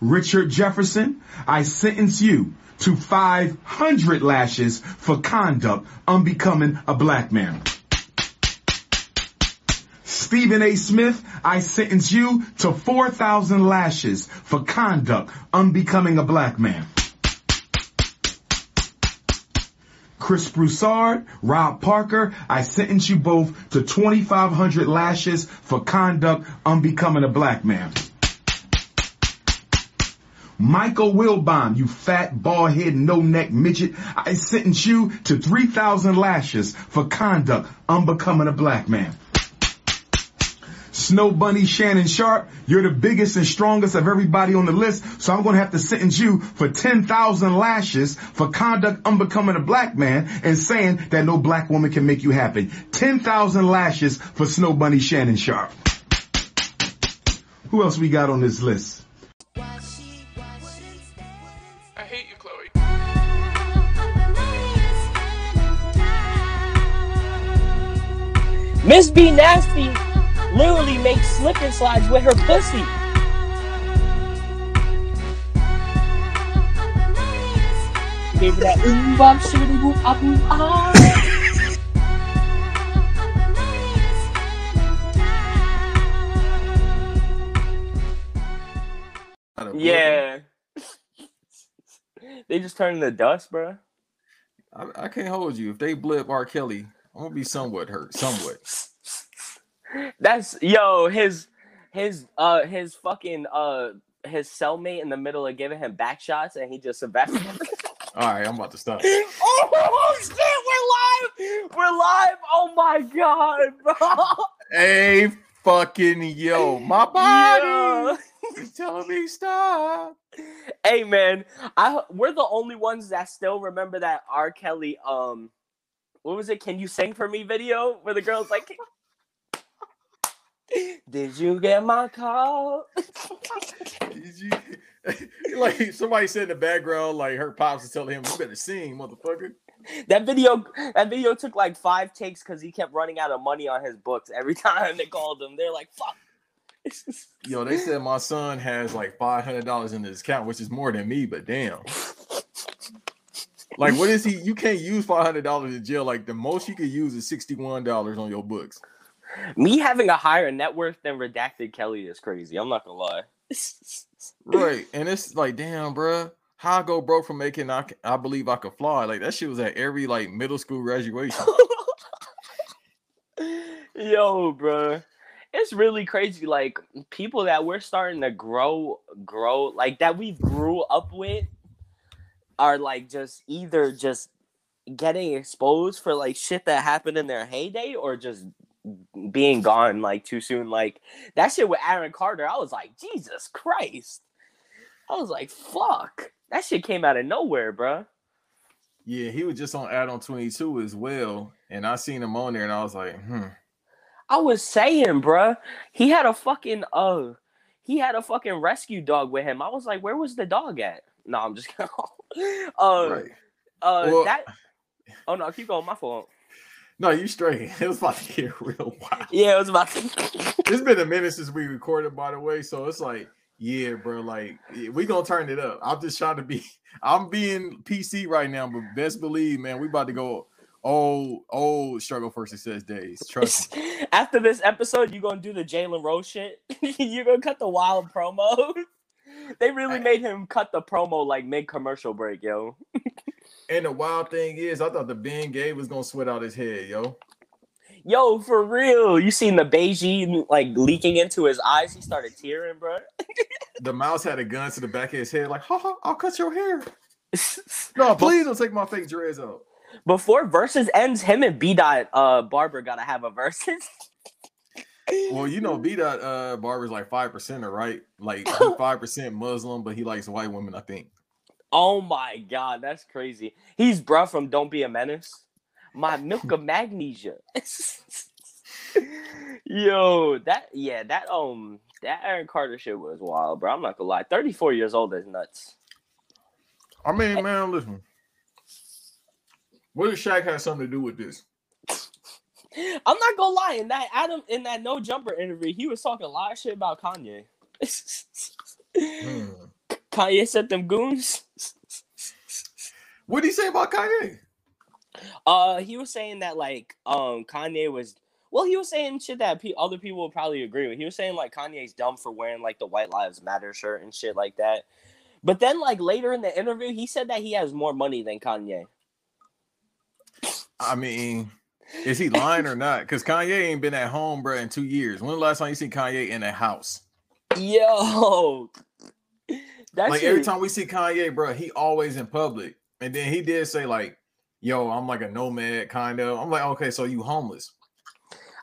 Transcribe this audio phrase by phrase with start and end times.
[0.00, 7.62] Richard Jefferson, I sentence you to 500 lashes for conduct unbecoming a black man.
[10.04, 10.76] Stephen A.
[10.76, 16.86] Smith, I sentence you to 4,000 lashes for conduct unbecoming a black man.
[20.18, 27.28] Chris Broussard, Rob Parker, I sentence you both to 2,500 lashes for conduct unbecoming a
[27.28, 27.92] black man.
[30.58, 36.74] Michael Wilbon, you fat, bald head, no neck midget, I sentence you to 3,000 lashes
[36.74, 39.14] for conduct unbecoming a black man.
[40.92, 45.34] Snow Bunny Shannon Sharpe, you're the biggest and strongest of everybody on the list, so
[45.34, 50.28] I'm gonna have to sentence you for 10,000 lashes for conduct unbecoming a black man
[50.42, 52.70] and saying that no black woman can make you happy.
[52.92, 55.70] 10,000 lashes for Snow Bunny Shannon Sharpe.
[57.70, 59.05] Who else we got on this list?
[68.86, 69.90] Miss B Nasty
[70.54, 72.84] literally makes slip and slides with her pussy.
[78.38, 81.16] Gave her that ooh bop shibbity boop ah boop ah.
[89.74, 90.38] Yeah.
[92.48, 93.78] they just turned into dust, bro.
[94.74, 95.70] I, I can't hold you.
[95.70, 96.44] If they blip R.
[96.44, 98.14] Kelly, I'm gonna be somewhat hurt.
[98.14, 98.58] Somewhat.
[100.20, 101.48] That's yo, his
[101.92, 103.90] his uh his fucking uh
[104.26, 107.58] his cellmate in the middle of giving him back shots and he just evaporated.
[108.14, 109.00] All right, I'm about to stop.
[109.04, 110.36] oh shit,
[110.68, 111.70] we're live!
[111.76, 112.36] We're live!
[112.52, 114.44] Oh my god, bro!
[114.70, 115.30] Hey,
[115.64, 118.16] fucking yo, my body Yeah.
[118.62, 120.16] is telling me stop.
[120.84, 121.46] Hey man,
[121.78, 124.50] I we're the only ones that still remember that R.
[124.50, 125.50] Kelly um
[126.26, 126.60] what was it?
[126.60, 128.68] Can you sing for me video where the girl's like
[131.08, 132.84] Did you get my call?
[134.10, 134.50] Did you-
[135.56, 138.96] like somebody said in the background, like her pops is telling him, "You better sing,
[138.96, 139.52] motherfucker."
[140.08, 140.64] That video
[140.96, 143.94] that video took like five takes because he kept running out of money on his
[143.96, 145.54] books every time they called him.
[145.56, 146.16] They're like, fuck.
[147.46, 150.70] Yo, they said my son has like five hundred dollars in his account, which is
[150.72, 151.78] more than me, but damn.
[153.78, 154.36] Like, what is he?
[154.36, 156.04] You can't use five hundred dollars in jail.
[156.04, 158.80] Like, the most you could use is sixty-one dollars on your books.
[159.56, 162.56] Me having a higher net worth than redacted Kelly is crazy.
[162.56, 163.22] I'm not gonna lie.
[164.44, 166.32] Right, and it's like, damn, bruh.
[166.56, 169.04] How I go broke from making I, I believe I could fly?
[169.04, 171.44] Like that shit was at every like middle school graduation.
[173.94, 175.02] Yo, bro.
[175.52, 176.46] It's really crazy.
[176.46, 176.78] Like
[177.10, 181.44] people that we're starting to grow, grow like that we grew up with
[182.58, 184.30] are like just either just
[184.94, 188.46] getting exposed for like shit that happened in their heyday or just
[189.30, 190.70] being gone like too soon.
[190.70, 191.00] Like
[191.34, 194.22] that shit with Aaron Carter, I was like, Jesus Christ.
[195.10, 196.32] I was like, fuck.
[196.50, 198.06] That shit came out of nowhere, bro.
[199.04, 201.52] Yeah, he was just on Adam22 as well.
[201.70, 203.48] And I seen him on there and I was like, hmm.
[204.28, 205.56] I was saying, bruh,
[205.92, 207.34] he had a fucking uh,
[207.82, 209.62] he had a fucking rescue dog with him.
[209.62, 211.02] I was like, where was the dog at?
[211.26, 211.88] No, I'm just kidding.
[212.78, 213.30] uh, Right.
[213.82, 214.44] uh, Well- that.
[215.28, 215.84] Oh no, keep going.
[215.86, 216.28] My fault.
[216.98, 217.70] No, you straight.
[217.80, 219.26] It was about to get real wild.
[219.30, 219.88] Yeah, it was about.
[219.90, 220.54] To...
[220.68, 222.60] It's been a minute since we recorded, by the way.
[222.62, 223.28] So it's like,
[223.58, 224.58] yeah, bro, like
[224.92, 225.78] we gonna turn it up.
[225.82, 226.64] I'm just trying to be
[227.02, 230.48] I'm being PC right now, but best believe, man, we about to go
[230.82, 233.20] old, old struggle for success days.
[233.28, 234.06] Trust me.
[234.12, 236.60] After this episode, you gonna do the Jalen Rose shit.
[236.80, 238.72] You're gonna cut the wild promo.
[239.58, 242.76] They really made him cut the promo like mid commercial break, yo.
[243.68, 246.54] And the wild thing is, I thought the Ben Gay was gonna sweat out his
[246.54, 247.16] head, yo.
[248.04, 249.18] Yo, for real.
[249.18, 251.92] You seen the Beijing like leaking into his eyes?
[251.92, 252.98] He started tearing, bro.
[253.82, 256.14] The mouse had a gun to the back of his head, like, ha ha, I'll
[256.14, 256.82] cut your hair.
[257.96, 259.60] No, please don't take my fake dreads out.
[260.06, 263.88] Before versus ends, him and B dot uh Barber gotta have a versus.
[265.30, 268.02] Well, you know, B dot uh Barber's like five percent, right?
[268.18, 268.48] Like
[268.78, 271.08] five percent Muslim, but he likes white women, I think.
[271.72, 273.54] oh my god, that's crazy.
[273.76, 275.44] He's bruh from Don't Be a Menace.
[275.94, 277.34] My milk of magnesia.
[279.64, 283.72] Yo, that yeah, that um that Aaron Carter shit was wild, bro.
[283.72, 284.22] I'm not gonna lie.
[284.24, 285.76] 34 years old is nuts.
[287.04, 288.02] I mean, man, listen.
[289.94, 291.44] What if Shaq have something to do with this?
[292.76, 296.26] I'm not gonna lie, in that Adam in that no jumper interview, he was talking
[296.26, 297.44] a lot of shit about Kanye.
[298.98, 299.46] Hmm.
[300.10, 301.42] Kanye sent them goons.
[303.26, 304.38] What did he say about Kanye?
[305.46, 308.16] Uh, he was saying that like um Kanye was
[308.50, 310.98] well, he was saying shit that pe- other people would probably agree with.
[310.98, 314.14] He was saying like Kanye's dumb for wearing like the White Lives Matter shirt and
[314.14, 314.84] shit like that.
[315.44, 318.40] But then like later in the interview, he said that he has more money than
[318.40, 318.86] Kanye.
[320.80, 321.50] I mean,
[322.04, 323.00] is he lying or not?
[323.00, 325.20] Because Kanye ain't been at home, bro, in two years.
[325.20, 327.02] When the last time you seen Kanye in a house?
[327.56, 328.70] Yo,
[329.94, 332.76] that's like every time we see Kanye, bro, he always in public.
[333.00, 334.18] And then he did say like,
[334.60, 337.72] "Yo, I'm like a nomad, kind of." I'm like, okay, so you homeless?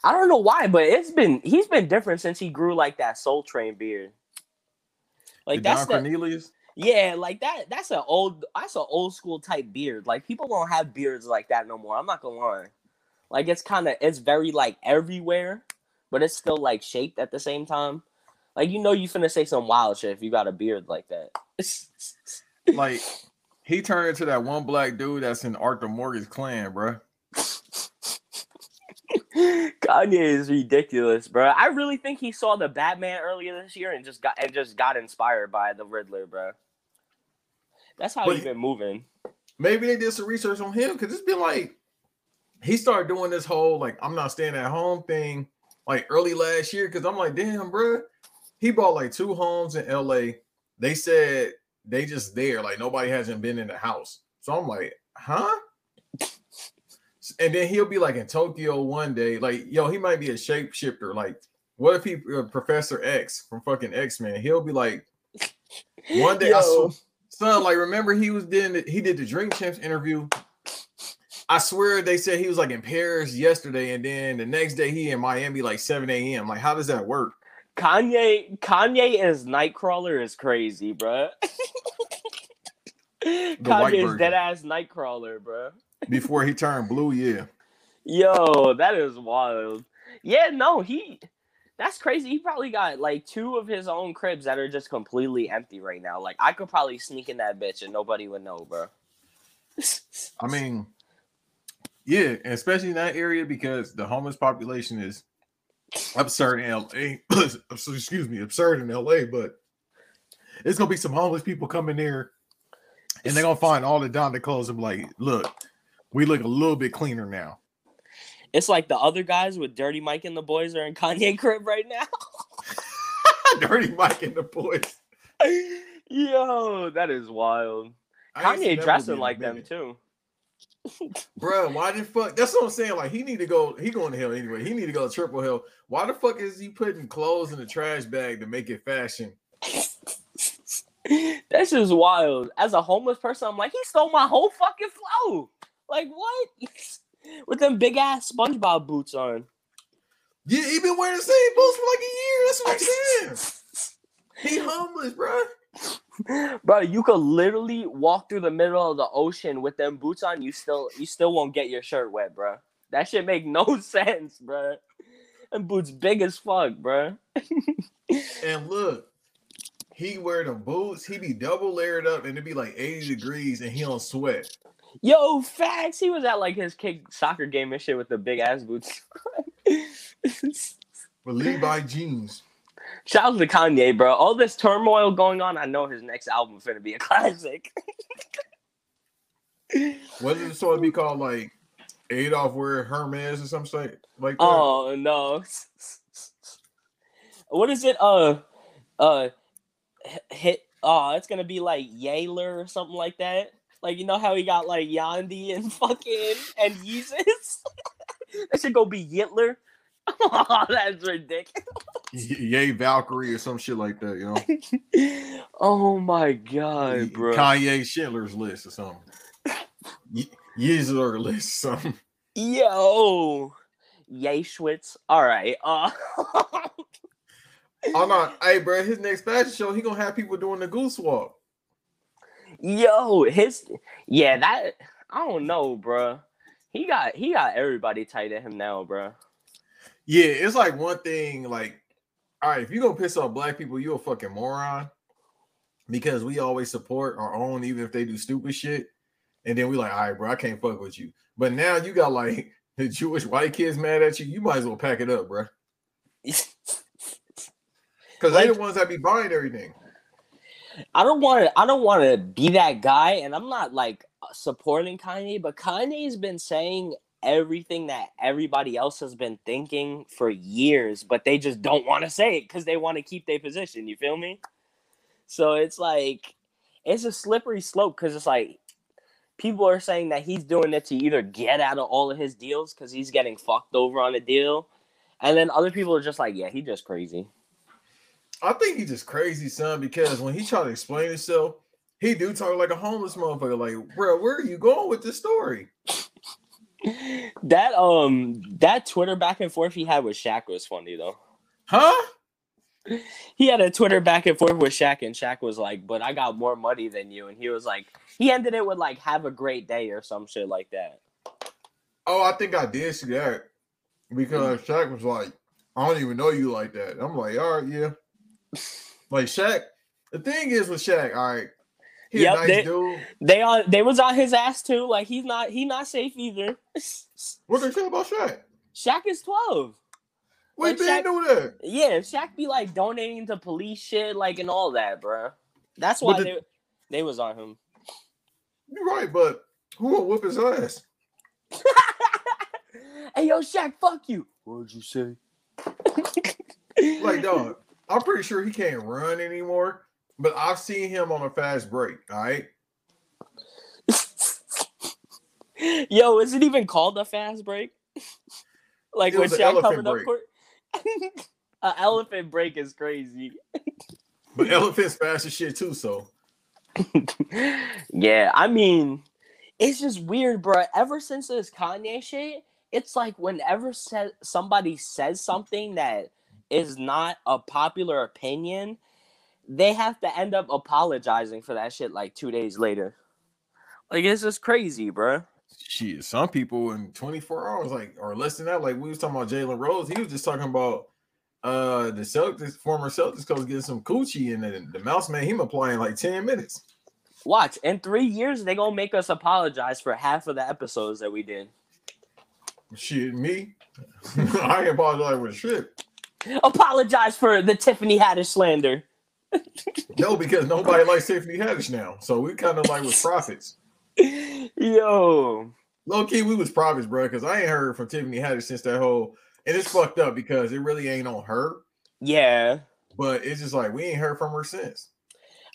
[0.03, 3.17] I don't know why, but it's been he's been different since he grew like that
[3.17, 4.11] Soul Train beard.
[5.47, 6.51] Like The that's Don the, Cornelius.
[6.75, 7.65] yeah, like that.
[7.69, 10.05] That's an old that's an old school type beard.
[10.07, 11.97] Like people don't have beards like that no more.
[11.97, 12.67] I'm not gonna lie.
[13.33, 15.63] Like it's kind of it's very like everywhere,
[16.11, 18.03] but it's still like shaped at the same time.
[18.55, 21.07] Like you know you finna say some wild shit if you got a beard like
[21.09, 21.31] that.
[22.73, 23.01] Like
[23.63, 27.01] he turned into that one black dude that's in Arthur Morgan's clan, bro.
[29.35, 31.47] Kanye is ridiculous, bro.
[31.47, 34.77] I really think he saw the Batman earlier this year and just got and just
[34.77, 36.51] got inspired by the Riddler, bro.
[37.97, 39.03] That's how But he's been moving.
[39.59, 41.75] Maybe they did some research on him because it's been like
[42.63, 45.47] he started doing this whole like I'm not staying at home thing
[45.87, 46.87] like early last year.
[46.87, 48.01] Because I'm like, damn, bro,
[48.57, 50.33] he bought like two homes in LA.
[50.79, 51.53] They said
[51.85, 54.21] they just there, like nobody hasn't been in the house.
[54.41, 55.55] So I'm like, huh?
[57.39, 60.33] And then he'll be like in Tokyo one day, like yo, he might be a
[60.33, 61.13] shapeshifter.
[61.15, 61.41] Like,
[61.77, 64.39] what if he uh, Professor X from fucking X Men?
[64.41, 65.05] He'll be like,
[66.11, 69.55] one day I sw- son, like remember he was doing the, he did the Drink
[69.55, 70.27] Champs interview.
[71.49, 74.91] I swear they said he was like in Paris yesterday, and then the next day
[74.91, 76.47] he in Miami like 7 a.m.
[76.47, 77.33] Like, how does that work?
[77.75, 81.29] Kanye Kanye as Nightcrawler is crazy, bro.
[83.23, 85.71] white Kanye is dead ass Nightcrawler, bro.
[86.09, 87.45] Before he turned blue, yeah.
[88.05, 89.83] Yo, that is wild.
[90.21, 91.19] Yeah, no, he
[91.77, 92.29] that's crazy.
[92.29, 96.01] He probably got like two of his own cribs that are just completely empty right
[96.01, 96.21] now.
[96.21, 98.85] Like I could probably sneak in that bitch and nobody would know, bro.
[100.39, 100.85] I mean,
[102.05, 105.23] yeah, and especially in that area because the homeless population is
[106.15, 107.17] absurd in LA.
[107.71, 109.55] Excuse me, absurd in LA, but
[110.65, 112.31] it's gonna be some homeless people coming there,
[113.23, 115.51] and they're gonna find all the Donda clothes and be like, look,
[116.11, 117.59] we look a little bit cleaner now.
[118.53, 121.65] It's like the other guys with Dirty Mike and the boys are in Kanye crib
[121.65, 122.05] right now.
[123.67, 124.95] Dirty Mike and the boys.
[126.09, 127.93] Yo, that is wild.
[128.35, 129.97] I Kanye dressing movie in a like them too.
[131.37, 132.35] Bro, why the fuck?
[132.35, 132.95] That's what I'm saying.
[132.95, 133.75] Like he need to go.
[133.79, 134.63] He going to hell anyway.
[134.63, 135.63] He need to go to triple hell.
[135.87, 139.33] Why the fuck is he putting clothes in the trash bag to make it fashion?
[141.49, 142.49] That's just wild.
[142.57, 145.49] As a homeless person, I'm like, he stole my whole fucking flow.
[145.89, 146.49] Like what?
[147.47, 149.45] With them big ass SpongeBob boots on.
[150.45, 152.45] Yeah, he been wearing the same boots for like a year.
[152.45, 153.53] That's what I'm saying.
[154.43, 155.39] He homeless, bro.
[156.63, 160.41] Bro, you could literally walk through the middle of the ocean with them boots on.
[160.41, 162.57] You still, you still won't get your shirt wet, bro.
[162.91, 164.75] That shit make no sense, bro.
[165.51, 167.17] And boots big as fuck, bro.
[168.43, 169.07] And look,
[169.95, 171.05] he wear the boots.
[171.05, 174.55] He be double layered up, and it be like 80 degrees, and he don't sweat.
[175.01, 175.99] Yo, facts.
[175.99, 179.01] He was at like his kick soccer game and shit with the big ass boots.
[181.25, 182.43] With Levi jeans.
[183.05, 184.13] Shout out to Kanye, bro.
[184.13, 187.71] All this turmoil going on, I know his next album finna be a classic.
[190.19, 191.19] What is it supposed to be called?
[191.19, 191.51] Like
[192.09, 194.43] Adolf wear Hermes or something like like that.
[194.43, 195.43] Oh no.
[197.49, 197.97] What is it?
[197.99, 198.39] Uh
[198.99, 199.29] uh
[200.31, 203.51] hit oh, it's gonna be like Yaler or something like that.
[203.81, 207.63] Like you know how he got like Yandi and fucking and Yeezus?
[208.51, 209.57] that should go be Yitler.
[210.07, 211.67] Oh, that's ridiculous.
[212.13, 215.43] Yay Valkyrie or some shit like that, you know.
[215.59, 217.33] oh my god, bro.
[217.33, 218.99] Kanye Schindler's list or something.
[220.13, 221.93] Y- Yizler list or something.
[222.35, 223.53] Yo.
[224.07, 224.95] Yay Schwitz.
[225.09, 225.55] Alright.
[225.63, 225.89] Uh
[227.95, 228.37] I'm not.
[228.41, 231.35] Hey, bro, his next fashion show, he gonna have people doing the goose walk.
[232.61, 233.65] Yo, his
[234.07, 234.73] yeah, that
[235.09, 236.21] I don't know, bruh.
[236.71, 239.13] He got he got everybody tight at him now, bruh.
[240.05, 241.43] Yeah, it's like one thing.
[241.43, 241.81] Like,
[242.43, 244.89] all right, if you're gonna piss off black people, you a fucking moron.
[245.89, 248.87] Because we always support our own, even if they do stupid shit.
[249.45, 251.11] And then we like, all right, bro, I can't fuck with you.
[251.37, 254.25] But now you got like the Jewish white kids mad at you.
[254.25, 255.45] You might as well pack it up, bro.
[256.23, 256.45] Because
[258.23, 259.73] Like- they the ones that be buying everything.
[260.95, 261.59] I don't want to.
[261.59, 266.17] I don't want to be that guy, and I'm not like supporting Kanye, but Kanye's
[266.17, 271.85] been saying everything that everybody else has been thinking for years, but they just don't
[271.85, 273.87] want to say it because they want to keep their position.
[273.87, 274.39] You feel me?
[275.27, 276.35] So it's like
[276.85, 278.59] it's a slippery slope because it's like
[279.37, 282.35] people are saying that he's doing it to either get out of all of his
[282.35, 284.67] deals because he's getting fucked over on a deal,
[285.21, 287.27] and then other people are just like, yeah, he just crazy.
[288.41, 291.55] I think he's just crazy, son, because when he tried to explain himself,
[291.99, 293.57] he do talk like a homeless motherfucker.
[293.57, 295.69] Like, bro, where are you going with this story?
[297.43, 301.17] That um that Twitter back and forth he had with Shaq was funny though.
[301.65, 301.93] Huh?
[303.35, 306.11] He had a Twitter back and forth with Shaq, and Shaq was like, "But I
[306.11, 307.85] got more money than you," and he was like,
[308.17, 310.99] he ended it with like, "Have a great day" or some shit like that.
[312.05, 313.43] Oh, I think I did see that
[314.13, 315.31] because Shaq was like,
[315.77, 317.91] "I don't even know you like that." I'm like, "All right, yeah."
[319.09, 319.61] Like Shaq,
[320.11, 321.47] the thing is with Shaq, all right,
[322.13, 322.99] he Yep, nice they- dude.
[323.19, 324.87] They on they was on his ass too.
[324.87, 326.57] Like he's not he not safe either.
[327.47, 328.39] What they say about Shaq?
[328.75, 329.75] Shaq is twelve.
[330.55, 331.55] We Like been Shaq- knew that.
[331.63, 335.31] Yeah, Shaq be like donating to police shit, like and all that, bro.
[335.77, 336.37] That's why the- they
[336.91, 337.57] they was on him.
[338.69, 339.45] You're right, but
[339.77, 340.83] who will whoop his ass?
[343.15, 344.27] hey yo, Shaq, fuck you.
[344.43, 345.15] What'd you say?
[347.01, 347.57] Like, dog,
[347.89, 349.85] I'm pretty sure he can't run anymore.
[350.19, 351.97] But I've seen him on a fast break.
[352.11, 352.45] All right.
[355.89, 357.71] Yo, is it even called a fast break?
[358.93, 360.05] like It when Shaq coming up break.
[360.05, 360.21] court?
[361.63, 363.31] An elephant break is crazy.
[364.35, 365.73] But elephants fast as shit too.
[365.73, 366.09] So
[367.91, 369.03] yeah, I mean,
[369.59, 370.63] it's just weird, bro.
[370.75, 376.09] Ever since this Kanye shit, it's like whenever sa- somebody says something that
[376.49, 378.77] is not a popular opinion,
[379.47, 382.95] they have to end up apologizing for that shit like two days later.
[383.91, 385.23] Like it's just crazy, bro.
[385.67, 389.15] shit, some people in 24 hours, like or less than that, like we was talking
[389.15, 390.87] about Jalen Rose, he was just talking about
[391.43, 395.39] uh the Celtics, former Celtics coach getting some coochie, and then the mouse man, him
[395.41, 396.61] applying like 10 minutes.
[397.25, 401.11] Watch in three years they gonna make us apologize for half of the episodes that
[401.11, 401.49] we did.
[402.75, 403.55] Shit, me,
[404.41, 405.83] I apologize with shit.
[406.43, 408.83] Apologize for the Tiffany Haddish slander.
[409.99, 413.57] No, because nobody likes Tiffany Haddish now, so we kind of like was prophets.
[413.97, 415.53] Yo,
[415.85, 418.79] Low key, we was prophets, bro, because I ain't heard from Tiffany Haddish since that
[418.79, 421.57] whole, and it's fucked up because it really ain't on her,
[421.99, 422.59] yeah.
[422.97, 424.89] but it's just like we ain't heard from her since.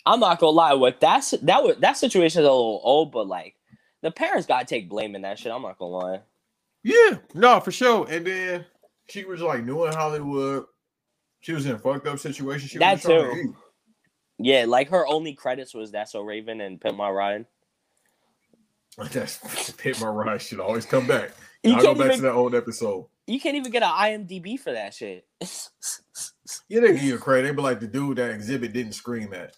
[0.05, 0.73] I'm not gonna lie.
[0.73, 3.55] What that's that was that situation is a little old, but like
[4.01, 5.51] the parents gotta take blame in that shit.
[5.51, 6.21] I'm not gonna lie.
[6.83, 8.07] Yeah, no, for sure.
[8.09, 8.65] And then
[9.09, 10.65] she was like new in Hollywood.
[11.41, 12.67] She was in a fucked up situation.
[12.67, 13.55] She That was trying too.
[14.39, 14.47] To eat.
[14.51, 17.45] Yeah, like her only credits was That's So Raven and Pimp My Ride.
[19.11, 21.31] That's hit my ride should always come back.
[21.63, 23.05] You I'll go can't back to that old episode.
[23.27, 25.25] you can't even get an IMDb for that shit.
[26.67, 27.47] Yeah, they give you credit.
[27.47, 29.55] They be like the dude that Xzibit didn't scream at.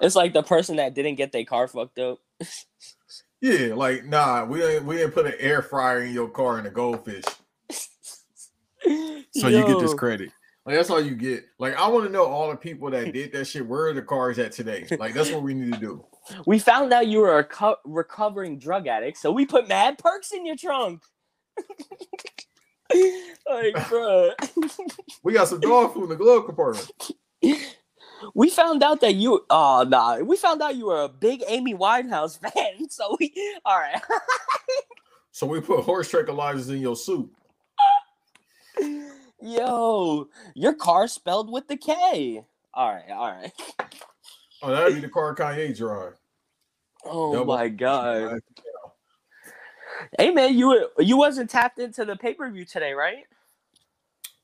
[0.00, 2.18] it's like the person that didn't get their car fucked up.
[3.42, 6.66] Yeah, like nah, we didn't we didn't put an air fryer in your car and
[6.66, 7.24] a goldfish.
[8.84, 10.30] So you get this credit.
[10.64, 11.44] Like that's all you get.
[11.58, 13.66] Like I want to know all the people that did that shit.
[13.66, 14.86] Where are the cars at today?
[14.98, 16.04] Like that's what we need to do.
[16.46, 20.32] We found out you were a co- recovering drug addict, so we put mad perks
[20.32, 21.02] in your trunk.
[23.48, 24.32] like, bruh.
[25.24, 26.92] We got some dog food in the glove compartment.
[28.36, 30.18] We found out that you oh nah.
[30.18, 32.88] We found out you were a big Amy Winehouse fan.
[32.88, 33.32] So we
[33.64, 34.00] all right.
[35.32, 37.32] So we put horse tranquilizers in your soup.
[39.42, 42.44] Yo, your car spelled with the K.
[42.72, 43.52] All right, all right.
[44.62, 46.14] Oh, that'd be the car Kanye drive.
[47.04, 48.40] Oh Double- my god.
[50.18, 53.24] Hey man, you you wasn't tapped into the pay per view today, right?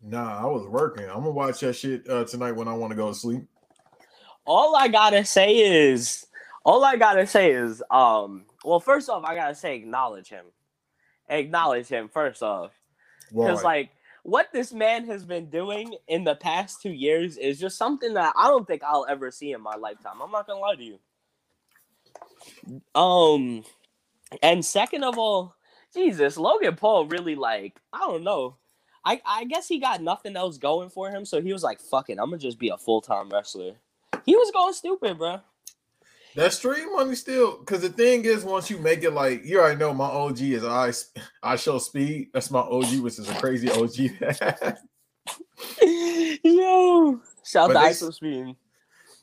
[0.03, 1.05] Nah, I was working.
[1.05, 3.45] I'm gonna watch that shit uh, tonight when I want to go to sleep.
[4.45, 6.27] All I gotta say is,
[6.65, 10.47] all I gotta say is, um, well, first off, I gotta say acknowledge him,
[11.29, 12.73] acknowledge him first off,
[13.31, 13.91] because like
[14.23, 18.35] what this man has been doing in the past two years is just something that
[18.37, 20.21] I don't think I'll ever see in my lifetime.
[20.23, 20.99] I'm not gonna lie to you.
[22.95, 23.65] Um,
[24.43, 25.55] and second of all,
[25.95, 28.57] Jesus, Logan Paul really like I don't know.
[29.05, 32.19] I I guess he got nothing else going for him, so he was like, "Fucking,
[32.19, 33.75] I'm gonna just be a full time wrestler."
[34.27, 35.41] He was going stupid, bro.
[36.39, 37.59] That stream money still.
[37.59, 40.65] Because the thing is, once you make it like you already know, my OG is
[40.65, 40.91] I
[41.43, 42.29] IShowSpeed.
[42.33, 43.97] That's my OG, which is a crazy OG.
[46.45, 48.55] Yo, shout out to Speed.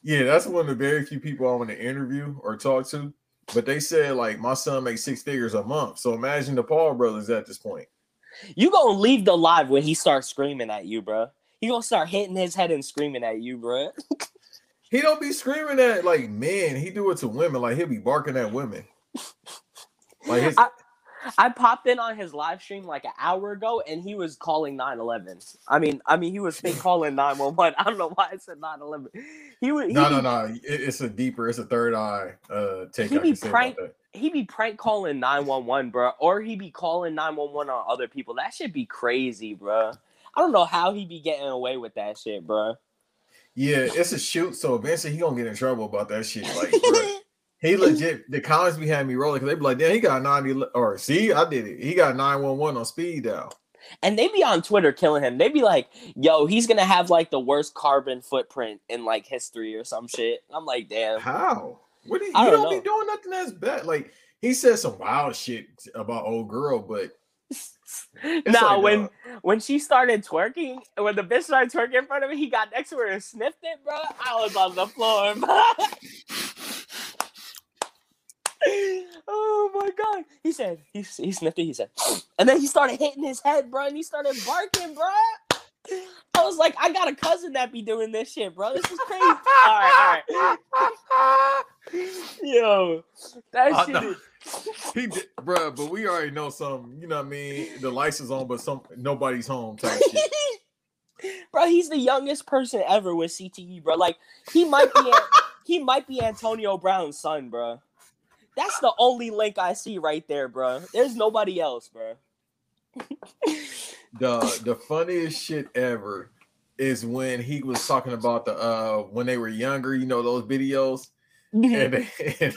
[0.04, 3.14] Yeah, that's one of the very few people I want to interview or talk to.
[3.54, 6.00] But they said like my son makes six figures a month.
[6.00, 7.88] So imagine the Paul brothers at this point.
[8.58, 11.28] You gonna leave the live when he starts screaming at you, bro.
[11.62, 13.92] He gonna start hitting his head and screaming at you, bro.
[14.92, 16.75] He don't be screaming at like men.
[16.75, 17.62] He do it to women.
[17.62, 18.84] Like he'll be barking at women.
[20.27, 20.70] Like his, I-
[21.39, 24.75] I popped in on his live stream like an hour ago, and he was calling
[24.75, 25.39] 911.
[25.68, 27.75] I mean, I mean, he was fake calling 911.
[27.80, 29.10] I don't know why I said 911.
[29.62, 29.92] He would.
[29.92, 30.46] no, no, no.
[30.46, 31.48] It- it's a deeper.
[31.50, 33.10] It's a third eye uh take.
[33.12, 33.77] He be prank-
[34.13, 38.36] He be prank calling 911, bro, or he be calling 911 on other people.
[38.36, 39.92] That should be crazy, bro.
[40.36, 42.75] I don't know how he be getting away with that shit, bro.
[43.56, 44.56] Yeah, it's a shoot.
[44.56, 46.44] So eventually he gonna get in trouble about that shit.
[46.56, 46.74] Like
[47.60, 48.30] he legit.
[48.30, 50.98] The comments be having me rolling because they be like, "Damn, he got ninety or
[50.98, 51.84] see, I did it.
[51.84, 53.54] He got nine one one on speed dial."
[54.02, 55.38] and they be on Twitter killing him.
[55.38, 59.76] They be like, "Yo, he's gonna have like the worst carbon footprint in like history
[59.76, 61.80] or some shit." I'm like, "Damn." How?
[62.08, 63.86] What do you, I don't don't, be doing nothing that's bad.
[63.86, 67.12] Like he said some wild shit about old girl, but
[68.48, 69.10] Now like, when uh,
[69.42, 72.72] when she started twerking, when the bitch started twerking in front of me, he got
[72.72, 73.96] next to her and sniffed it, bro.
[73.96, 75.62] I was on the floor, bro.
[79.27, 80.24] oh my god!
[80.44, 81.63] He said he he sniffed it.
[81.63, 81.89] He said,
[82.39, 85.06] and then he started hitting his head, bro, and he started barking, bro.
[86.34, 88.74] I was like, I got a cousin that be doing this shit, bro.
[88.74, 89.24] This is crazy.
[89.24, 89.38] all
[89.68, 91.63] right, all right.
[92.42, 93.04] Yo,
[93.51, 94.04] that I shit.
[94.04, 94.18] Is,
[94.94, 96.98] he did, bruh, but we already know some.
[97.00, 97.82] You know what I mean?
[97.82, 100.32] The lights is on, but some nobody's home type shit.
[101.51, 103.96] bro, he's the youngest person ever with CTE, bro.
[103.96, 104.18] Like
[104.51, 105.13] he might be
[105.65, 107.82] he might be Antonio Brown's son, bro.
[108.56, 110.82] That's the only link I see right there, bro.
[110.94, 112.15] There's nobody else, bro.
[114.20, 116.32] the the funniest shit ever
[116.77, 120.44] is when he was talking about the uh when they were younger, you know, those
[120.44, 121.10] videos.
[121.64, 121.94] And,
[122.42, 122.56] and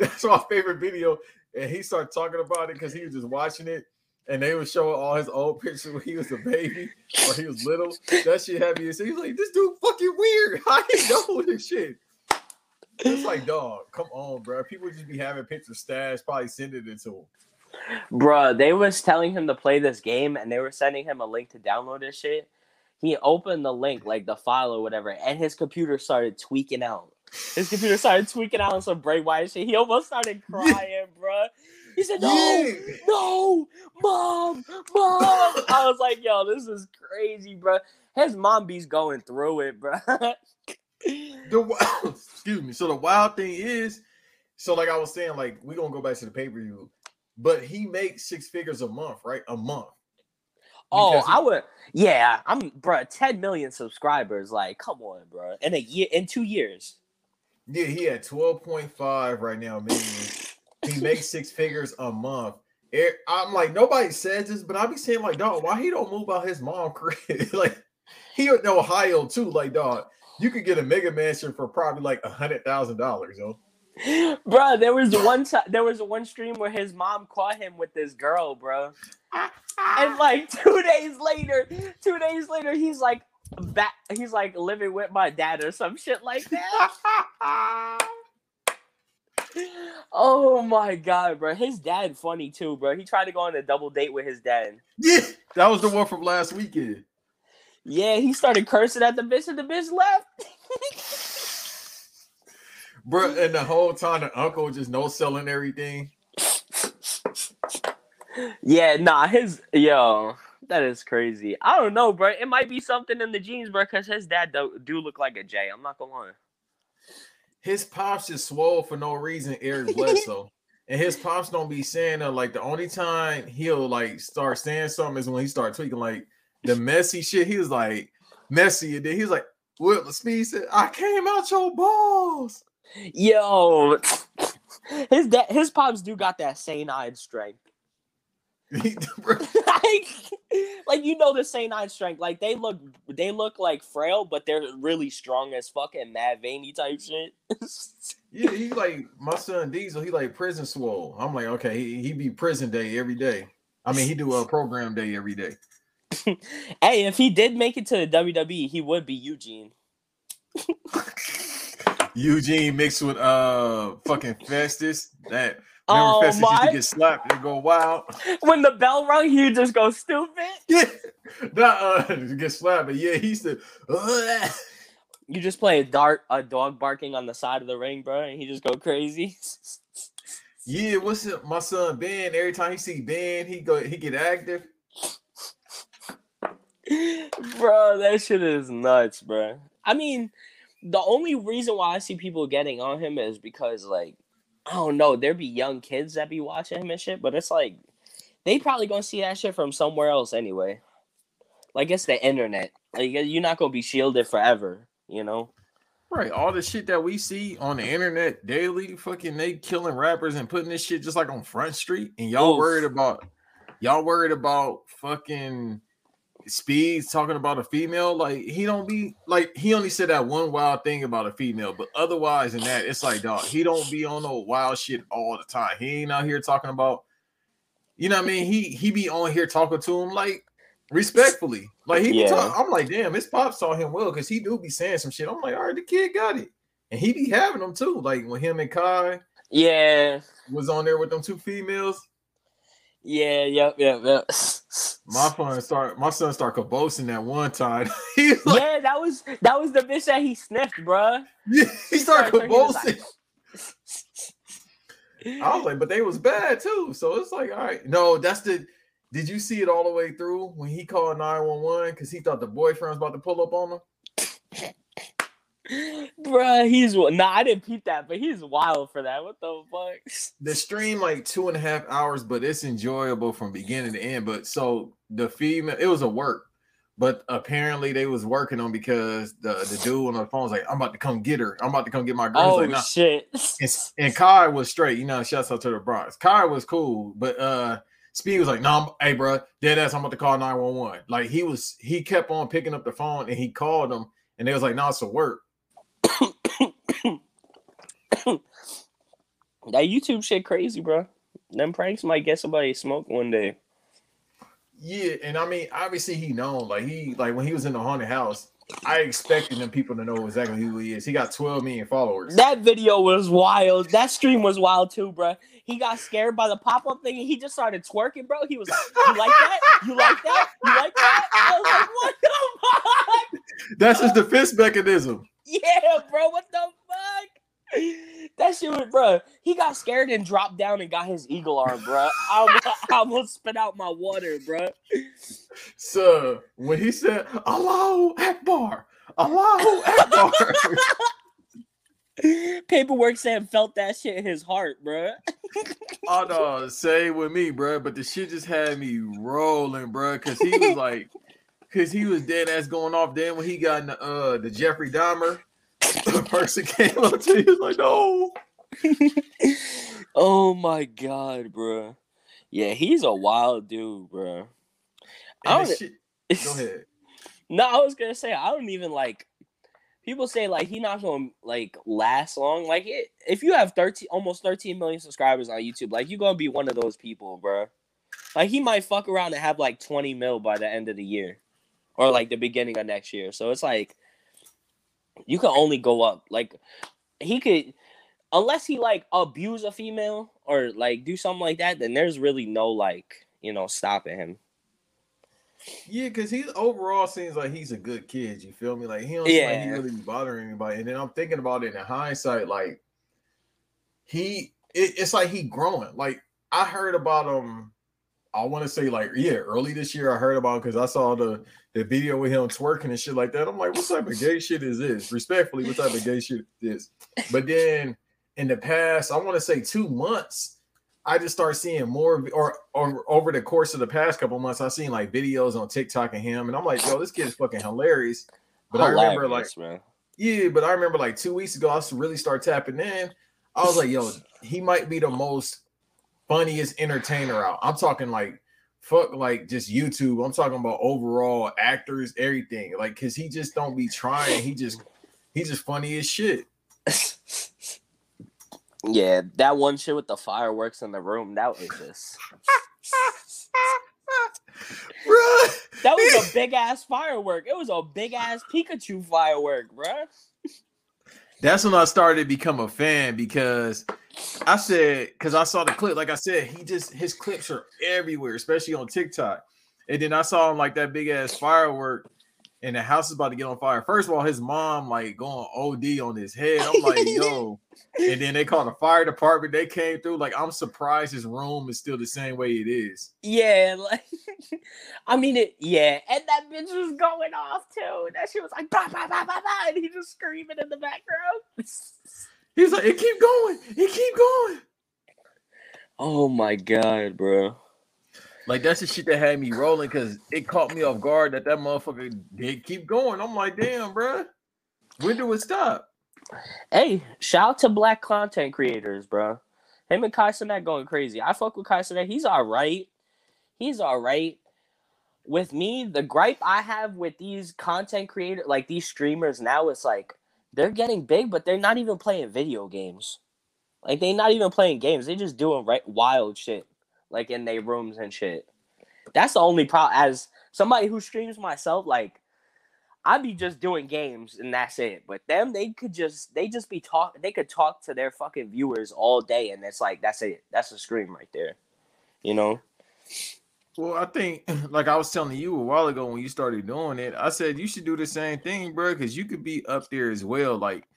[0.00, 1.18] that's my favorite video.
[1.58, 3.84] And he started talking about it because he was just watching it.
[4.28, 6.90] And they were showing all his old pictures when he was a baby
[7.28, 7.96] or he was little.
[8.10, 8.92] That shit had me.
[8.92, 10.60] So he's like, this dude fucking weird.
[10.66, 11.96] How he know this shit?
[12.98, 14.64] It's like, dog, come on, bro.
[14.64, 17.24] People just be having pictures stashed, probably sending it to him.
[18.10, 21.26] Bruh, they was telling him to play this game and they were sending him a
[21.26, 22.48] link to download this shit.
[23.00, 27.12] He opened the link, like the file or whatever, and his computer started tweaking out.
[27.54, 29.66] His computer started tweaking out on some Bray Wyatt shit.
[29.66, 31.48] He almost started crying, bruh.
[31.96, 32.94] He said, No, Yeah.
[33.08, 33.68] no,
[34.02, 34.84] mom, mom.
[34.94, 37.80] I was like, yo, this is crazy, bruh.
[38.14, 40.34] His mom be's going through it, bruh.
[41.04, 41.60] The
[42.04, 42.72] excuse me.
[42.72, 44.00] So the wild thing is,
[44.56, 46.90] so like I was saying, like we're gonna go back to the pay per view,
[47.38, 49.42] but he makes six figures a month, right?
[49.48, 49.86] A month.
[50.90, 52.40] Oh, Because I would, yeah.
[52.46, 53.06] I'm, bruh.
[53.08, 54.50] 10 million subscribers.
[54.50, 55.56] Like, come on, bruh.
[55.60, 56.96] In a year, in two years.
[57.68, 59.80] Yeah, he had twelve point five right now.
[59.80, 60.04] Million.
[60.86, 62.56] he makes six figures a month.
[63.28, 66.30] I'm like nobody says this, but I be saying like, dog, why he don't move
[66.30, 67.18] out his mom crib?
[67.52, 67.82] like
[68.34, 69.50] he in Ohio too.
[69.50, 70.06] Like, dog,
[70.40, 73.58] you could get a mega mansion for probably like a hundred thousand dollars, yo.
[74.46, 77.92] Bruh, there was one time there was one stream where his mom caught him with
[77.94, 78.92] this girl, bro.
[79.98, 81.68] And like two days later,
[82.02, 83.20] two days later, he's like
[83.60, 88.08] back he's like living with my dad or some shit like that.
[90.12, 91.54] Oh my god, bro.
[91.54, 92.96] His dad funny too, bro.
[92.96, 94.76] He tried to go on a double date with his dad.
[94.98, 95.20] Yeah,
[95.54, 97.04] that was the one from last weekend.
[97.84, 100.26] Yeah, he started cursing at the bitch and the bitch left.
[103.04, 106.10] Bro, and the whole time the uncle just no selling everything.
[108.62, 110.36] Yeah, nah, his yo,
[110.68, 111.56] that is crazy.
[111.60, 112.28] I don't know, bro.
[112.28, 115.36] It might be something in the genes, bro, because his dad do, do look like
[115.36, 115.68] a J.
[115.72, 116.30] I'm not gonna lie.
[117.60, 120.50] His pops just swole for no reason, Eric Bledsoe.
[120.88, 122.32] and his pops don't be saying that.
[122.32, 126.26] Like the only time he'll like start saying something is when he start tweaking like
[126.64, 127.46] the messy shit.
[127.46, 128.12] He was like
[128.50, 129.46] messy, and then he was like,
[129.78, 132.64] "What?" Speed said, "I came out your balls."
[132.94, 133.98] Yo,
[135.10, 137.65] his dad, his pops do got that sane-eyed strength.
[139.86, 140.06] Like,
[140.86, 142.20] like you know the sane-eyed strength.
[142.20, 146.72] Like they look, they look like frail, but they're really strong as fucking mad veiny
[146.72, 147.34] type shit.
[148.32, 150.02] yeah, he like my son Diesel.
[150.02, 151.14] He like prison swole.
[151.18, 153.48] I'm like, okay, he, he be prison day every day.
[153.84, 155.56] I mean, he do a program day every day.
[156.82, 159.70] hey, if he did make it to the WWE, he would be Eugene.
[162.14, 165.10] Eugene mixed with uh fucking Festus.
[165.30, 166.60] That remember Oh used my!
[166.62, 168.04] to get slapped and go wild.
[168.40, 170.44] When the bell rung, he just go stupid.
[170.68, 170.84] Yeah,
[171.54, 173.60] not uh get slapped, but yeah, he used to.
[175.28, 178.22] You just play a dart, a dog barking on the side of the ring, bro,
[178.22, 179.36] and he just go crazy.
[180.64, 182.34] Yeah, what's up, My son Ben.
[182.34, 184.66] Every time he see Ben, he go he get active.
[187.58, 189.60] bro, that shit is nuts, bro.
[189.84, 190.30] I mean,
[190.82, 194.14] the only reason why I see people getting on him is because like
[194.66, 197.50] I don't know, there be young kids that be watching him and shit, but it's
[197.50, 197.76] like
[198.44, 200.80] they probably gonna see that shit from somewhere else anyway.
[201.74, 202.72] Like it's the internet.
[202.94, 205.50] Like you're not gonna be shielded forever, you know.
[206.10, 210.36] Right, all the shit that we see on the internet daily, fucking they killing rappers
[210.36, 212.58] and putting this shit just like on Front Street, and y'all Oof.
[212.58, 213.26] worried about
[213.80, 215.80] y'all worried about fucking
[216.46, 218.16] speeds talking about a female.
[218.16, 221.72] Like he don't be like he only said that one wild thing about a female,
[221.72, 225.36] but otherwise than that, it's like dog, he don't be on no wild shit all
[225.36, 225.76] the time.
[225.78, 227.04] He ain't out here talking about,
[227.96, 228.46] you know what I mean?
[228.46, 230.44] He he be on here talking to him like
[230.90, 231.68] respectfully.
[231.86, 232.28] Like he be Yeah.
[232.28, 235.10] talk, I'm like, damn, his pop saw him well because he do be saying some
[235.10, 235.28] shit.
[235.28, 236.50] I'm like, all right, the kid got it.
[236.90, 238.00] And he be having them too.
[238.00, 242.00] Like when him and Kai Yeah, was on there with them two females,
[243.06, 244.24] yeah, yep, yep, yep.
[245.06, 247.88] my son start my son start cabosing that one time.
[248.18, 251.24] Like, yeah, that was that was the bitch that he sniffed, bruh.
[251.46, 253.00] yeah, he started He was like-
[255.42, 256.92] I was like, but they was bad too.
[256.92, 257.84] So it's like, all right.
[257.86, 258.66] No, that's the
[259.12, 262.40] did you see it all the way through when he called 911 because he thought
[262.40, 264.72] the boyfriend was about to pull up on him?
[265.70, 269.22] Bruh, he's nah, I didn't peep that, but he's wild for that.
[269.22, 270.34] What the fuck?
[270.40, 274.26] the stream like two and a half hours, but it's enjoyable from beginning to end.
[274.26, 276.46] But so the female, it was a work,
[276.98, 280.64] but apparently they was working on because the the dude on the phone was like,
[280.68, 281.56] "I'm about to come get her.
[281.60, 282.80] I'm about to come get my girl." Oh like, nah.
[282.80, 283.28] shit!
[283.60, 284.98] and, and Kai was straight.
[284.98, 286.16] You know, shouts out to the Bronx.
[286.16, 287.80] Kai was cool, but uh
[288.16, 289.92] Speed was like, "No, nah, hey, bro, dead ass.
[289.92, 293.28] I'm about to call 911." Like he was, he kept on picking up the phone
[293.28, 295.42] and he called them, and they was like, "No, it's a work."
[299.72, 301.06] That YouTube shit crazy, bro.
[301.50, 303.56] Them pranks might get somebody smoked one day.
[304.78, 307.80] Yeah, and I mean, obviously he known like he like when he was in the
[307.80, 308.48] haunted house.
[308.84, 311.04] I expected them people to know exactly who he is.
[311.04, 312.34] He got 12 million followers.
[312.34, 313.90] That video was wild.
[313.90, 315.36] That stream was wild too, bro.
[315.64, 318.38] He got scared by the pop up thing and he just started twerking, bro.
[318.48, 319.60] He was like, "You like that?
[319.86, 320.48] You like that?
[320.64, 325.28] You like that?" I was like, "What the fuck?" That's his defense mechanism.
[325.46, 326.28] Yeah, bro.
[326.30, 327.28] What the fuck?
[328.38, 329.20] That shit was, bro.
[329.42, 332.08] He got scared and dropped down and got his eagle arm, bro.
[332.32, 334.68] I almost, I almost spit out my water, bro.
[335.76, 338.86] So when he said Allahu Akbar,
[339.18, 340.32] Allahu Akbar,
[342.68, 345.10] Paperwork said felt that shit in his heart, bro.
[346.08, 347.80] oh no, say with me, bro.
[347.80, 351.10] But the shit just had me rolling, bro, because he was like,
[351.76, 353.14] because he was dead ass going off.
[353.14, 355.40] Then when he got in the uh the Jeffrey Dahmer,
[355.80, 358.32] the person came up to him, was like, no.
[360.14, 361.96] oh my god, bro.
[362.50, 364.48] Yeah, he's a wild dude, bro.
[365.44, 365.92] I don't- shit,
[366.44, 366.84] go ahead.
[367.50, 369.26] No, I was gonna say I don't even like.
[370.04, 372.66] People say like he not gonna like last long.
[372.66, 376.36] Like it, if you have thirteen, almost thirteen million subscribers on YouTube, like you gonna
[376.36, 377.66] be one of those people, bro.
[378.34, 381.04] Like he might fuck around and have like twenty mil by the end of the
[381.04, 381.38] year,
[381.96, 383.32] or like the beginning of next year.
[383.32, 383.96] So it's like
[385.24, 386.26] you can only go up.
[386.30, 386.54] Like
[387.20, 387.72] he could,
[388.32, 392.46] unless he like abuse a female or like do something like that, then there's really
[392.46, 394.38] no like you know stopping him.
[395.88, 398.42] Yeah, because he overall seems like he's a good kid.
[398.42, 398.86] You feel me?
[398.86, 400.80] Like he don't seem like he really bothering anybody.
[400.80, 402.80] And then I'm thinking about it in hindsight, like
[404.04, 405.96] he, it, it's like he growing.
[405.96, 407.72] Like I heard about him.
[408.36, 411.14] I want to say like yeah, early this year I heard about because I saw
[411.14, 411.42] the
[411.74, 413.48] the video with him twerking and shit like that.
[413.48, 415.10] I'm like, what type of gay shit is this?
[415.10, 416.90] Respectfully, what type of gay shit is this?
[417.32, 417.96] But then
[418.36, 420.58] in the past, I want to say two months,
[421.06, 424.60] I just start seeing more or, or over the course of the past couple months,
[424.60, 427.34] I seen like videos on TikTok of him, and I'm like, yo, this kid is
[427.34, 428.26] fucking hilarious.
[428.70, 429.80] But I remember like, man.
[430.18, 433.10] yeah, but I remember like two weeks ago, I really start tapping in.
[433.54, 434.10] I was like, yo,
[434.42, 435.60] he might be the most
[436.28, 437.58] funniest entertainer out.
[437.62, 438.40] I'm talking like
[438.80, 440.24] fuck like just YouTube.
[440.24, 442.74] I'm talking about overall actors, everything.
[442.78, 444.42] Like, cause he just don't be trying.
[444.42, 444.82] He just
[445.34, 446.46] he just funny as shit.
[448.88, 452.18] Yeah, that one shit with the fireworks in the room, that was just
[455.06, 455.82] Bruh.
[455.82, 457.46] that was a big ass firework.
[457.48, 460.06] It was a big ass Pikachu firework, bruh.
[461.40, 463.84] That's when I started to become a fan because
[464.46, 467.66] I said, because I saw the clip, like I said, he just his clips are
[467.86, 469.44] everywhere, especially on TikTok.
[469.88, 472.10] And then I saw him like that big ass firework,
[472.62, 473.82] and the house is about to get on fire.
[473.82, 476.60] First of all, his mom like going OD on his head.
[476.60, 477.60] I'm like, yo.
[477.98, 479.52] And then they called the fire department.
[479.52, 480.16] They came through.
[480.16, 483.12] Like, I'm surprised his room is still the same way it is.
[483.22, 484.04] Yeah, like
[485.06, 485.56] I mean it.
[485.60, 488.08] Yeah, and that bitch was going off too.
[488.14, 490.78] That she was like bah, bah, bah, bah, bah, and he just screaming in the
[490.78, 491.42] background.
[492.56, 493.58] He was like, it keep going.
[493.76, 494.60] It keep going.
[495.98, 497.56] oh my god, bro.
[498.48, 501.44] Like that's the shit that had me rolling because it caught me off guard that
[501.44, 503.20] that motherfucker did keep going.
[503.20, 504.24] I'm like, damn, bro.
[505.00, 505.88] When do it stop?
[506.70, 509.38] Hey, shout out to black content creators, bro.
[509.90, 511.20] Him and Kai Cenat going crazy.
[511.20, 512.06] I fuck with Kai Cenat.
[512.06, 512.88] He's all right.
[513.58, 514.38] He's all right.
[515.24, 519.84] With me, the gripe I have with these content creators, like these streamers now, is
[519.84, 520.14] like
[520.56, 523.20] they're getting big, but they're not even playing video games.
[523.84, 525.06] Like they're not even playing games.
[525.06, 526.66] They're just doing right wild shit,
[527.10, 528.46] like in their rooms and shit.
[529.14, 530.00] That's the only problem.
[530.02, 532.20] As somebody who streams myself, like
[533.04, 535.04] I'd be just doing games and that's it.
[535.06, 537.22] But them, they could just they just be talk.
[537.22, 540.42] They could talk to their fucking viewers all day, and it's like that's it.
[540.50, 541.54] That's a stream right there.
[542.22, 542.60] You know.
[543.76, 546.98] Well, I think, like I was telling you a while ago when you started doing
[546.98, 549.90] it, I said you should do the same thing, bro, because you could be up
[549.90, 550.56] there as well.
[550.56, 550.88] Like,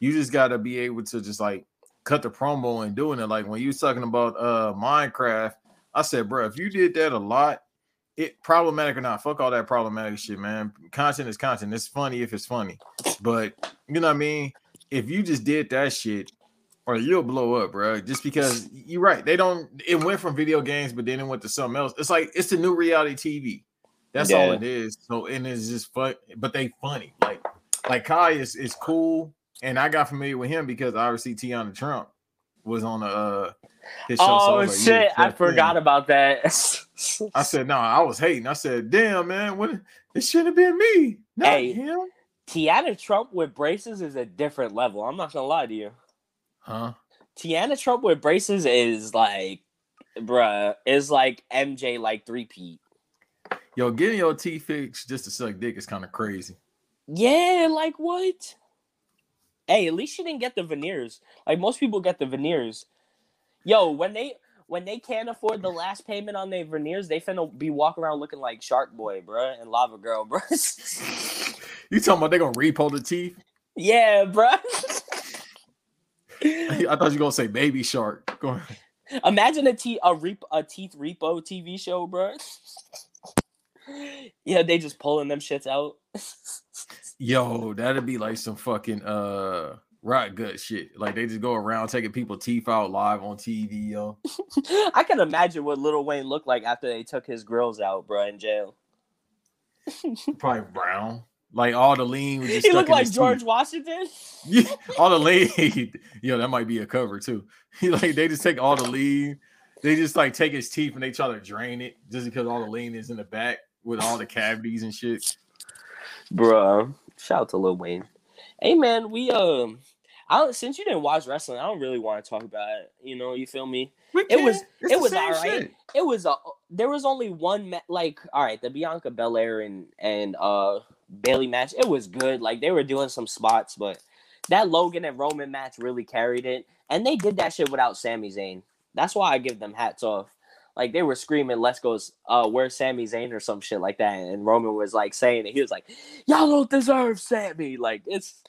[0.00, 1.66] you just got to be able to just like
[2.04, 3.26] cut the promo and doing it.
[3.26, 5.54] Like when you was talking about uh Minecraft,
[5.94, 7.62] I said, bro, if you did that a lot,
[8.16, 10.72] it problematic or not, fuck all that problematic shit, man.
[10.90, 11.72] Content is content.
[11.72, 12.78] It's funny if it's funny,
[13.20, 13.54] but
[13.88, 14.52] you know what I mean.
[14.90, 16.32] If you just did that shit,
[16.88, 18.00] or you'll blow up, bro.
[18.00, 19.68] Just because you're right, they don't.
[19.86, 21.92] It went from video games, but then it went to something else.
[21.98, 23.62] It's like it's the new reality TV.
[24.12, 24.96] That's all it is.
[25.02, 27.12] So and it's just fun, but they funny.
[27.20, 27.44] Like
[27.90, 32.08] like Kai is is cool, and I got familiar with him because obviously Teanna Trump
[32.64, 33.52] was on the uh
[34.08, 34.38] his show.
[34.40, 35.12] Oh yeah, shit!
[35.18, 36.46] I forgot about that.
[37.34, 38.46] I said no, I was hating.
[38.46, 39.78] I said, damn man, what
[40.14, 41.72] it should have been me, not Hey.
[41.72, 42.00] him.
[42.48, 45.04] Teanna Trump with braces is a different level.
[45.04, 45.90] I'm not gonna lie to you.
[46.68, 46.92] Huh?
[47.34, 49.60] Teanna Trump with braces is like,
[50.18, 52.78] bruh, is like MJ like three P.
[53.74, 56.56] Yo, getting your teeth fixed just to suck dick is kind of crazy.
[57.06, 58.54] Yeah, like what?
[59.66, 61.22] Hey, at least she didn't get the veneers.
[61.46, 62.84] Like most people get the veneers.
[63.64, 64.34] Yo, when they
[64.66, 68.20] when they can't afford the last payment on their veneers, they finna be walking around
[68.20, 71.54] looking like Shark Boy, bruh, and Lava Girl, bruh.
[71.90, 73.34] You talking about they gonna repo the teeth?
[73.74, 74.58] yeah, bruh.
[76.42, 78.38] I thought you were gonna say baby shark.
[78.40, 78.78] Go ahead.
[79.24, 80.14] Imagine a te- a
[80.52, 82.36] a teeth repo TV show, bruh.
[84.44, 85.96] yeah, they just pulling them shits out.
[87.18, 90.98] Yo, that'd be like some fucking uh rock gut shit.
[90.98, 94.18] Like they just go around taking people teeth out live on TV, yo.
[94.94, 98.26] I can imagine what Lil Wayne looked like after they took his grills out, bro,
[98.26, 98.76] in jail.
[100.38, 101.24] Probably brown.
[101.52, 103.46] Like all the lean was just He stuck looked like George teeth.
[103.46, 104.06] Washington.
[104.46, 104.62] Yeah,
[104.98, 105.92] all the lean.
[106.22, 107.44] Yo, that might be a cover too.
[107.80, 109.40] He like they just take all the lean.
[109.82, 112.64] They just like take his teeth and they try to drain it just because all
[112.64, 115.36] the lean is in the back with all the cavities and shit.
[116.32, 116.94] Bruh.
[117.18, 118.04] Shout out to Lil Wayne.
[118.62, 119.80] Hey man, we um
[120.30, 122.92] I since you didn't watch wrestling, I don't really want to talk about it.
[123.02, 123.92] You know, you feel me?
[124.14, 125.42] It was- It's it was alright.
[125.42, 125.72] shit.
[125.94, 126.34] It was a
[126.70, 130.80] there was only one ma- like all right, the Bianca Belair and and uh
[131.22, 131.74] Bayley match.
[131.76, 132.40] It was good.
[132.40, 133.98] Like they were doing some spots, but
[134.48, 136.66] that Logan and Roman match really carried it.
[136.90, 138.62] And they did that shit without Sami Zayn.
[138.94, 140.28] That's why I give them hats off.
[140.76, 144.14] Like they were screaming, "Let's go, uh, where's Sami Zayn?" or some shit like that.
[144.14, 145.52] And Roman was like saying it.
[145.52, 145.84] He was like,
[146.26, 148.42] "Y'all don't deserve Sami." Like it's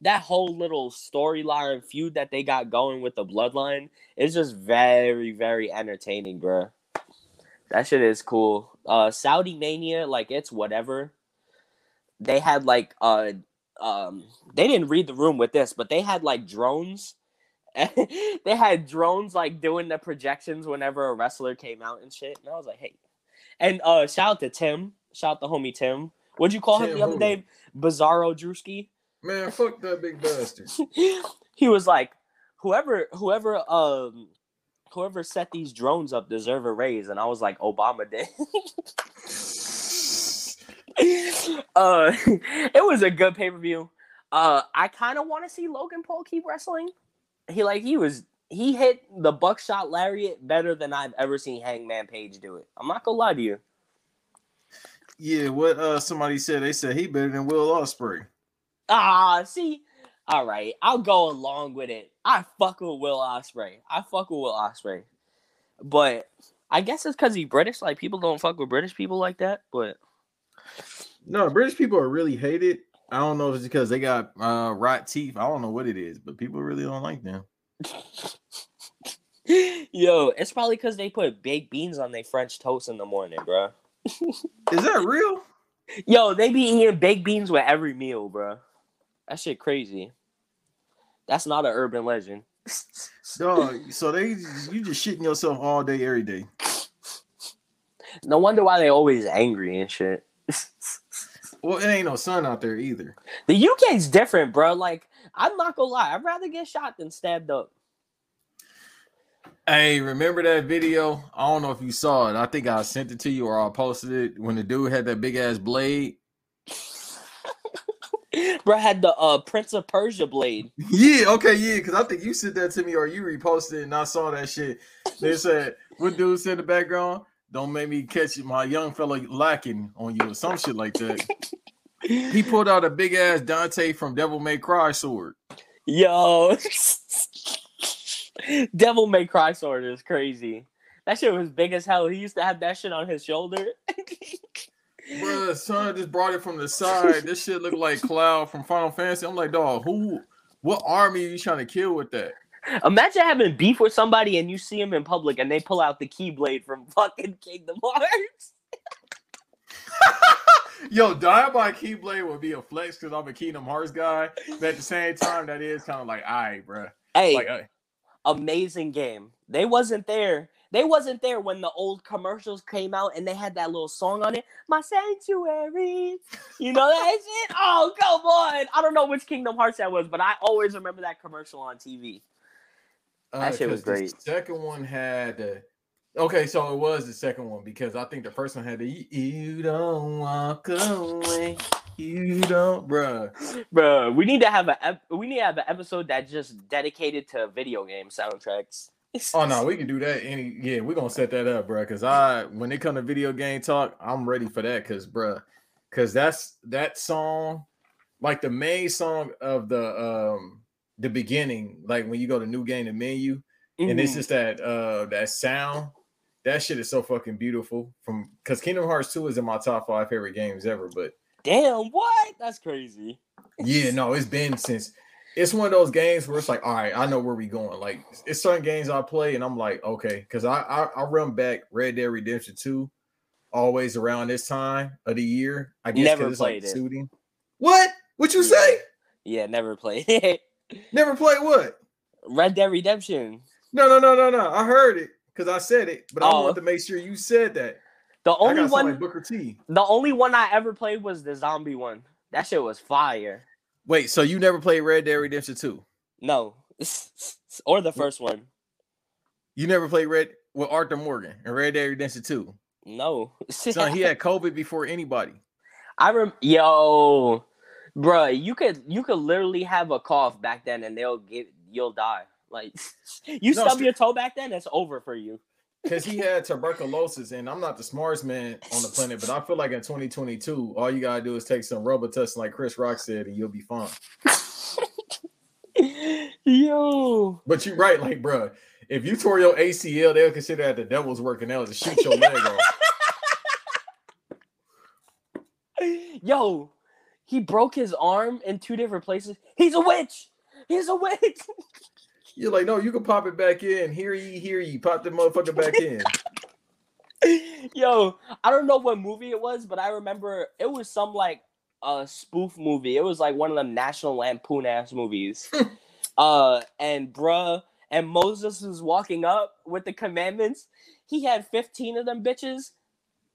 [0.00, 5.32] that whole little storyline feud that they got going with the Bloodline is just very,
[5.32, 6.70] very entertaining, bruh.
[7.70, 8.70] That shit is cool.
[8.86, 11.12] Uh, Saudi Mania, like it's whatever.
[12.24, 13.32] They had like uh
[13.80, 17.14] um they didn't read the room with this, but they had like drones.
[17.76, 22.38] they had drones like doing the projections whenever a wrestler came out and shit.
[22.40, 22.94] And I was like, hey.
[23.60, 24.92] And uh shout out to Tim.
[25.12, 26.12] Shout out to homie Tim.
[26.36, 27.44] What'd you call him Tim the other day?
[27.76, 28.88] Bizarro Drewski.
[29.22, 30.68] Man, fuck that big bastard.
[31.54, 32.12] he was like,
[32.56, 34.28] whoever whoever um
[34.92, 37.08] whoever set these drones up deserve a raise.
[37.08, 38.28] And I was like, Obama did.
[41.76, 43.90] uh it was a good pay-per-view.
[44.30, 46.90] Uh I kind of want to see Logan Paul keep wrestling.
[47.48, 52.06] He like he was he hit the buckshot lariat better than I've ever seen Hangman
[52.06, 52.68] Page do it.
[52.76, 53.58] I'm not gonna lie to you.
[55.18, 58.26] Yeah, what uh somebody said they said he better than Will Ospreay.
[58.88, 59.82] Ah, see,
[60.28, 62.10] all right, I'll go along with it.
[62.24, 63.76] I fuck with Will Ospreay.
[63.90, 65.04] I fuck with Will Ospreay,
[65.82, 66.28] but
[66.70, 67.82] I guess it's because he's British.
[67.82, 69.62] Like people don't fuck with British people like that.
[69.72, 69.96] But
[71.26, 72.78] No, British people are really hated.
[73.10, 75.36] I don't know if it's because they got uh rot teeth.
[75.36, 77.44] I don't know what it is, but people really don't like them.
[79.92, 83.38] Yo, it's probably because they put baked beans on their French toast in the morning,
[83.44, 83.68] bro.
[84.04, 85.42] Is that real?
[86.06, 88.58] Yo, they be eating baked beans with every meal, bro.
[89.28, 90.12] That shit crazy.
[91.28, 92.42] That's not an urban legend.
[93.38, 94.28] Dog, so they
[94.70, 96.46] you just shitting yourself all day, every day.
[98.22, 100.24] No wonder why they always angry and shit.
[101.64, 103.16] Well, it ain't no sun out there either.
[103.46, 104.74] The UK's different, bro.
[104.74, 107.72] Like, I'm not gonna lie, I'd rather get shot than stabbed up.
[109.66, 111.24] Hey, remember that video?
[111.34, 112.36] I don't know if you saw it.
[112.36, 115.06] I think I sent it to you or I posted it when the dude had
[115.06, 116.16] that big ass blade.
[118.64, 120.70] Bro had the uh Prince of Persia blade.
[120.76, 123.82] Yeah, okay, yeah, because I think you sent that to me or you reposted it
[123.84, 124.80] and I saw that shit.
[125.18, 127.22] They said, what dude said in the background?
[127.54, 131.24] Don't make me catch my young fella lacking on you or some shit like that.
[132.06, 135.36] He pulled out a big ass Dante from Devil May Cry sword.
[135.86, 136.54] Yo,
[138.76, 140.66] Devil May Cry sword is crazy.
[141.06, 142.06] That shit was big as hell.
[142.08, 143.64] He used to have that shit on his shoulder.
[145.18, 147.22] Bruh, son just brought it from the side.
[147.22, 149.26] This shit looked like Cloud from Final Fantasy.
[149.26, 150.20] I'm like, dog, who,
[150.60, 152.34] what army are you trying to kill with that?
[152.84, 155.98] Imagine having beef with somebody and you see them in public and they pull out
[155.98, 158.52] the keyblade from fucking Kingdom Hearts.
[160.90, 164.28] Yo, dying by Keyblade would be a flex because I'm a Kingdom Hearts guy.
[164.60, 166.86] But at the same time, that is kind of like, all right, bro.
[167.14, 167.60] Hey, Like, uh,
[168.24, 169.30] amazing game.
[169.48, 170.50] They wasn't there.
[170.72, 174.24] They wasn't there when the old commercials came out and they had that little song
[174.24, 174.44] on it.
[174.68, 176.16] My sanctuary.
[176.58, 177.56] You know that shit?
[177.56, 178.66] Oh, come on.
[178.74, 181.76] I don't know which Kingdom Hearts that was, but I always remember that commercial on
[181.76, 182.22] TV.
[183.40, 184.22] That shit was 'cause Uh, the great.
[184.22, 185.62] second one had the.
[186.16, 189.06] Okay, so it was the second one because I think the first one had the
[189.10, 191.56] "You don't walk away,
[191.96, 193.32] you don't, bruh."
[193.72, 196.68] Bro, we need to have a ep- we need to have an episode that just
[196.68, 198.90] dedicated to video game soundtracks.
[199.32, 200.24] Oh no, we can do that.
[200.24, 201.88] Any yeah, we're gonna set that up, bruh.
[201.88, 204.84] Cause I when it come to video game talk, I'm ready for that.
[204.84, 205.42] Cause bruh,
[205.92, 207.64] cause that's that song,
[208.20, 210.60] like the main song of the um
[210.98, 213.42] the beginning, like when you go to new game the menu,
[213.78, 214.14] and it's Mhm.
[214.16, 215.88] just that uh that sound.
[216.44, 217.92] That shit is so fucking beautiful.
[218.02, 220.88] From because Kingdom Hearts 2 is in my top five favorite games ever.
[220.94, 222.34] But Damn, what?
[222.38, 223.18] That's crazy.
[223.58, 224.92] yeah, no, it's been since
[225.36, 227.80] it's one of those games where it's like, all right, I know where we going.
[227.80, 231.34] Like it's certain games I play, and I'm like, okay, because I, I I run
[231.34, 232.90] back Red Dead Redemption 2
[233.52, 235.74] always around this time of the year.
[235.84, 236.72] I guess Never it's like played it.
[236.74, 237.08] shooting.
[237.58, 237.90] What?
[238.16, 238.48] What you Yeah.
[238.48, 238.78] say?
[239.24, 240.40] Yeah, never played it.
[240.92, 241.78] Never played what?
[242.28, 243.40] Red Dead Redemption.
[243.72, 244.50] No, no, no, no, no.
[244.50, 246.42] I heard it because I said it, but I Oh.
[246.42, 247.80] wanted to make sure you said that.
[248.24, 249.58] The I only one like Booker T.
[249.68, 252.02] the only one I ever played was the zombie one.
[252.32, 253.44] That shit was fire.
[253.86, 255.84] Wait, so you never played Red Dead Redemption 2?
[256.22, 256.54] No.
[257.66, 258.46] or the first one.
[259.56, 262.54] You never played Red with Arthur Morgan and Red Dead Redemption 2.
[262.86, 263.32] No.
[263.50, 265.32] Son, he had COVID before anybody.
[265.98, 267.44] I rem yo,
[267.96, 271.92] bruh, you could you could literally have a cough back then and they'll get you'll
[271.92, 272.22] die.
[272.50, 272.74] Like
[273.26, 275.38] you No, stub st- your toe back then, it's over for you.
[275.82, 279.38] Because he had tuberculosis, and I'm not the smartest man on the planet, but I
[279.40, 282.98] feel like in 2022, all you gotta do is take some Robitussin, like Chris Rock
[282.98, 283.90] said, and you'll be fine.
[286.44, 287.42] Yo.
[287.46, 288.52] But you're right, like, bruh,
[288.88, 292.16] if you tore your ACL, they'll consider that the devil's working out to shoot your
[292.16, 292.60] leg off.
[296.22, 296.70] Yo,
[297.24, 299.36] he broke his arm in two different places.
[299.56, 300.28] He's a witch.
[300.68, 301.40] He's a witch.
[302.36, 303.92] You're like, no, you can pop it back in.
[303.92, 304.78] Hear ye, hear ye.
[304.78, 306.02] Pop the motherfucker back in.
[307.74, 311.42] Yo, I don't know what movie it was, but I remember it was some like
[311.82, 312.96] a spoof movie.
[312.96, 315.48] It was like one of them National Lampoon ass movies.
[316.18, 320.66] uh, and bruh, and Moses was walking up with the commandments.
[321.06, 322.72] He had 15 of them bitches.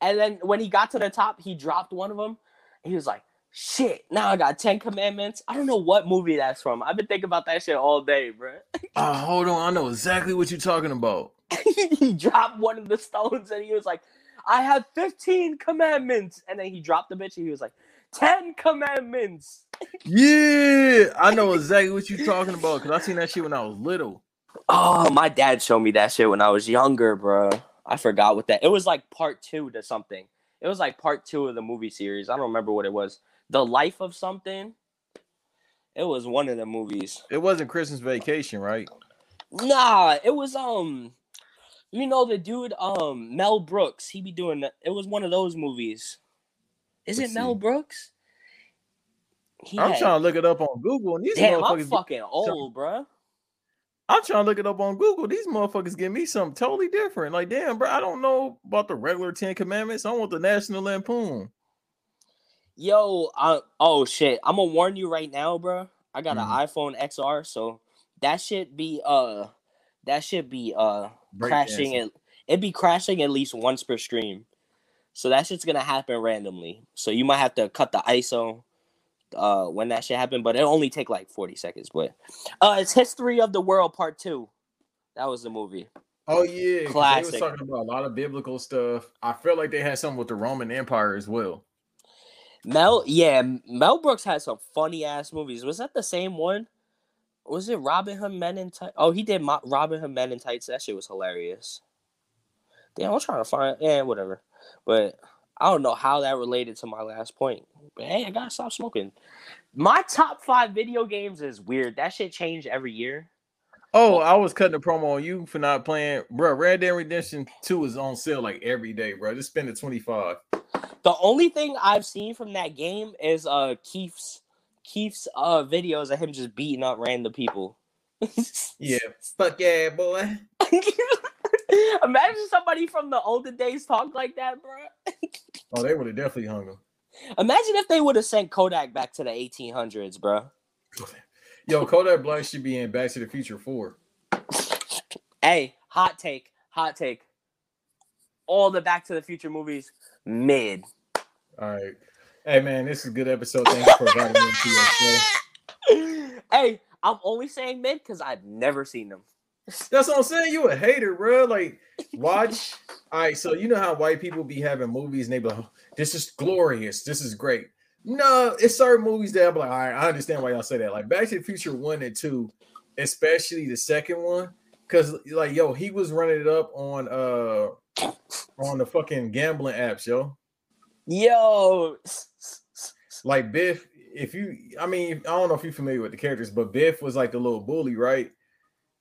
[0.02, 2.38] And then when he got to the top, he dropped one of them.
[2.84, 3.24] He was like,
[3.60, 5.44] shit, now I got 10 commandments.
[5.46, 6.82] I don't know what movie that's from.
[6.82, 8.60] I've been thinking about that shit all day, bruh.
[8.96, 9.62] Oh, hold on.
[9.62, 11.34] I know exactly what you're talking about.
[11.92, 14.02] he dropped one of the stones and he was like,
[14.48, 16.42] I have 15 commandments.
[16.48, 17.74] And then he dropped the bitch and he was like,
[18.14, 19.66] 10 commandments.
[20.06, 23.62] Yeah, I know exactly what you're talking about because I seen that shit when I
[23.62, 24.24] was little.
[24.70, 27.50] Oh, my dad showed me that shit when I was younger, bro.
[27.86, 28.64] I forgot what that.
[28.64, 30.28] It was like part two to something.
[30.62, 32.30] It was like part two of the movie series.
[32.30, 33.20] I don't remember what it was.
[33.50, 34.74] The Life of something.
[35.96, 37.22] It was one of the movies.
[37.32, 38.88] It wasn't Christmas vacation, right?
[39.52, 41.14] Nah, it was um,
[41.92, 44.08] you know the dude um Mel Brooks.
[44.08, 44.74] He be doing that.
[44.82, 46.20] It was one of those movies.
[47.06, 47.60] Is Let's it Mel see.
[47.60, 48.12] Brooks?
[49.66, 51.90] He I'm had- trying to look it up on Google, and these Damn, I'm motherfuckers.
[51.90, 53.06] fucking old, bruh.
[54.08, 55.28] I'm trying to look it up on Google.
[55.28, 57.34] These motherfuckers give me something totally different.
[57.34, 60.06] Like, damn, bro, I don't know about the regular Ten Commandments.
[60.06, 61.52] I want the National Lampoon.
[62.80, 64.40] Yo, uh, oh shit!
[64.42, 65.90] I'm gonna warn you right now, bro.
[66.14, 66.44] I got Mhm.
[66.44, 67.82] an iPhone XR, so
[68.22, 69.48] that should be uh,
[70.06, 71.10] that should be uh
[71.42, 72.06] crashing Breakdancing.
[72.08, 72.12] it.
[72.48, 74.46] It'd be crashing at least once per stream,
[75.14, 76.86] so that shit's gonna happen randomly.
[76.96, 78.64] So you might have to cut the ISO
[79.36, 81.90] uh when that shit happened, but it'll only take like 40 seconds.
[81.94, 82.16] But
[82.62, 84.50] uh, it's History of the World Part Two.
[85.18, 85.90] That was the movie.
[86.30, 87.26] Oh yeah, 'cause They Classic.
[87.26, 89.12] was talking about a lot of biblical stuff.
[89.22, 91.66] I feel like they had something with the Roman Empire as well.
[92.66, 95.64] Mel, yeah, Mel Brooks had some funny ass movies.
[95.64, 96.68] Was that the same one?
[97.46, 98.94] Was it Robin Hood Men in Tights?
[98.96, 100.68] Oh, he did Mo- Robin Hood Men in Tights.
[100.68, 101.82] That shit was hilarious.
[102.96, 103.78] Damn, I'm trying to find.
[103.80, 104.42] Yeah, whatever.
[104.86, 105.20] But
[105.58, 107.66] I don't know how that related to my last point.
[107.96, 109.12] But hey, I gotta stop smoking.
[109.74, 111.96] My top five video games is weird.
[111.96, 113.30] That shit change every year.
[113.94, 116.54] Oh, I was cutting a promo on you for not playing, bro.
[116.54, 119.34] Red Dead Redemption Two is on sale like every day, bro.
[119.34, 120.38] Just spend the twenty five.
[121.04, 124.42] The only thing I've seen from that game is uh Keith's
[124.84, 127.78] Keith's uh videos of him just beating up random people.
[128.80, 128.98] Yeah,
[129.38, 130.38] fuck yeah, boy.
[132.04, 134.72] Imagine somebody from the olden days talk like that, bro.
[135.72, 136.78] Oh, they would have definitely hung him.
[137.38, 140.50] Imagine if they would have sent Kodak back to the 1800s, bro.
[141.68, 143.98] Yo, Kodak Black should be in Back to the Future Four.
[145.44, 147.22] Hey, hot take, hot take.
[148.48, 149.92] All the Back to the Future movies,
[150.26, 150.84] mid.
[151.58, 151.94] All right.
[152.46, 153.68] Hey man, this is a good episode.
[153.68, 156.42] Thank you for inviting me to your show.
[156.52, 159.22] hey, I'm only saying mid because I've never seen them.
[159.92, 160.54] That's what I'm saying.
[160.54, 161.46] You a hater, bro.
[161.46, 161.80] Like,
[162.14, 162.74] watch.
[163.12, 165.60] All right, so you know how white people be having movies and they be like,
[165.60, 167.04] "Oh, "This is glorious.
[167.04, 167.68] This is great."
[168.06, 170.92] No, it's certain movies that I'm like, "All right, I understand why y'all say that."
[170.92, 172.52] Like Back to the Future one and two,
[172.98, 174.50] especially the second one,
[174.88, 177.76] because like, yo, he was running it up on uh
[178.60, 180.38] on the fucking gambling apps, yo.
[181.08, 181.98] Yo,
[183.24, 186.52] like Biff, if you, I mean, I don't know if you're familiar with the characters,
[186.52, 188.32] but Biff was like the little bully, right?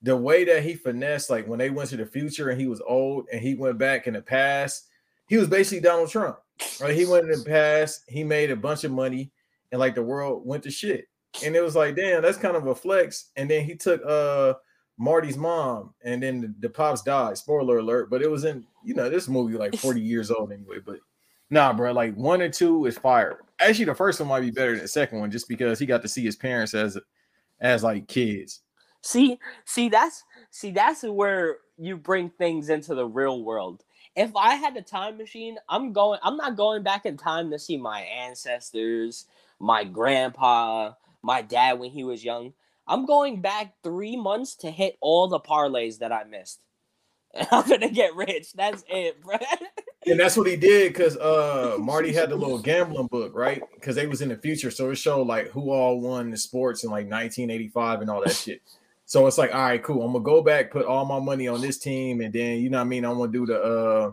[0.01, 2.81] The way that he finessed, like when they went to the future and he was
[2.87, 4.87] old and he went back in the past,
[5.27, 6.37] he was basically Donald Trump,
[6.81, 6.95] right?
[6.95, 9.31] He went in the past, he made a bunch of money,
[9.71, 11.07] and like the world went to shit.
[11.45, 13.29] And it was like, damn, that's kind of a flex.
[13.35, 14.55] And then he took uh
[14.99, 17.37] Marty's mom, and then the, the pops died.
[17.37, 20.77] Spoiler alert, but it was in, you know, this movie like 40 years old anyway,
[20.85, 20.99] but
[21.49, 21.91] Nah, bro.
[21.91, 23.39] Like one or two is fire.
[23.59, 26.01] Actually, the first one might be better than the second one, just because he got
[26.03, 26.97] to see his parents as,
[27.59, 28.61] as like kids.
[29.01, 33.83] see, see, that's see, that's where you bring things into the real world.
[34.15, 36.19] If I had a time machine, I'm going.
[36.23, 39.25] I'm not going back in time to see my ancestors,
[39.59, 42.53] my grandpa, my dad when he was young.
[42.89, 46.59] I'm going back three months to hit all the parlays that I missed.
[47.35, 48.53] And I'm gonna get rich.
[48.53, 49.37] That's it, bro.
[50.07, 53.61] And that's what he did because uh Marty had the little gambling book, right?
[53.75, 56.83] Because they was in the future, so it showed like who all won the sports
[56.83, 58.63] in like 1985 and all that shit.
[59.05, 60.01] So it's like, all right, cool.
[60.01, 62.79] I'm gonna go back, put all my money on this team, and then you know
[62.79, 63.05] what I mean.
[63.05, 64.11] I'm gonna do the uh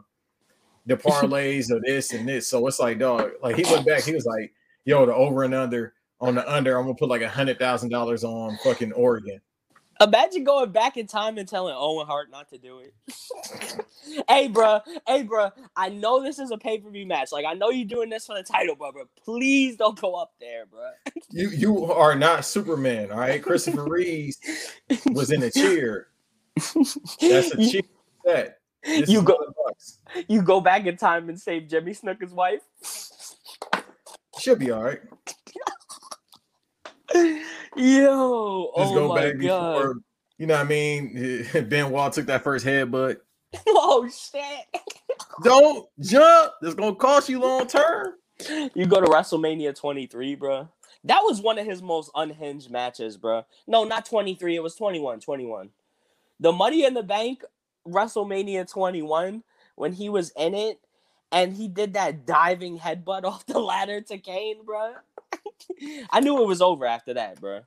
[0.84, 2.48] the parlays of this and this.
[2.48, 4.52] So it's like, dog, like he went back, he was like,
[4.84, 7.90] yo, the over and under on the under, I'm gonna put like a hundred thousand
[7.90, 9.40] dollars on fucking Oregon.
[10.00, 12.94] Imagine going back in time and telling Owen Hart not to do it.
[14.28, 14.80] hey, bro.
[15.06, 15.50] Hey, bro.
[15.74, 17.32] I know this is a pay per view match.
[17.32, 18.92] Like, I know you're doing this for the title, bro.
[18.92, 20.90] But please don't go up there, bro.
[21.30, 23.42] You you are not Superman, all right?
[23.42, 24.36] Christopher Reeves
[25.06, 26.08] was in a chair.
[26.56, 27.88] That's a cheap
[28.26, 28.58] set.
[28.82, 29.38] This you go.
[30.28, 32.60] You go back in time and save Jimmy Snuka's wife.
[34.38, 35.00] Should be all right.
[37.76, 39.76] Yo, Just oh go my back god.
[39.76, 40.00] before
[40.38, 41.46] you know what I mean.
[41.68, 43.18] Benoit took that first headbutt.
[43.66, 44.82] oh shit.
[45.42, 46.52] Don't jump.
[46.62, 48.14] It's gonna cost you long term.
[48.74, 50.68] You go to WrestleMania 23, bro.
[51.04, 53.44] That was one of his most unhinged matches, bro.
[53.66, 54.56] No, not 23.
[54.56, 55.20] It was 21.
[55.20, 55.70] 21.
[56.40, 57.44] The Money in the Bank
[57.86, 59.42] WrestleMania 21
[59.76, 60.80] when he was in it
[61.32, 64.94] and he did that diving headbutt off the ladder to Kane, bro.
[66.10, 67.60] I knew it was over after that, bro.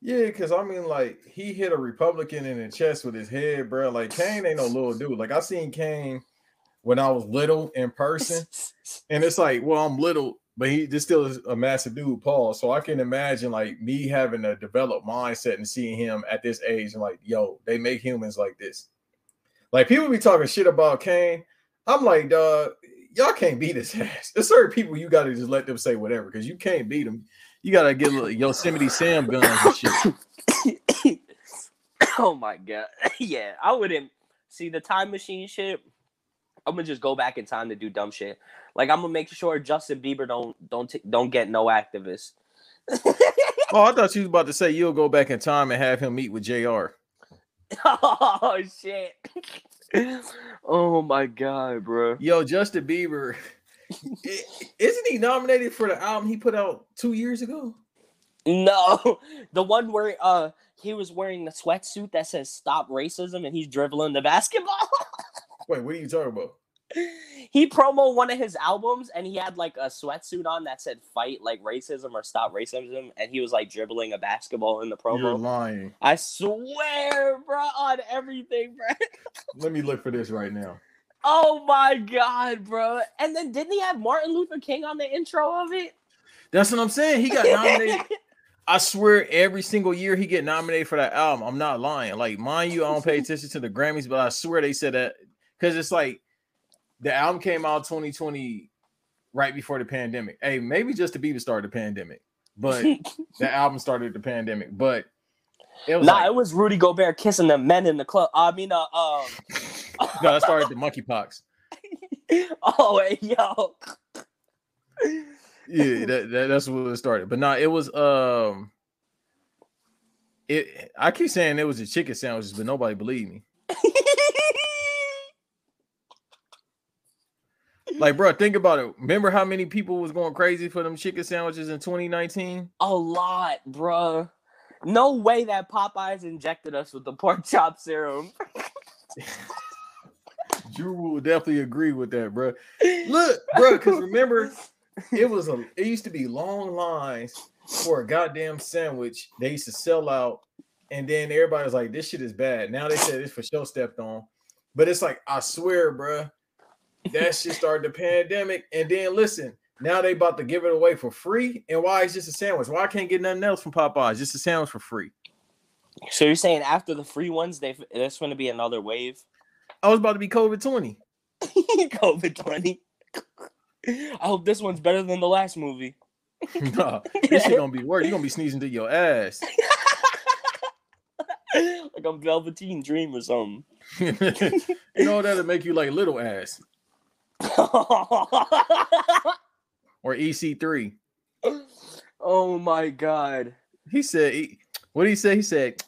[0.00, 3.68] Yeah, because I mean, like he hit a Republican in the chest with his head,
[3.68, 3.90] bro.
[3.90, 5.18] Like Kane ain't no little dude.
[5.18, 6.22] Like I seen Kane
[6.82, 8.46] when I was little in person,
[9.10, 12.54] and it's like, well, I'm little, but he this still is a massive dude, Paul.
[12.54, 16.62] So I can imagine like me having a developed mindset and seeing him at this
[16.66, 18.86] age, and like, yo, they make humans like this.
[19.72, 21.44] Like people be talking shit about Kane.
[21.88, 22.72] I'm like, dog,
[23.18, 24.30] y'all can't beat his ass.
[24.34, 27.24] There's certain people you gotta just let them say whatever because you can't beat them.
[27.62, 30.14] You gotta get a little Yosemite Sam guns and
[31.04, 31.20] shit.
[32.18, 32.86] oh my god.
[33.18, 34.10] yeah, I wouldn't
[34.48, 35.80] see the time machine shit.
[36.66, 38.38] I'm gonna just go back in time to do dumb shit.
[38.74, 42.32] Like I'm gonna make sure Justin Bieber don't don't t- don't get no activists.
[43.70, 46.00] Oh, I thought you was about to say you'll go back in time and have
[46.00, 46.86] him meet with Jr.
[47.84, 49.14] oh shit.
[50.64, 52.16] oh my god, bro.
[52.20, 53.36] Yo, Justin Bieber,
[54.78, 57.74] isn't he nominated for the album he put out two years ago?
[58.46, 59.20] No,
[59.52, 63.68] the one where uh he was wearing the sweatsuit that says "Stop Racism" and he's
[63.68, 64.88] dribbling the basketball.
[65.68, 66.54] Wait, what are you talking about?
[67.50, 71.00] He promo one of his albums and he had like a sweatsuit on that said
[71.14, 74.96] "Fight like racism" or "Stop racism," and he was like dribbling a basketball in the
[75.04, 75.40] You're promo.
[75.40, 75.94] lying.
[76.00, 78.96] I swear, bro, on everything, bro.
[79.56, 80.80] Let me look for this right now.
[81.24, 83.00] Oh my god, bro!
[83.18, 85.96] And then didn't he have Martin Luther King on the intro of it?
[86.52, 87.22] That's what I'm saying.
[87.22, 88.06] He got nominated.
[88.68, 91.44] I swear, every single year he get nominated for that album.
[91.44, 92.16] I'm not lying.
[92.16, 94.94] Like, mind you, I don't pay attention to the Grammys, but I swear they said
[94.94, 95.16] that
[95.58, 96.20] because it's like
[97.00, 98.70] the album came out 2020
[99.32, 100.38] right before the pandemic.
[100.42, 102.22] Hey, maybe just to Bieber started the pandemic,
[102.56, 102.84] but
[103.38, 104.76] the album started the pandemic.
[104.76, 105.06] But
[105.86, 108.30] it was nah, like, it was Rudy Gobert kissing the men in the club.
[108.34, 109.26] I mean, uh, um,
[110.22, 111.42] no, that started the monkeypox.
[112.62, 113.76] oh, hey, yo.
[115.68, 117.28] Yeah, that, that that's what it started.
[117.28, 118.72] But no, it was um,
[120.48, 120.90] it.
[120.98, 123.42] I keep saying it was the chicken sandwiches, but nobody believed me.
[127.98, 128.94] Like, bro, think about it.
[128.98, 132.70] Remember how many people was going crazy for them chicken sandwiches in 2019?
[132.80, 134.30] a lot, bruh.
[134.84, 138.32] No way that Popeyes injected us with the pork chop serum.
[140.74, 142.52] Drew will definitely agree with that, bro.
[143.08, 144.52] Look, bro, because remember,
[145.12, 147.32] it was a it used to be long lines
[147.66, 149.28] for a goddamn sandwich.
[149.40, 150.40] They used to sell out,
[150.90, 153.64] and then everybody was like, "This shit is bad." Now they said it's for show
[153.64, 154.22] stepped on,
[154.76, 156.30] but it's like I swear, bro,
[157.12, 159.56] that shit started the pandemic, and then listen.
[159.80, 162.68] Now they about to give it away for free, and why it's just a sandwich?
[162.68, 164.18] Why I can't get nothing else from Popeyes?
[164.18, 165.12] Just a sandwich for free.
[166.10, 169.20] So you're saying after the free ones, they there's going to be another wave?
[169.82, 170.98] I was about to be COVID twenty.
[171.42, 172.82] COVID twenty.
[173.86, 175.96] I hope this one's better than the last movie.
[176.60, 178.04] nah, this shit gonna be worse.
[178.04, 179.40] You gonna be sneezing to your ass.
[181.54, 183.64] like I'm Velveteen Dream or something.
[184.00, 186.60] you know that'll make you like little ass
[190.02, 190.94] or EC3.
[192.20, 193.54] oh my god.
[193.90, 194.48] He said,
[194.92, 195.36] what did he say?
[195.36, 195.82] He said,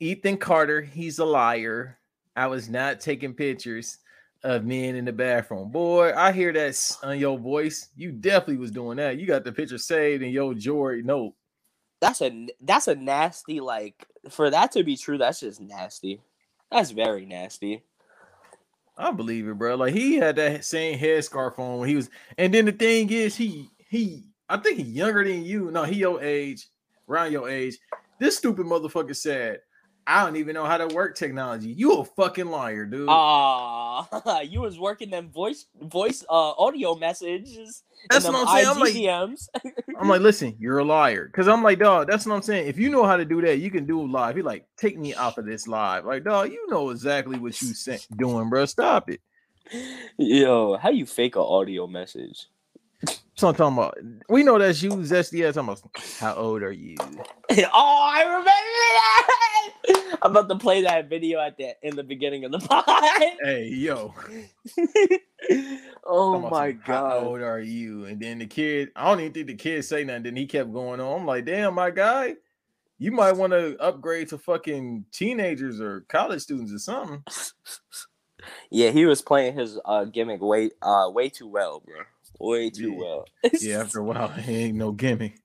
[0.00, 1.98] Ethan Carter, he's a liar.
[2.34, 3.98] I was not taking pictures
[4.44, 5.70] of men in the bathroom.
[5.70, 7.88] Boy, I hear that on your voice.
[7.96, 9.18] You definitely was doing that.
[9.18, 11.34] You got the picture saved in your Jory note.
[12.00, 15.18] That's a that's a nasty like for that to be true.
[15.18, 16.20] That's just nasty.
[16.70, 17.84] That's very nasty.
[18.96, 19.76] I believe it, bro.
[19.76, 23.34] Like he had that same headscarf on when he was, and then the thing is,
[23.34, 25.70] he he, I think he younger than you.
[25.70, 26.68] No, he your age,
[27.08, 27.78] around your age.
[28.18, 29.60] This stupid motherfucker said,
[30.06, 33.08] "I don't even know how to work technology." You a fucking liar, dude.
[33.10, 37.82] Ah, you was working them voice voice uh audio messages.
[38.10, 38.66] That's what I'm saying.
[38.68, 41.30] I'm like, I'm like, listen, you're a liar.
[41.32, 42.66] Cause I'm like, dog, that's what I'm saying.
[42.66, 44.36] If you know how to do that, you can do live.
[44.36, 46.04] He like, take me off of this live.
[46.04, 48.66] Like, dog, you know exactly what you sent doing, bro.
[48.66, 49.20] Stop it.
[50.18, 52.48] Yo, how you fake an audio message?
[53.42, 53.98] So I'm talking about.
[54.28, 55.44] We know that's you, Zesty.
[55.44, 56.04] I'm talking about.
[56.20, 56.94] how old are you?
[57.00, 58.44] oh, I remember
[58.94, 60.18] that.
[60.22, 62.84] I'm about to play that video at the in the beginning of the pod.
[63.42, 64.14] Hey, yo.
[66.06, 68.04] oh my some, How old are you?
[68.04, 70.22] And then the kid, I don't even think the kid say nothing.
[70.22, 71.22] Then he kept going on.
[71.22, 72.36] I'm like, damn, my guy,
[73.00, 77.24] you might want to upgrade to fucking teenagers or college students or something.
[78.70, 81.96] Yeah, he was playing his uh gimmick way uh way too well, bro.
[82.40, 82.98] Way too Yeah.
[82.98, 83.24] well.
[83.60, 85.38] Yeah, after a while, it ain't no gimmick.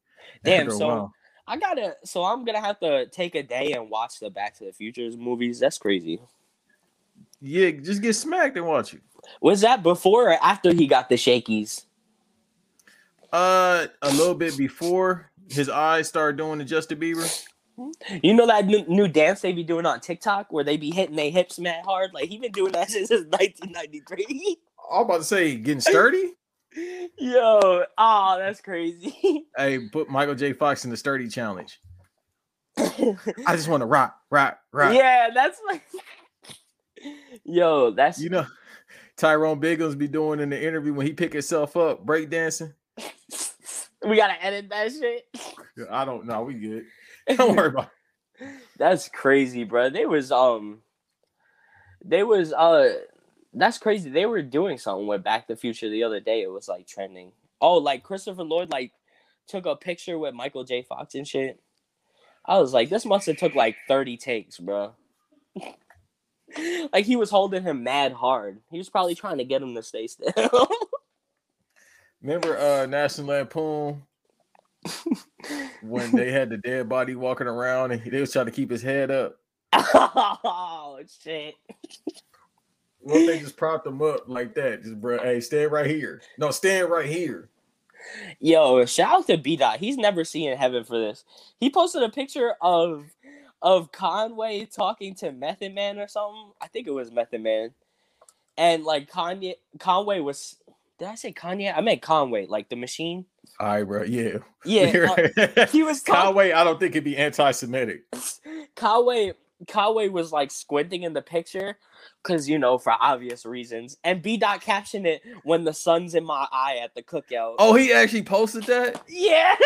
[0.43, 1.11] Damn, After so.
[1.47, 4.65] I gotta so I'm gonna have to take a day and watch the Back to
[4.65, 5.59] the Futures movies.
[5.59, 6.19] That's crazy.
[7.41, 9.01] yeah, just get smacked and watch it.
[9.41, 11.85] Was that before or after he got the shakies?
[13.31, 17.45] Uh, a little bit before his eyes started doing the Justin Bieber.
[18.23, 21.15] You know that new, new dance they be doing on TikTok where they be hitting
[21.15, 22.11] their hips mad hard?
[22.13, 24.57] Like he been doing that since 1993.
[24.91, 26.33] I'm about to say getting sturdy.
[27.17, 29.47] Yo, oh, that's crazy.
[29.57, 30.53] hey, put Michael J.
[30.53, 31.79] Fox in the sturdy challenge.
[32.77, 34.93] I just want to rock, rock, rock.
[34.93, 35.81] Yeah, that's like
[37.43, 38.45] Yo, that's You know,
[39.15, 42.73] Tyrone Biggums be doing in the interview when he pick himself up breakdancing?
[44.05, 45.27] We gotta edit that shit.
[45.89, 46.43] I don't know.
[46.43, 46.85] We good.
[47.35, 47.89] Don't worry about.
[48.39, 48.49] It.
[48.77, 49.89] That's crazy, bro.
[49.89, 50.81] They was um,
[52.05, 52.93] they was uh,
[53.59, 54.09] that's crazy.
[54.09, 56.41] They were doing something with Back to the Future the other day.
[56.41, 57.31] It was like trending.
[57.59, 58.91] Oh, like Christopher Lloyd like
[59.47, 60.83] took a picture with Michael J.
[60.83, 61.59] Fox and shit.
[62.45, 64.93] I was like, this must have took like thirty takes, bro.
[66.93, 68.59] like he was holding him mad hard.
[68.71, 70.31] He was probably trying to get him to stay still.
[72.21, 74.03] Remember uh National Lampoon
[75.81, 78.81] when they had the dead body walking around and they was trying to keep his
[78.81, 79.37] head up?
[79.73, 81.55] oh shit.
[83.07, 84.83] What if they just propped him up like that?
[84.83, 86.21] Just bro, hey, stand right here.
[86.37, 87.49] No, stand right here.
[88.39, 89.79] Yo, shout out to B Dot.
[89.79, 91.23] He's never seen heaven for this.
[91.59, 93.05] He posted a picture of
[93.61, 96.51] of Conway talking to Method Man or something.
[96.61, 97.71] I think it was Method Man.
[98.57, 100.57] And like Kanye Conway was
[100.99, 101.73] did I say Kanye?
[101.75, 103.25] I meant Conway, like the machine.
[103.59, 104.03] All right, bro.
[104.03, 104.39] Yeah.
[104.65, 105.07] Yeah.
[105.57, 106.51] uh, he was talk- Conway.
[106.51, 108.03] I don't think it'd be anti-Semitic.
[108.75, 109.33] Conway
[109.67, 111.77] Conway was like squinting in the picture
[112.23, 113.97] because you know for obvious reasons.
[114.03, 117.55] And B dot captioned it when the sun's in my eye at the cookout.
[117.59, 119.01] Oh, he actually posted that.
[119.07, 119.55] yeah.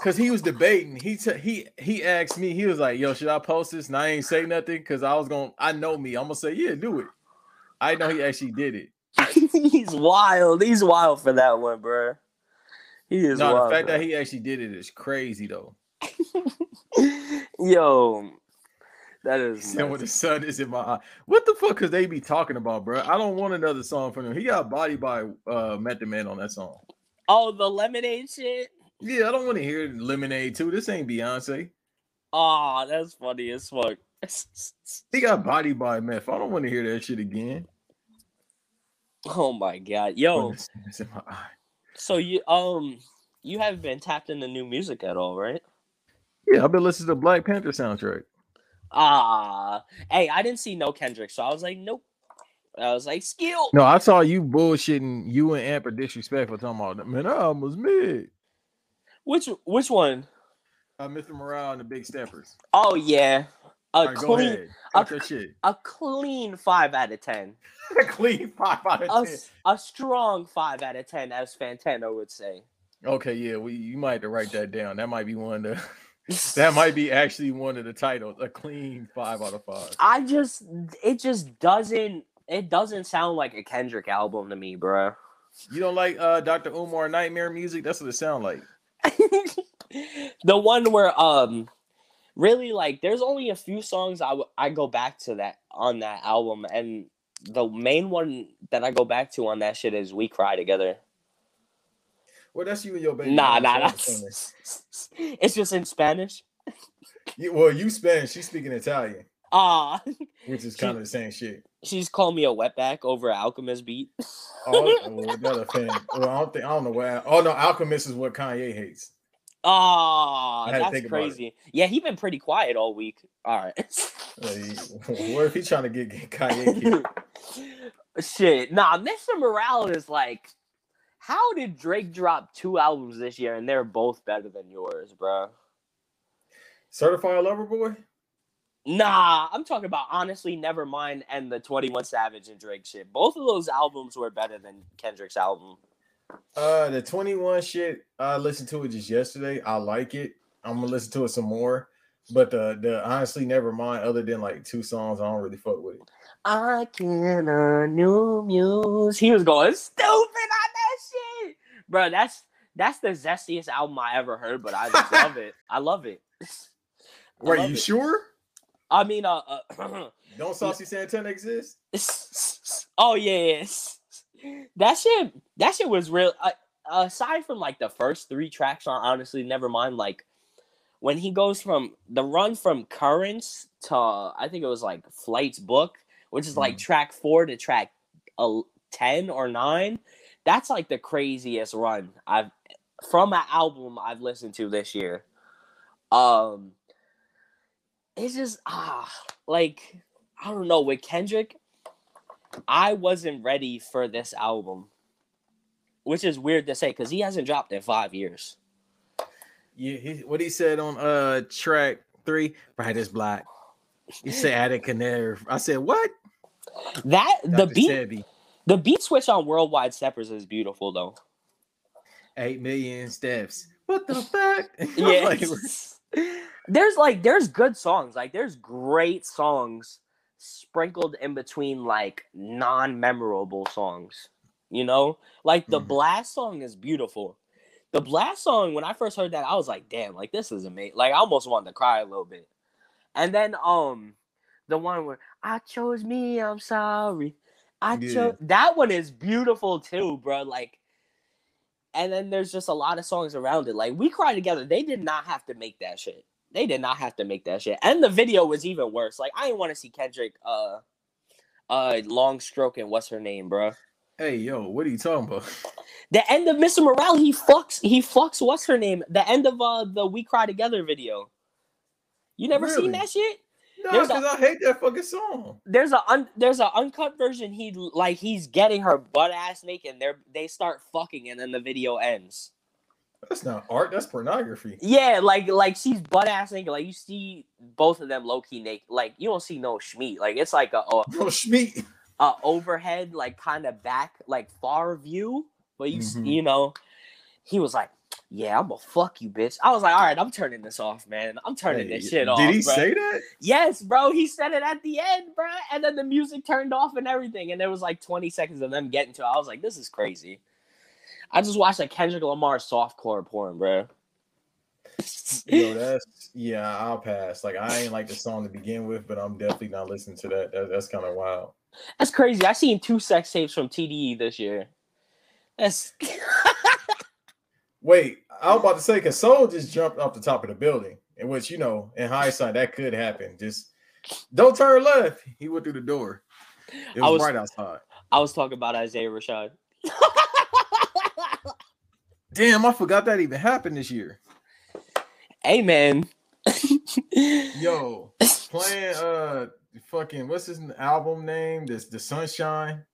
[0.00, 0.94] Cause he was debating.
[0.94, 2.54] He t- he he asked me.
[2.54, 5.14] He was like, "Yo, should I post this?" And I ain't say nothing because I
[5.14, 5.50] was gonna.
[5.58, 6.14] I know me.
[6.14, 7.06] I'm gonna say, "Yeah, do it."
[7.80, 8.90] I know he actually did it.
[9.52, 10.62] He's wild.
[10.62, 12.14] He's wild for that one, bro.
[13.08, 13.70] He is No, wild.
[13.70, 13.98] the fact bro.
[13.98, 15.74] that he actually did it is crazy though.
[17.58, 18.30] Yo,
[19.28, 20.98] that is said, when the sun is in my eye.
[21.26, 23.02] What the fuck could they be talking about, bro?
[23.02, 24.34] I don't want another song from him.
[24.34, 26.78] He got body by uh Method Man on that song.
[27.28, 28.70] Oh, the lemonade shit.
[29.02, 30.70] Yeah, I don't want to hear Lemonade too.
[30.70, 31.68] This ain't Beyonce.
[32.32, 33.98] Oh, that's funny as fuck.
[35.12, 36.30] He got body by meth.
[36.30, 37.68] I don't want to hear that shit again.
[39.26, 40.52] oh my god, yo.
[40.52, 41.20] the sun is in my.
[41.96, 42.98] So you um
[43.42, 45.60] you haven't been tapped into new music at all, right?
[46.50, 48.22] Yeah, I've been listening to Black Panther soundtrack.
[48.90, 52.02] Ah, hey, I didn't see no Kendrick, so I was like, nope.
[52.78, 53.70] I was like, skill.
[53.74, 55.32] No, I saw you bullshitting.
[55.32, 57.26] You and Amp are disrespectful talking about that, man.
[57.26, 58.30] I almost mid.
[59.24, 60.26] Which which one?
[60.98, 61.30] Uh, Mr.
[61.30, 62.56] Morale and the Big Steppers.
[62.72, 63.44] Oh yeah,
[63.94, 65.00] a right, clean a
[65.64, 67.54] a clean five out of ten.
[68.00, 69.34] a Clean five out A, of ten.
[69.34, 72.62] s- a strong five out of ten, as Fantano would say.
[73.04, 74.96] Okay, yeah, we you might have to write that down.
[74.96, 75.82] That might be one of the
[76.54, 78.36] that might be actually one of the titles.
[78.40, 79.90] A clean five out of five.
[79.98, 80.62] I just
[81.02, 85.12] it just doesn't it doesn't sound like a Kendrick album to me, bro.
[85.72, 86.70] You don't like uh Dr.
[86.70, 87.84] Umar Nightmare music?
[87.84, 88.62] That's what it sound like.
[90.44, 91.68] the one where um
[92.36, 96.00] really like there's only a few songs I w- I go back to that on
[96.00, 97.06] that album and
[97.42, 100.96] the main one that I go back to on that shit is We Cry Together.
[102.54, 103.30] Well, that's you and your baby.
[103.32, 103.88] Nah, nah, nah.
[103.88, 104.52] that's
[105.18, 106.42] it's just in Spanish.
[107.36, 110.00] You- well, you Spanish, she's speaking Italian, Ah,
[110.46, 111.62] which is kind of the same shit.
[111.84, 114.08] she's called me a wetback over Alchemist beat.
[114.66, 115.88] Oh, well, another fan.
[116.14, 117.22] Well, I don't think I don't know why.
[117.26, 119.10] Oh no, Alchemist is what Kanye hates.
[119.62, 121.20] Ah, to that's think about it.
[121.28, 121.54] crazy.
[121.72, 123.18] Yeah, he been pretty quiet all week.
[123.44, 123.74] All right.
[124.42, 127.04] Uh, he- what if he's trying to get, get Kanye?
[128.20, 128.72] Shit.
[128.72, 129.38] Nah, Mr.
[129.38, 130.48] Morale is like,
[131.28, 135.50] how did Drake drop two albums this year and they're both better than yours, bro?
[136.88, 137.96] Certified Lover Boy.
[138.86, 143.12] Nah, I'm talking about honestly, Nevermind and the 21 Savage and Drake shit.
[143.12, 145.76] Both of those albums were better than Kendrick's album.
[146.56, 148.06] Uh, the twenty one shit.
[148.18, 149.60] I listened to it just yesterday.
[149.62, 150.32] I like it.
[150.64, 151.88] I'm gonna listen to it some more.
[152.30, 154.04] But the the honestly, never mind.
[154.04, 156.10] Other than like two songs, I don't really fuck with it.
[156.44, 159.18] I can a new muse.
[159.18, 160.87] He was going stupid that shit,
[161.88, 162.10] bro.
[162.10, 162.42] That's
[162.76, 165.54] that's the zestiest album I ever heard, but I just love it.
[165.68, 166.22] I love it.
[167.40, 167.78] Love you it.
[167.78, 168.20] sure?
[168.90, 169.40] I mean, uh,
[169.78, 170.08] uh
[170.38, 171.78] Don't Saucy Santana exist?
[172.98, 173.64] oh yeah,
[174.42, 174.62] yeah.
[174.76, 175.32] that shit.
[175.56, 176.32] That shit was real.
[176.42, 176.50] Uh,
[176.90, 179.96] aside from like the first three tracks on honestly, never mind.
[179.96, 180.24] Like
[181.00, 185.58] when he goes from the run from Currents to I think it was like Flight's
[185.58, 185.96] Book,
[186.30, 187.92] which is like track four to track
[188.38, 188.60] uh,
[188.90, 189.98] ten or nine.
[190.48, 192.50] That's like the craziest run I've
[193.10, 195.24] from an album I've listened to this year.
[196.10, 196.72] Um,
[198.16, 199.12] it's just ah
[199.46, 199.98] like
[200.42, 201.56] I don't know with Kendrick.
[202.66, 204.86] I wasn't ready for this album,
[206.04, 208.56] which is weird to say because he hasn't dropped in five years.
[209.76, 213.44] Yeah, he, what he said on uh track three, bright as black.
[214.24, 215.36] He said added canary.
[215.46, 216.08] I said what?
[217.04, 218.24] That the beat Sebi.
[218.68, 221.14] The beat switch on Worldwide Steppers is beautiful though.
[222.36, 223.66] Eight million steps.
[223.86, 224.66] What the fuck?
[224.96, 225.24] Yeah.
[225.24, 225.42] Like,
[226.68, 228.14] there's like there's good songs.
[228.14, 230.00] Like there's great songs
[230.36, 234.28] sprinkled in between like non-memorable songs.
[234.70, 235.18] You know?
[235.44, 235.88] Like the Mhm.
[235.88, 237.38] blast song is beautiful.
[237.92, 240.66] The blast song, when I first heard that, I was like, damn, like this is
[240.66, 240.96] amazing.
[240.96, 242.46] Like I almost wanted to cry a little bit.
[243.14, 244.12] And then um
[244.68, 247.34] the one where I chose me, I'm sorry.
[247.80, 248.14] I Yeah.
[248.14, 250.42] chose that one is beautiful too, bro.
[250.42, 250.78] Like
[251.94, 253.74] and then there's just a lot of songs around it.
[253.74, 256.24] Like We Cry Together, they did not have to make that shit.
[256.52, 257.78] They did not have to make that shit.
[257.82, 259.18] And the video was even worse.
[259.18, 260.78] Like I didn't want to see Kendrick uh
[261.70, 263.72] uh long stroke and what's her name, bro.
[264.18, 265.44] hey, yo, what are you talking about?
[266.10, 266.82] The end of Mr.
[266.82, 269.04] Morale, he fucks he fucks what's her name?
[269.10, 271.30] The end of uh the We Cry Together video.
[272.38, 273.38] You never seen that shit?
[273.84, 275.60] No, There's because I hate that fucking song.
[275.64, 277.52] There's a un, there's a uncut version.
[277.52, 279.92] He like he's getting her butt ass naked.
[279.92, 282.50] And they're they start fucking and then the video ends.
[283.28, 283.90] That's not art.
[283.90, 284.78] That's pornography.
[284.80, 286.70] Yeah, like like she's butt ass naked.
[286.72, 288.86] Like you see both of them low key naked.
[288.88, 290.18] Like you don't see no schmeat.
[290.18, 291.84] Like it's like a a, Bro, Schmeat.
[292.20, 295.46] a overhead like kind of back like far view.
[295.78, 296.26] But you s Mhm.
[296.26, 296.74] you know,
[297.44, 297.90] he was like,
[298.30, 301.06] "Yeah, I'm gonna fuck you, bitch." I was like, "All right, I'm turning this off,
[301.06, 301.38] man.
[301.44, 303.20] I'm turning Hey, this shit off." Did he bruh." say that?
[303.40, 304.12] Yes, bro.
[304.12, 305.46] He said it at the end, bro.
[305.72, 307.52] And then the music turned off and everything.
[307.52, 309.26] And there was like 20 seconds of them getting to it.
[309.26, 310.40] I was like, this is crazy.
[311.30, 313.86] I just watched like Kendrick Lamar softcore porn, bro.
[315.46, 316.78] Yo, that's yeah.
[316.78, 317.44] I'll pass.
[317.44, 320.28] Like I ain't like the song to begin with, but I'm definitely not listening to
[320.28, 320.52] that.
[320.52, 321.52] that that's kind of wild.
[321.98, 322.44] That's crazy.
[322.44, 324.66] I seen two sex tapes from TDE this year.
[325.58, 325.92] That's
[327.80, 330.54] Wait, I was about to say because Soul just jumped off the top of the
[330.54, 333.36] building, in which you know, in hindsight, that could happen.
[333.38, 333.72] Just
[334.34, 335.22] don't turn left.
[335.38, 336.22] He went through the door.
[336.94, 337.78] It I was, was- right outside.
[338.10, 339.50] I was talking about Isaiah Rashad.
[342.32, 344.20] Damn, I forgot that even happened this year.
[345.44, 346.08] hey man.
[347.12, 348.12] Yo,
[348.50, 349.46] playing uh
[349.86, 351.66] fucking what's his album name?
[351.66, 352.84] This the Sunshine.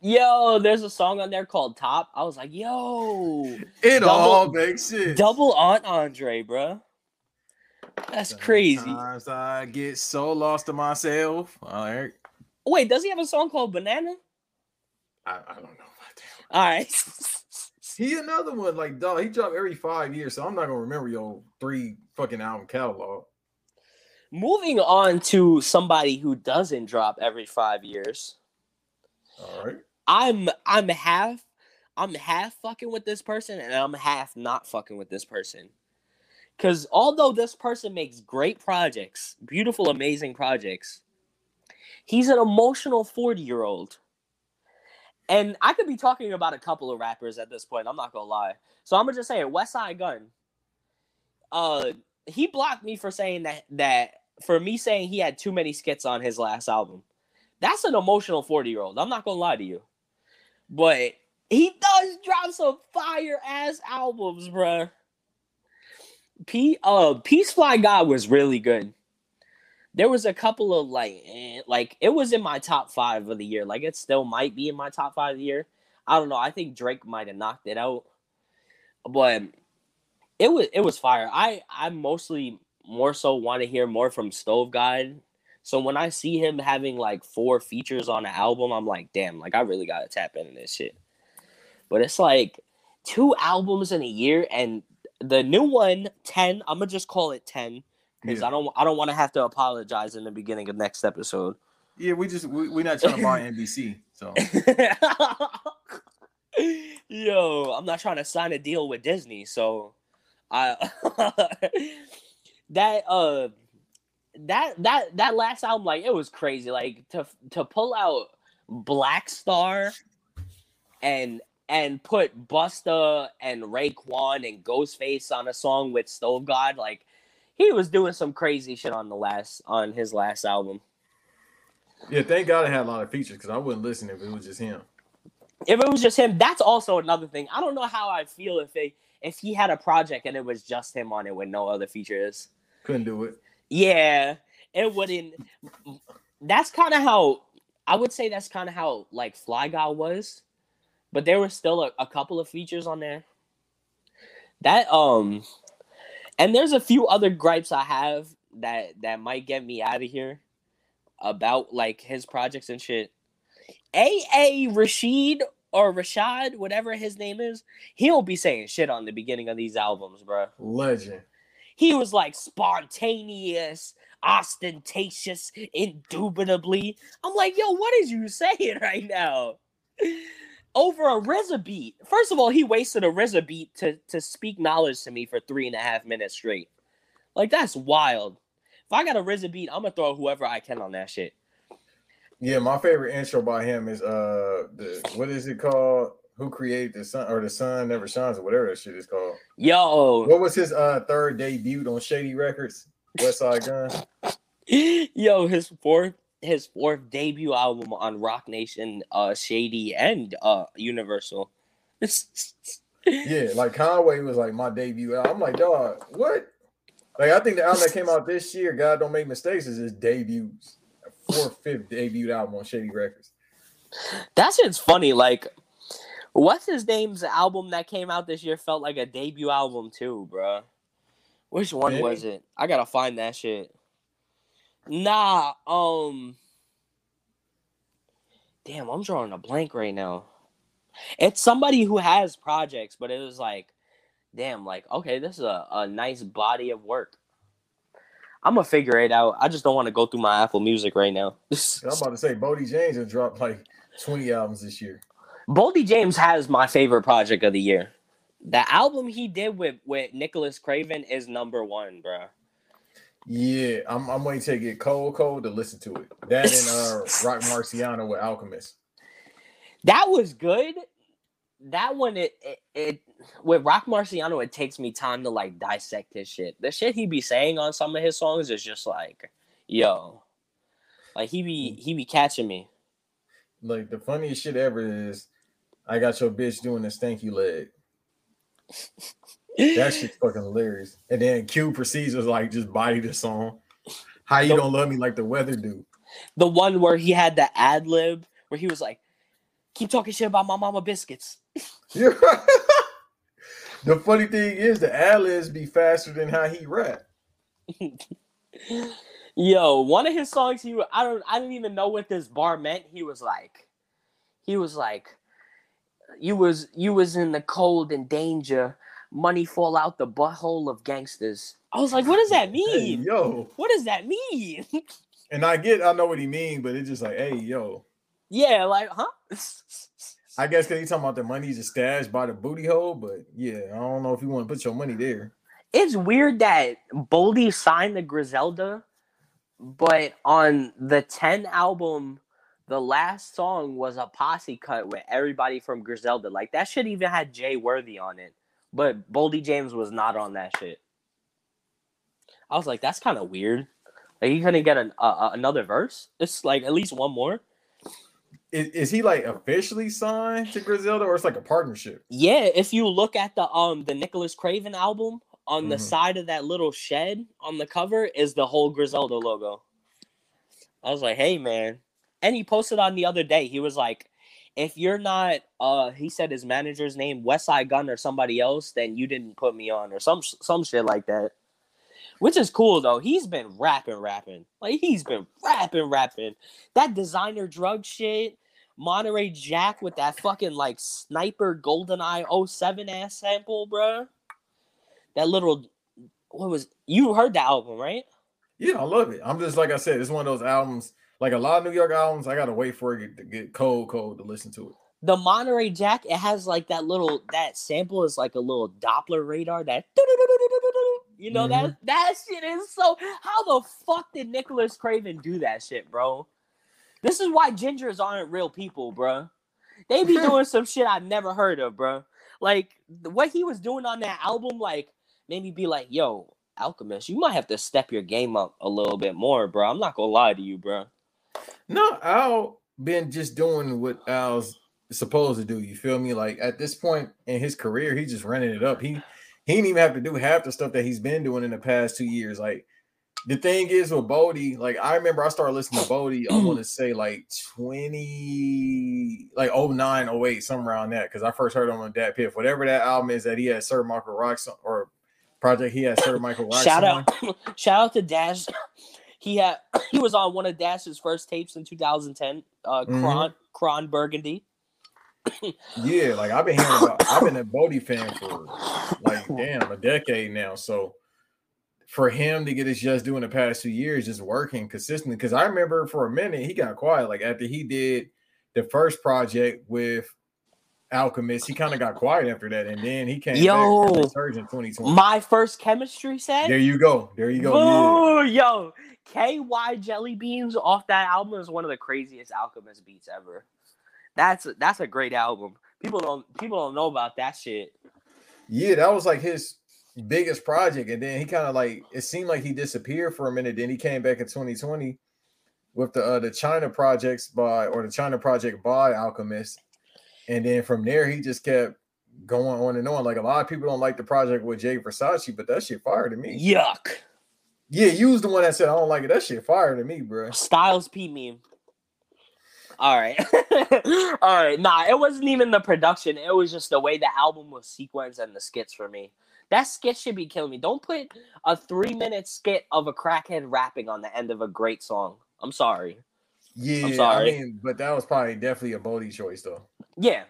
[0.00, 2.10] Yo, there's a song on there called Top.
[2.14, 3.44] I was like, yo,
[3.82, 5.18] It Double- all makes sense.
[5.18, 6.80] double Aunt Andre, bro.
[8.12, 8.76] That's crazy.
[8.76, 11.56] Sometimes I get so lost to myself.
[11.62, 12.12] All right.
[12.66, 14.14] Wait, does he have a song called Banana?
[15.24, 16.22] I, I don't know about that.
[16.50, 16.92] All right.
[17.96, 19.22] He another one like dog.
[19.22, 23.24] He dropped every five years, so I'm not gonna remember your three fucking album catalog.
[24.30, 28.36] Moving on to somebody who doesn't drop every five years.
[29.40, 29.78] All right.
[30.06, 31.44] I'm I'm half
[31.96, 35.70] I'm half fucking with this person and I'm half not fucking with this person.
[36.58, 41.02] Cause although this person makes great projects, beautiful, amazing projects,
[42.06, 43.98] he's an emotional 40 year old.
[45.28, 48.12] And I could be talking about a couple of rappers at this point, I'm not
[48.12, 48.54] gonna lie.
[48.84, 50.28] So I'm gonna just say it, Westside Gunn.
[51.52, 51.92] Uh
[52.26, 54.10] he blocked me for saying that that
[54.44, 57.02] for me saying he had too many skits on his last album.
[57.60, 58.98] That's an emotional 40 year old.
[58.98, 59.82] I'm not gonna lie to you.
[60.70, 61.12] But
[61.50, 64.90] he does drop some fire ass albums, bruh.
[66.46, 68.94] P uh Peace Fly God was really good.
[69.94, 73.38] There was a couple of like eh, like it was in my top five of
[73.38, 73.64] the year.
[73.64, 75.66] Like it still might be in my top five of the year.
[76.06, 76.36] I don't know.
[76.36, 78.04] I think Drake might have knocked it out.
[79.08, 79.44] But
[80.38, 81.30] it was it was fire.
[81.32, 85.20] I I mostly more so want to hear more from Stove God.
[85.66, 89.40] So when I see him having like four features on an album, I'm like, damn,
[89.40, 90.96] like I really gotta tap into this shit.
[91.88, 92.60] But it's like
[93.02, 94.84] two albums in a year, and
[95.20, 97.82] the new one, 10, I'm gonna just call it 10.
[98.22, 98.46] Because Yeah.
[98.46, 101.56] I don't I don't want to have to apologize in the beginning of next episode.
[101.98, 103.96] Yeah, we just we, we're not trying to buy NBC.
[104.12, 104.34] So
[107.08, 109.94] Yo, I'm not trying to sign a deal with Disney, so
[110.48, 110.76] I
[112.70, 113.48] that uh
[114.40, 118.28] that that that last album like it was crazy like to to pull out
[118.68, 119.92] Black Star
[121.02, 127.04] and and put Busta and Raekwon and Ghostface on a song with Stove God like
[127.56, 130.80] he was doing some crazy shit on the last on his last album.
[132.10, 134.30] yeah, thank God it had a lot of features because I wouldn't listen if it
[134.30, 134.82] was just him.
[135.66, 137.48] if it was just him, that's also another thing.
[137.52, 140.44] I don't know how I feel if they if he had a project and it
[140.44, 142.48] was just him on it with no other features.
[142.84, 143.40] Couldn't do it.
[143.70, 144.36] Yeah,
[144.74, 145.34] it wouldn't.
[146.40, 147.42] That's kind of how
[147.86, 148.28] I would say.
[148.28, 150.42] That's kind of how like Fly Guy was,
[151.12, 153.24] but there were still a, a couple of features on there.
[154.62, 155.44] That um,
[156.38, 158.28] and there's a few other gripes I have
[158.60, 160.40] that that might get me out of here.
[161.20, 163.12] about like his projects and shit.
[163.94, 165.42] A A Rashid
[165.72, 167.64] or Rashad, whatever his name is,
[167.94, 170.46] he won't be saying shit on the beginning of these albums, bro.
[170.58, 171.22] Legend.
[171.76, 176.96] He was like spontaneous, ostentatious, indubitably.
[177.22, 179.56] I'm like, yo, what is you saying right now?
[180.74, 181.94] Over a RZA beat.
[182.04, 185.38] First of all, he wasted a RZA beat to, to speak knowledge to me for
[185.40, 186.68] three and a half minutes straight.
[187.34, 188.38] Like, that's wild.
[188.86, 191.34] If I got a RZA beat, I'm gonna throw whoever I can on that shit.
[192.40, 196.12] Yeah, my favorite intro by him is uh the what is it called?
[196.38, 199.36] Who created the sun or the sun never shines or whatever that shit is called.
[199.56, 202.88] Yo, What was his uh third debut on Shady Records?
[203.20, 203.90] West Side Gun.
[205.14, 211.50] yo, his fourth his fourth debut album on Roc Nation, uh, Shady and uh, Universal.
[213.08, 215.14] Yeah, like Conway was like my debut.
[215.14, 215.34] album.
[215.34, 216.48] I'm like, dog, what?
[217.18, 219.76] Like I think the album that came out this year, God Don't Make Mistakes, is
[219.78, 220.50] his debut,
[221.30, 223.30] fourth, fifth debut album on Shady Records.
[224.34, 225.12] That shit's funny.
[225.12, 225.46] Like,
[226.42, 230.28] what's his name's album that came out this year felt like a debut album too,
[230.30, 230.62] bruh.
[231.48, 232.42] Which one was it?
[232.56, 233.74] I gotta find that shit.
[234.88, 236.36] Nah, um.
[238.64, 240.24] Damn, I'm drawing a blank right now.
[241.18, 243.68] It's somebody who has projects, but it was like,
[244.34, 247.16] damn, like, okay, this is a, a nice body of work.
[248.42, 249.36] I'm gonna figure it out.
[249.40, 251.36] I just don't want to go through my Apple Music right now.
[251.52, 253.64] I'm about to say Boldy James has dropped like
[254.02, 255.00] 20 albums this year.
[255.48, 257.92] Boldy James has my favorite project of the year.
[258.44, 262.26] The album he did with with Nicholas Craven is number one, bro.
[263.28, 266.12] Yeah, I'm, I'm waiting to get cold, cold to listen to it.
[266.28, 268.74] That and uh Roc Marciano with Alchemist.
[269.84, 270.74] That was good.
[271.60, 273.02] That one, it, it it
[273.42, 276.60] with Roc Marciano, it takes me time to like dissect his shit.
[276.60, 279.30] The shit he be saying on some of his songs is just like,
[279.66, 280.22] yo,
[281.14, 282.68] like he be he be catching me.
[283.62, 285.26] Like the funniest shit ever is
[285.86, 287.68] I got your bitch doing the stanky leg.
[289.58, 290.98] That shit's fucking hilarious.
[291.08, 293.60] And then Q proceeds to like just body the song.
[294.26, 294.58] How you Nope.
[294.58, 295.82] don't love me like the weather do.
[296.36, 299.00] The one where he had the ad lib where he was like,
[299.74, 301.38] "Keep talking shit about my mama biscuits."
[301.94, 302.10] Yeah.
[303.84, 307.00] the funny thing is the ad-libs be faster than how he rap.
[309.36, 312.58] Yo, one of his songs, he I don't I didn't even know what this bar
[312.58, 312.84] meant.
[312.92, 313.68] He was like,
[314.42, 315.16] he was like,
[316.20, 318.76] you was you was in the cold and danger.
[319.12, 321.56] Money fall out the butthole of gangsters.
[321.72, 323.02] I was like, what does that Hey, mean?
[323.02, 323.50] yo.
[323.56, 324.66] What does that mean?
[325.30, 327.84] And I get I know what he mean, but it's just like, hey, yo.
[328.30, 329.06] yeah, like, huh?
[330.38, 333.24] I guess because he's talking about the money's just stashed by the booty hole, but
[333.34, 335.32] yeah, I don't know if you want to put your money there.
[335.72, 338.84] it's weird that Boldy signed the Griselda,
[339.58, 342.20] but on the 10 album,
[342.68, 346.30] the last song was a posse cut with everybody from Griselda.
[346.30, 348.34] Like that shit even had Jay Worthy on it.
[348.72, 350.80] But Boldy James was not on that shit.
[352.50, 353.66] I was like, that's kind of weird.
[354.20, 356.08] Like he couldn't get an, uh, another verse.
[356.18, 357.40] It's like at least one more.
[358.52, 362.04] Is, is he like officially signed to Griselda or it's like a partnership?
[362.08, 365.80] Yeah, if you look at the um the Nicholas Craven album, on the Mhm.
[365.80, 369.62] side of that little shed on the cover is the whole Griselda logo.
[370.82, 371.80] I was like, hey man.
[372.26, 374.10] And he posted on the other day, he was like,
[374.56, 378.96] if you're not uh he said his manager's name, Westside Gunn or somebody else, then
[378.96, 381.30] you didn't put me on or some some shit like that.
[382.18, 382.98] Which is cool though.
[382.98, 384.44] He's been rapping, rapping.
[384.60, 386.34] Like he's been rapping, rapping.
[386.74, 388.38] That designer drug shit.
[388.76, 394.08] Monterey Jack with that fucking like sniper golden eye 07 ass sample, bruh.
[395.14, 395.64] That little
[396.30, 398.02] what was you heard the album, right?
[398.58, 399.20] Yeah, I love it.
[399.24, 400.92] I'm just like I said, it's one of those albums.
[401.20, 403.88] Like a lot of New York albums, I gotta wait for it to get cold,
[403.88, 404.74] cold to listen to it.
[405.02, 409.26] The Monterey Jack, it has like that little that sample is like a little Doppler
[409.26, 409.84] radar that
[411.18, 411.86] you know that mm-hmm.
[411.86, 416.26] that shit is so how the fuck did Nicholas Craven do that shit, bro?
[417.02, 419.30] This is why gingers aren't real people, bro.
[419.88, 422.04] They be doing some shit I've never heard of, bro.
[422.40, 424.88] Like what he was doing on that album, like
[425.28, 428.68] made me be like, yo, Alchemist, you might have to step your game up a
[428.68, 429.70] little bit more, bro.
[429.70, 430.86] I'm not gonna lie to you, bro.
[431.68, 434.58] No, Al been just doing what Al's
[434.92, 435.60] supposed to do.
[435.60, 436.14] You feel me?
[436.14, 438.80] Like at this point in his career, he's just running it up.
[438.80, 439.00] He
[439.44, 441.58] he didn't even have to do half the stuff that he's been doing in the
[441.58, 442.38] past two years.
[442.38, 442.66] Like
[443.26, 446.58] the thing is with Boldy, like I remember I started listening to Boldy, I want
[446.58, 451.04] to say like 20, like 09, 08, somewhere around that.
[451.10, 452.36] Because I first heard him on Dat Piff.
[452.36, 454.88] Whatever that album is that he had Sir Michael Rocks or
[455.40, 457.04] project he had Sir Michael Rocks Shout on.
[457.22, 458.46] out, shout out to Dash.
[459.26, 459.56] He had
[459.90, 462.84] he was on one of Dash's first tapes in 2010, uh.
[462.84, 464.44] Kron Kron Burgundy.
[465.82, 467.04] Yeah, like I've been hearing about.
[467.08, 468.46] I've been a Boldy fan for
[469.02, 470.54] like damn a decade now.
[470.54, 470.94] So
[471.88, 475.16] for him to get his just doing the past two years, just working consistently.
[475.16, 477.08] Because I remember for a minute he got quiet.
[477.08, 478.10] Like after he did
[478.54, 480.06] the first project with
[480.92, 483.86] Alchemist, he kind of got quiet after that, and then he came Yo.
[483.88, 484.94] back and surge in 2020.
[484.94, 486.46] My first chemistry set.
[486.46, 487.10] there you go.
[487.16, 488.20] There you go.
[488.20, 488.30] Yeah.
[488.30, 488.72] Yo,
[489.06, 493.44] KY Jelly Beans off that album is one of the craziest Alchemist beats ever.
[494.14, 495.54] That's that's a great album.
[495.82, 497.72] People don't people don't know about that shit.
[498.48, 499.56] Yeah, that was like his
[500.08, 503.32] biggest project, and then he kind of like it seemed like he disappeared for a
[503.32, 503.56] minute.
[503.56, 504.98] Then he came back in 2020
[505.74, 509.60] with the uh, the China projects by or the China project by Alchemist,
[510.28, 511.76] and then from there he just kept
[512.24, 513.04] going on and on.
[513.04, 515.82] Like a lot of people don't like the project with Jay Versace, but that shit
[515.82, 516.40] fire to me.
[516.42, 516.88] Yuck.
[517.68, 519.08] Yeah, you was the one that said I don't like it.
[519.08, 520.30] That shit fire to me, bro.
[520.30, 521.40] Styles P meme.
[522.78, 523.18] All right.
[524.22, 524.60] All right.
[524.60, 526.18] Nah, it wasn't even the production.
[526.18, 529.12] It was just the way the album was sequenced and the skits for me.
[529.50, 530.58] That skit should be killing me.
[530.58, 531.12] Don't put
[531.44, 535.16] a three minute skit of a crackhead rapping on the end of a great song.
[535.40, 535.98] I'm sorry.
[536.54, 537.34] Yeah, I'm sorry.
[537.34, 539.62] I mean, but that was probably definitely a Boldy choice though.
[539.96, 540.24] Yeah.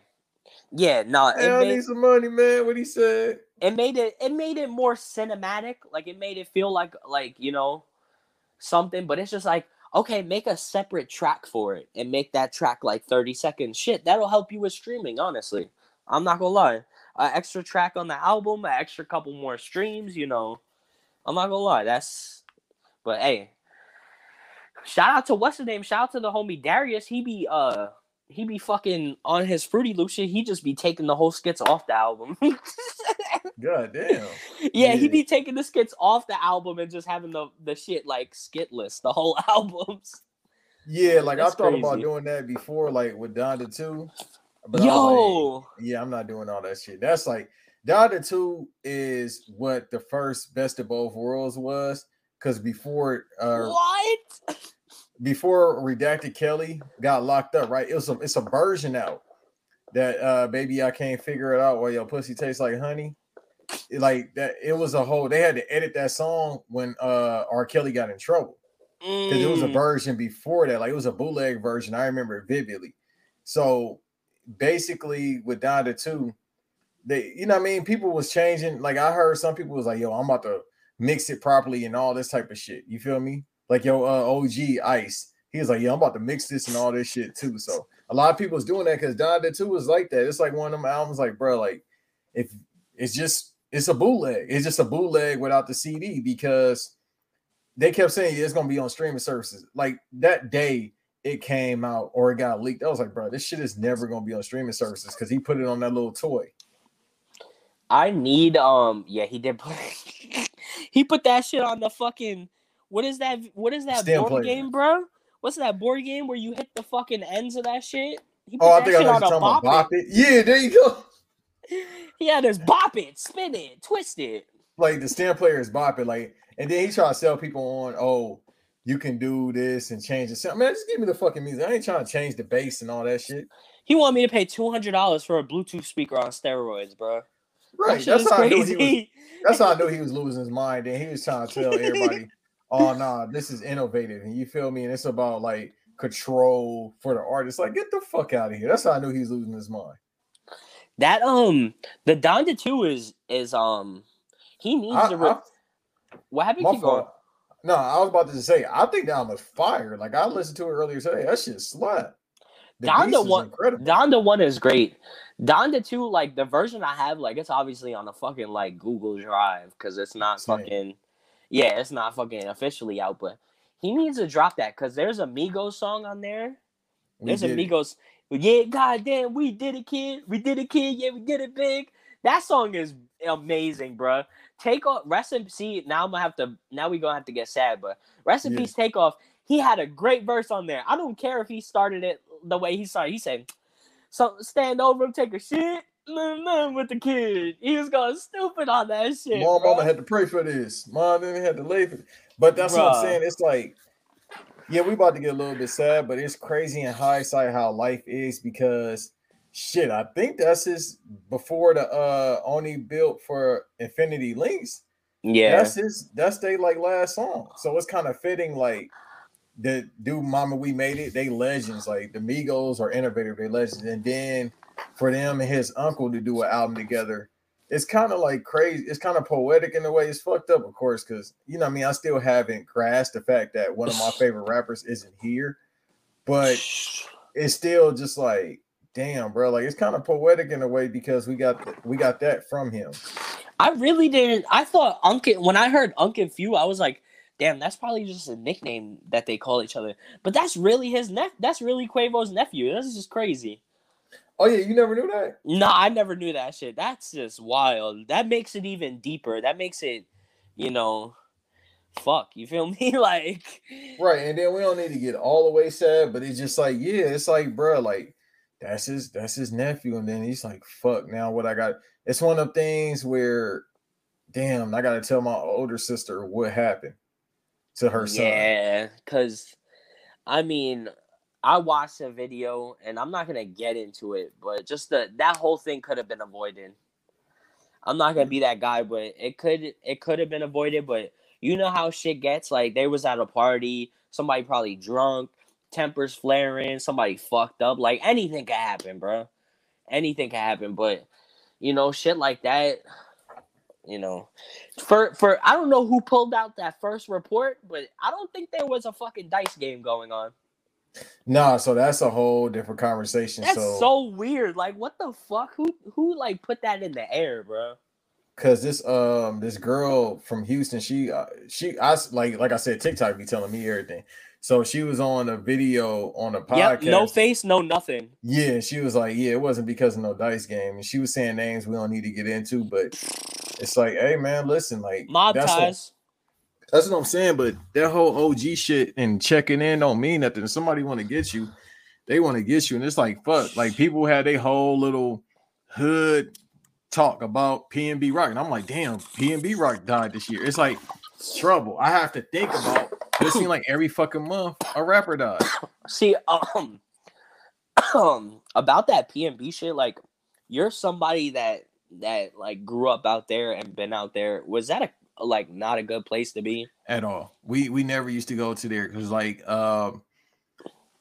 [0.73, 2.67] Yeah, no, Hey, I made, need some money, man.
[2.67, 3.41] What he said.
[3.61, 5.77] It made it it made it more cinematic.
[5.93, 7.85] Like it made it feel like like, you know,
[8.59, 12.53] something, but it's just like, okay, make a separate track for it and make that
[12.53, 13.77] track like 30 seconds.
[13.77, 15.71] Shit, that'll help you with streaming, honestly.
[16.09, 16.85] I'm not gonna lie.
[17.19, 20.61] An extra track on the album, an extra couple more streams, you know.
[21.25, 21.85] I'm not gonna lie.
[21.85, 22.43] That's
[23.05, 23.51] but hey.
[24.85, 25.83] Shout out to what's the name?
[25.83, 27.07] Shout out to the homie Darius.
[27.07, 27.89] He be uh
[28.29, 30.29] he be fucking on his fruity loop shit.
[30.29, 32.37] He just be taking the whole skits off the album.
[33.61, 34.27] God damn.
[34.75, 35.11] yeah, he Yeah.
[35.13, 38.73] be taking the skits off the album and just having the the shit like skit
[38.73, 40.23] list, the whole albums.
[40.89, 44.09] Yeah, like That's I thought about doing that before, like with Donda 2.
[44.69, 47.01] But Yo, like, yeah, I'm not doing all that shit.
[47.01, 47.49] That's like
[47.87, 52.05] Donda 2 is what the first best of both worlds was.
[52.41, 54.57] Cause before uh what?
[55.23, 57.89] before Redacted Kelly got locked up, right?
[57.89, 59.23] It was a it's a version out
[59.95, 63.15] that uh baby I can't figure it out while your pussy tastes like honey.
[63.91, 67.45] It, like that it was a whole they had to edit that song when uh
[67.51, 67.65] R.
[67.67, 68.59] Kelly got in trouble.
[69.29, 69.73] because it was a Mm.
[69.73, 70.79] version before that.
[70.81, 71.95] Like it was a bootleg version.
[71.95, 72.95] I remember it vividly.
[73.45, 74.01] So
[74.59, 76.33] basically, with Donda 2,
[77.05, 78.81] they, you know, what I mean, people was changing.
[78.81, 80.61] Like I heard some people was like, "Yo, I'm about to
[80.99, 83.45] mix it properly and all this type of shit." You feel me?
[83.69, 86.77] Like yo, uh, OG Ice, he was like, "Yeah, I'm about to mix this and
[86.77, 89.87] all this shit too." So a lot of people doing that because Donda 2 was
[89.87, 90.27] like that.
[90.27, 91.83] It's like one of them albums, like bro, like
[92.35, 92.51] if
[92.95, 94.47] it's just it's a bootleg.
[94.49, 96.97] It's just a bootleg without the CD because
[97.77, 99.67] they kept saying it's gonna be on streaming services.
[99.75, 100.95] Like that day
[101.25, 102.85] it came out or it got leaked.
[102.85, 105.39] I was like, bro, this shit is never gonna be on streaming services because he
[105.39, 106.47] put it on that little toy.
[107.91, 109.75] I need um yeah, he did put
[110.91, 112.49] he put that shit on the fucking
[112.97, 114.43] what is that what is that Stem board player.
[114.43, 115.05] game, bro?
[115.43, 118.21] What's that board game where you hit the fucking ends of that shit?
[118.47, 119.63] He oh, put Oh, I think I shit know on what a you're talking about.
[119.63, 120.07] bop Bop it.
[120.09, 121.05] Yeah, there you go.
[122.19, 124.47] Yeah, his bop it, spin it, twist it.
[124.79, 126.07] Like the Stem Player is bop it.
[126.07, 128.41] Like, and then he try to sell people on, oh,
[128.87, 130.59] you can do this and change the sound.
[130.59, 131.69] Man, just give me the fucking music.
[131.69, 133.47] I ain't trying to change the bass and all that shit.
[133.85, 137.21] He wanted me to pay two hundred dollars for a Bluetooth speaker on steroids, bro.
[137.79, 138.03] Right.
[138.03, 139.05] That That's how I knew he was.
[139.43, 140.87] That's how I knew he was losing his mind.
[140.87, 142.29] And he was trying to tell everybody,
[142.71, 144.23] oh nah, this is innovative.
[144.23, 144.85] And you feel me?
[144.85, 147.59] And it's about like control for the artist.
[147.59, 148.69] Like, get the fuck out of here.
[148.69, 149.97] That's how I knew he's losing his mind.
[150.99, 151.75] That um
[152.07, 154.03] the Donda 2 is is um
[154.59, 155.39] he needs I, to re- I,
[156.31, 157.05] what happened keep going.
[157.65, 159.97] No, I was about to say, I think that was fire.
[159.97, 161.25] Like I listened to it earlier today.
[161.25, 162.13] That shit slut.
[162.81, 163.85] The Donda one- incredible.
[163.85, 164.97] Donda 1 is great.
[165.43, 169.19] Donda 2 like the version I have like it's obviously on a fucking like Google
[169.19, 170.59] Drive cuz it's not Same.
[170.59, 170.95] fucking
[171.51, 173.39] yeah, it's not fucking officially out but
[173.81, 176.57] he needs to drop that cuz there's a Migos song on there.
[177.21, 177.71] We There's a did it.
[177.71, 177.97] Migos
[178.31, 180.25] yeah, goddamn, we did it, kid.
[180.27, 180.97] We did it, kid.
[180.99, 181.91] Yeah, we did it big.
[182.25, 182.95] That song is
[183.27, 184.27] amazing, bruh.
[184.61, 185.85] Takeoff, rest in peace.
[185.87, 186.55] Now I'm gonna have to.
[186.71, 188.59] Now we gonna have to get sad, but rest in Yeah.
[188.59, 188.75] peace.
[188.75, 189.17] Takeoff.
[189.45, 190.85] He had a great verse on there.
[190.89, 193.13] I don't care if he started it the way he started.
[193.13, 193.51] He said,
[194.11, 198.17] "So stand over him, take a shit." Mm, mm, With the kid, he was going
[198.17, 199.41] stupid on that shit.
[199.41, 199.65] Mom, bruh.
[199.65, 200.89] mama had to pray for this.
[200.89, 202.07] Mom didn't had to lay for this.
[202.39, 203.23] But that's what I'm saying.
[203.25, 203.77] It's like,
[204.69, 207.71] yeah, we about to get a little bit sad, but it's crazy in hindsight how
[207.71, 209.13] life is because
[209.53, 210.99] shit, I think that's his
[211.31, 214.83] before the uh only built for Infinity Links.
[215.23, 215.57] Yeah.
[215.57, 216.11] That's his.
[216.15, 217.49] That's they like last song.
[217.57, 218.55] So it's kind of fitting.
[218.55, 218.91] Like
[219.59, 221.15] the dude, Mama, we made it.
[221.15, 221.87] They legends.
[221.89, 223.37] Like the Migos are innovative.
[223.37, 223.83] They legends.
[223.83, 224.53] And then
[224.95, 227.31] for them and his uncle to do an album together,
[227.69, 228.85] it's kind of like crazy.
[228.87, 230.07] It's kind of poetic in a way.
[230.07, 233.15] It's fucked up, of course, because you know, what I mean, I still haven't grasped
[233.15, 235.59] the fact that one of my favorite rappers isn't here,
[236.25, 236.53] but
[237.35, 238.61] it's still just like,
[238.95, 239.51] damn, bro.
[239.51, 242.49] Like it's kind of poetic in a way because we got th- we got that
[242.49, 242.93] from him.
[243.59, 244.45] I really didn't.
[244.51, 247.03] I thought Uncle when I heard Uncle Phew, I was like,
[247.39, 249.95] damn, that's probably just a nickname that they call each other.
[250.23, 251.33] But that's really his nep.
[251.41, 252.73] That's really Quavo's nephew.
[252.73, 253.61] This is just crazy.
[254.39, 255.39] Oh yeah, you never knew that.
[255.45, 256.77] No, I never knew that shit.
[256.77, 258.09] That's just wild.
[258.09, 259.41] That makes it even deeper.
[259.41, 260.05] That makes it,
[260.57, 261.15] you know,
[262.01, 262.31] fuck.
[262.35, 262.99] You feel me?
[262.99, 263.63] like,
[263.99, 266.59] Right, and then we don't need to get all the way sad, but it's just
[266.59, 268.15] like, yeah, it's like, bro, like
[268.61, 271.75] that's his that's his nephew, and then he's like, fuck, now what I got?
[272.05, 273.65] It's one of the things where,
[274.31, 276.95] damn, I gotta tell my older sister what happened
[277.77, 278.25] to her son.
[278.27, 279.55] yeah, because,
[280.27, 280.89] I mean,
[281.47, 285.37] I watched a video, and I'm not gonna get into it, but just the that
[285.37, 286.73] whole thing could have been avoided.
[287.85, 290.89] I'm not gonna be that guy, but it could it could have been avoided.
[290.89, 292.51] But you know how shit gets.
[292.51, 295.31] Like they was at a party, somebody probably drunk,
[295.71, 297.79] tempers flaring, somebody fucked up.
[297.79, 299.29] Like anything can happen, bro.
[299.89, 300.75] Anything can happen.
[300.75, 301.07] But
[301.61, 302.83] you know, shit like that.
[303.87, 304.31] You know,
[304.81, 308.51] for for I don't know who pulled out that first report, but I don't think
[308.51, 310.33] there was a fucking dice game going on.
[311.27, 313.45] Nah, so that's a whole different conversation.
[313.45, 314.57] That's so so weird.
[314.57, 315.55] Like, what the fuck?
[315.57, 317.75] Who who like put that in the air, bro?
[318.37, 322.81] because this um this girl from Houston, she uh, she I like like I said,
[322.81, 324.05] TikTok be telling me everything.
[324.41, 326.83] So she was on a video on a podcast.
[326.83, 328.11] Yep, no face, no nothing.
[328.23, 331.13] Yeah, she was like, yeah, it wasn't because of no dice game, and she was
[331.13, 332.95] saying names we don't need to get into, but
[333.59, 335.93] it's like, hey man, listen, like Mob ties.
[336.73, 337.37] That's what I'm saying.
[337.37, 340.45] But that whole OG shit and checking in don't mean nothing.
[340.45, 341.49] If somebody want to get you,
[342.07, 343.57] they want to get you, and it's like fuck.
[343.57, 345.23] Like people had a whole little
[345.69, 346.37] hood
[346.91, 350.45] talk about PNB Rock, and I'm like, damn, PNB Rock died this year.
[350.45, 350.79] It's like
[351.39, 351.77] trouble.
[351.79, 352.93] I have to think about.
[353.21, 355.41] It seems like every fucking month a rapper dies.
[355.89, 356.81] See, um,
[357.95, 359.99] um, about that PNB shit, like
[360.49, 361.65] you're somebody that
[362.01, 364.43] that like grew up out there and been out there.
[364.47, 366.67] Was that a like not a good place to be?
[366.89, 367.37] at all.
[367.43, 370.03] We we never used to go to there because like um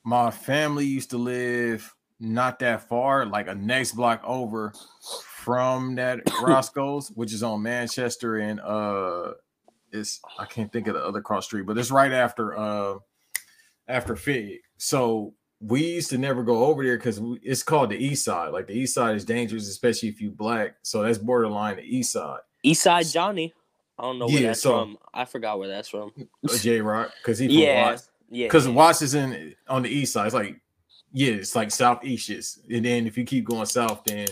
[0.04, 4.74] my family used to live not that far, like a next block over
[5.30, 9.34] from that Roscoe's, which is on Manchester and uh
[9.92, 12.96] it's I can't think of the other cross street, but it's right after uh
[13.88, 14.60] after Fig.
[14.78, 18.50] So we used to never go over there because it's called the east side.
[18.50, 20.76] Like the east side is dangerous, especially if you black.
[20.82, 22.40] So that's borderline the east side.
[22.64, 23.54] East side Johnny.
[23.98, 24.98] I don't know where Yeah, that's so- from.
[25.14, 26.12] I forgot where that's from.
[26.60, 28.10] Jay Rock, because he from Yeah, Watts.
[28.30, 28.48] yeah.
[28.48, 28.74] because yeah.
[28.74, 30.26] Watts is in on the east side.
[30.28, 30.60] It's like
[31.14, 34.28] yeah, it's like southeast, is- and then if you keep going south, then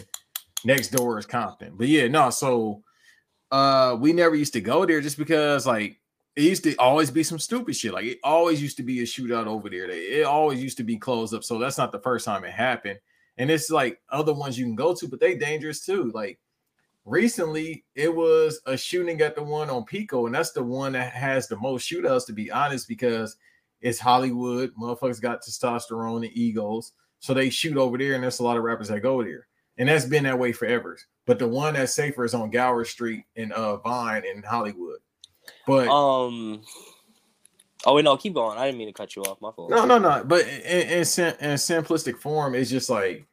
[0.66, 1.76] next door is Compton.
[1.78, 2.84] But yeah, no, so
[3.52, 6.00] uh we never used to go there just because like
[6.36, 7.94] it used to always be some stupid shit.
[7.94, 9.90] Like it always used to be a shootout over there.
[9.90, 11.44] It always used to be closed up.
[11.44, 13.00] So that's not the first time it happened.
[13.38, 16.12] And it's like other ones you can go to, but they dangerous too.
[16.14, 16.40] Like
[17.06, 21.14] recently, it was a shooting at the one on Pico, and that's the one that
[21.14, 23.36] has the most shootouts, to be honest, because
[23.82, 24.72] it's Hollywood.
[24.80, 26.94] Motherfuckers got testosterone and egos.
[27.20, 29.48] So they shoot over there, and there's a lot of rappers that go there.
[29.78, 30.98] And that's been that way forever.
[31.26, 35.00] But the one that's safer is on Gower Street in uh Vine in Hollywood.
[35.66, 36.62] But Um.
[37.86, 38.58] Oh wait, no, keep going.
[38.58, 39.42] I didn't mean to cut you off.
[39.42, 39.70] My fault.
[39.70, 40.24] no, no, no.
[40.26, 43.26] But in, in, in simplistic form, it's just like,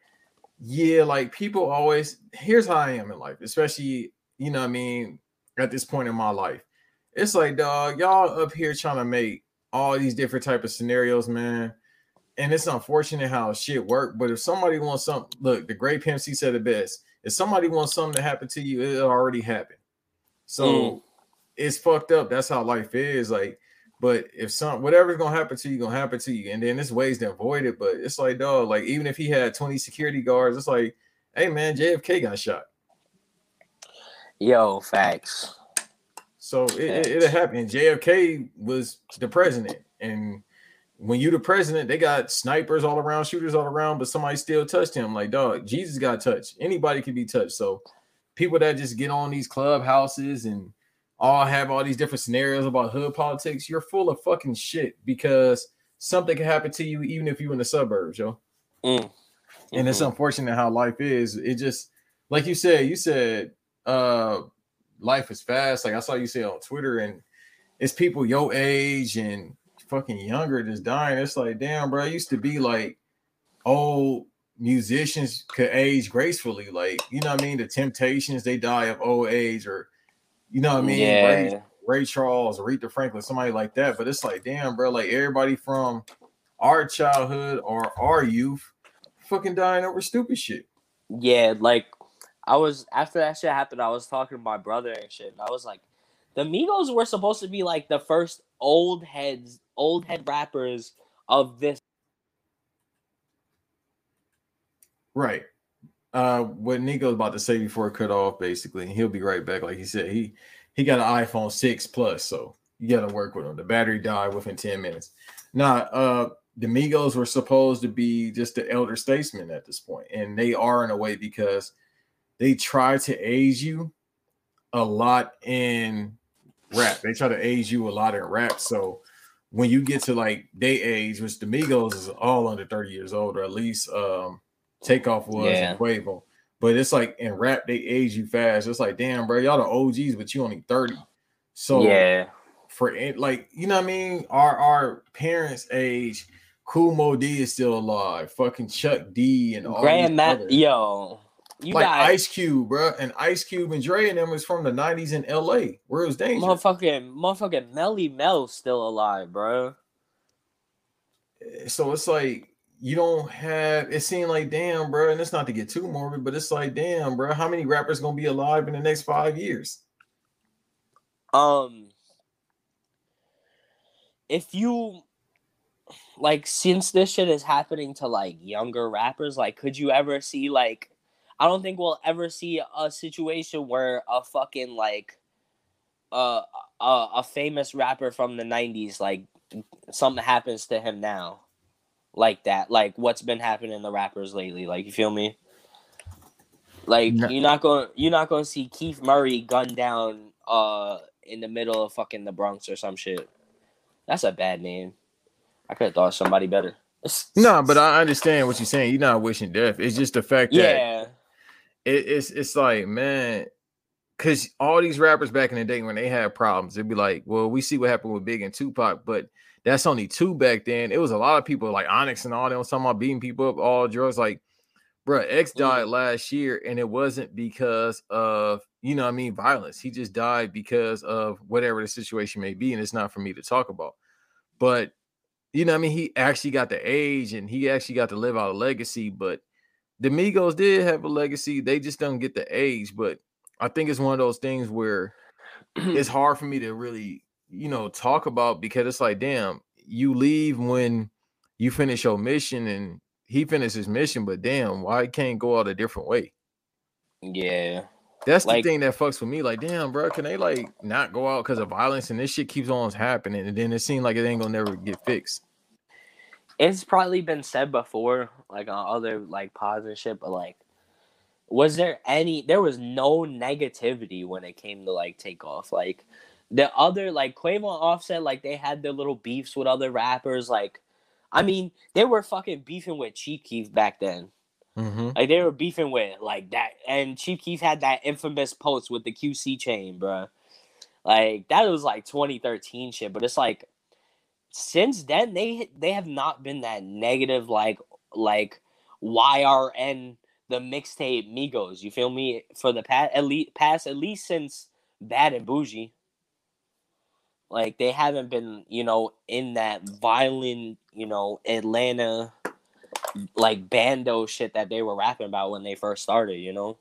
[0.60, 2.18] yeah, like people always.
[2.32, 5.18] Here's how I am in life, especially you know, what I mean,
[5.58, 6.62] at this point in my life,
[7.12, 11.28] it's like, dog, y'all up here trying to make all these different type of scenarios,
[11.28, 11.74] man.
[12.38, 14.16] And it's unfortunate how shit work.
[14.16, 17.04] But if somebody wants something, look, the great Pimp C said it best.
[17.22, 19.78] If somebody wants something to happen to you, it already happened.
[20.46, 21.02] So Mm.
[21.56, 22.30] it's fucked up.
[22.30, 23.30] That's how life is.
[23.30, 23.58] Like,
[24.00, 26.50] but if some whatever's gonna happen to you, gonna happen to you.
[26.50, 27.78] And then there's ways to avoid it.
[27.78, 30.96] But it's like, dog, like even if he had 20 security guards, it's like,
[31.36, 32.64] hey man, JFK got shot.
[34.38, 35.54] Yo, facts.
[36.38, 37.66] So it, it, it'll happen.
[37.66, 39.76] JFK was the president.
[40.00, 40.42] And
[40.96, 44.64] when you the president, they got snipers all around, shooters all around, but somebody still
[44.64, 45.14] touched him.
[45.14, 46.56] Like, dog, Jesus got touched.
[46.58, 47.52] Anybody can be touched.
[47.52, 47.82] So
[48.34, 50.72] people that just get on these clubhouses and
[51.20, 55.68] all have all these different scenarios about hood politics, you're full of fucking shit because
[55.98, 58.38] something can happen to you even if you're in the suburbs, yo.
[58.82, 59.10] Mm.
[59.72, 60.06] And it's Mhm.
[60.06, 61.36] unfortunate how life is.
[61.36, 61.90] It just
[62.30, 63.52] like you said, you said
[63.86, 64.42] uh
[64.98, 65.84] life is fast.
[65.84, 67.22] Like I saw you say on Twitter, and
[67.78, 69.56] it's people your age and
[69.88, 71.18] fucking younger just dying.
[71.18, 72.04] It's like, damn, bro.
[72.04, 72.98] I used to be like
[73.66, 74.26] old
[74.58, 76.70] musicians could age gracefully.
[76.70, 77.58] Like, you know what I mean?
[77.58, 79.88] The Temptations, they die of old age, or
[80.50, 80.98] you know what I mean?
[80.98, 81.26] Yeah.
[81.26, 83.96] Ray, Ray Charles, Aretha Franklin, somebody like that.
[83.96, 86.02] But it's like, damn, bro, like everybody from
[86.58, 88.62] our childhood or our youth
[89.22, 90.66] fucking dying over stupid shit.
[91.08, 91.86] Yeah, like
[92.46, 95.32] I was after that shit happened, I was talking to my brother and shit.
[95.32, 95.80] And I was like,
[96.34, 100.92] the Migos were supposed to be like the first old heads, old head rappers
[101.28, 101.80] of this.
[105.14, 105.42] Right.
[106.12, 109.44] Uh, what Nico's about to say before it cut off, basically, and he'll be right
[109.44, 109.62] back.
[109.62, 110.34] Like he said, he
[110.74, 113.56] he got an iPhone six plus, so you got to work with him.
[113.56, 115.10] The battery died within ten minutes.
[115.54, 120.08] Now, uh, the Migos were supposed to be just the elder statesmen at this point,
[120.12, 121.72] and they are in a way because
[122.38, 123.92] they try to age you
[124.72, 126.16] a lot in
[126.74, 127.00] rap.
[127.02, 128.60] They try to age you a lot in rap.
[128.60, 129.00] So
[129.50, 133.12] when you get to like they age, which the Migos is all under 30 years
[133.12, 134.40] old, or at least um
[134.82, 135.70] Takeoff was Yeah.
[135.70, 136.22] and Quavo.
[136.60, 138.66] But it's like in rap, they age you fast.
[138.68, 140.94] It's like, damn, bro, y'all the OGs, but you only 30.
[141.54, 142.26] So yeah,
[142.68, 144.26] for it, like, you know what I mean?
[144.30, 146.26] Our our parents' age,
[146.66, 148.30] Kool Moe Dee is still alive.
[148.32, 151.20] Fucking Chuck D and all Grand these Ma- yo,
[151.62, 154.62] you like got Ice Cube, bro, and Ice Cube and Dre and them was from
[154.62, 156.44] the 90s in LA, where it was dangerous.
[156.62, 159.74] motherfucking motherfucking Melle Mel still alive, bro.
[161.42, 162.49] Eh, so it's like
[162.80, 166.24] you don't have it seemed like damn bro and it's not to get too morbid
[166.24, 169.36] but it's like damn bro how many rappers gonna be alive in the next five
[169.36, 169.80] years
[171.32, 171.90] Um,
[174.28, 175.02] if you
[176.18, 180.50] like, since this shit is happening to like younger rappers, like, could you ever see
[180.50, 180.90] like?
[181.38, 185.18] I don't think we'll ever see a situation where a fucking like,
[186.12, 186.42] uh,
[186.80, 189.24] a, a famous rapper from the '90s, like,
[189.92, 191.40] something happens to him now,
[192.14, 194.66] like that, like what's been happening the rappers lately.
[194.66, 195.36] Like, you feel me?
[196.86, 197.28] Like, No.
[197.28, 201.48] you're not going, you're not going to see Keith Murray gunned down, uh, in the
[201.48, 203.28] middle of fucking the Bronx or some shit.
[204.08, 204.94] That's a bad name.
[205.68, 206.76] I could have thought somebody better.
[207.36, 210.54] no but i understand what you're saying you're not wishing death it's just the fact
[210.54, 211.04] that yeah,
[211.84, 213.46] it, it's it's like man
[214.20, 217.22] because all these rappers back in the day when they had problems it'd be like
[217.24, 219.30] well we see what happened with big and tupac but
[219.64, 222.50] that's only two back then it was a lot of people like onyx and all
[222.50, 224.42] them talking about beating people up all drugs like
[225.06, 229.34] Bruh, X died last year, and it wasn't because of you know what I mean
[229.34, 229.80] violence.
[229.80, 233.32] He just died because of whatever the situation may be, and it's not for me
[233.32, 233.94] to talk about.
[234.58, 234.92] But
[235.54, 238.36] you know I mean he actually got the age, and he actually got to live
[238.36, 239.08] out a legacy.
[239.08, 239.40] But
[239.98, 242.94] the Migos did have a legacy; they just don't get the age.
[242.94, 243.20] But
[243.60, 245.14] I think it's one of those things where
[245.76, 250.14] it's hard for me to really you know talk about because it's like, damn, you
[250.14, 251.10] leave when
[251.58, 255.68] you finish your mission and he finished his mission, but damn, why can't go out
[255.68, 256.32] a different way?
[257.22, 257.82] yeah.
[258.26, 259.40] That's Like- the thing that fucks with me.
[259.40, 262.48] Like, damn, bro, can they like not go out because of violence and this shit
[262.50, 265.42] keeps on happening, and then it seems like it ain't gonna never get fixed.
[266.58, 270.56] It's probably been said before, like on other like pods and shit, but like,
[271.50, 272.42] was there any?
[272.42, 275.72] There was no negativity when it came to like takeoff.
[275.72, 276.04] Like
[276.50, 280.48] the other, like Quavo and Offset, like they had their little beefs with other rappers.
[280.48, 280.80] Like,
[281.32, 284.28] I mean, they were fucking beefing with Chief Keef back then.
[284.78, 285.10] Mm-hmm.
[285.16, 289.02] Like they were beefing with like that, and Chief Keef had that infamous post with
[289.02, 290.28] the QC chain, bruh.
[291.04, 293.64] Like that was like 2013 shit, but it's like
[294.50, 297.78] since then they they have not been that negative like
[298.14, 298.60] like
[299.02, 300.16] YRN
[300.50, 301.82] the mixtape Migos.
[301.82, 302.44] You feel me?
[302.56, 304.68] For the past at least past at least since
[305.00, 305.92] Bad and Bougie.
[307.50, 312.32] Like they haven't been, you know, in that violent, you know, Atlanta
[313.34, 316.76] like bando shit that they were rapping about when they first started, you know?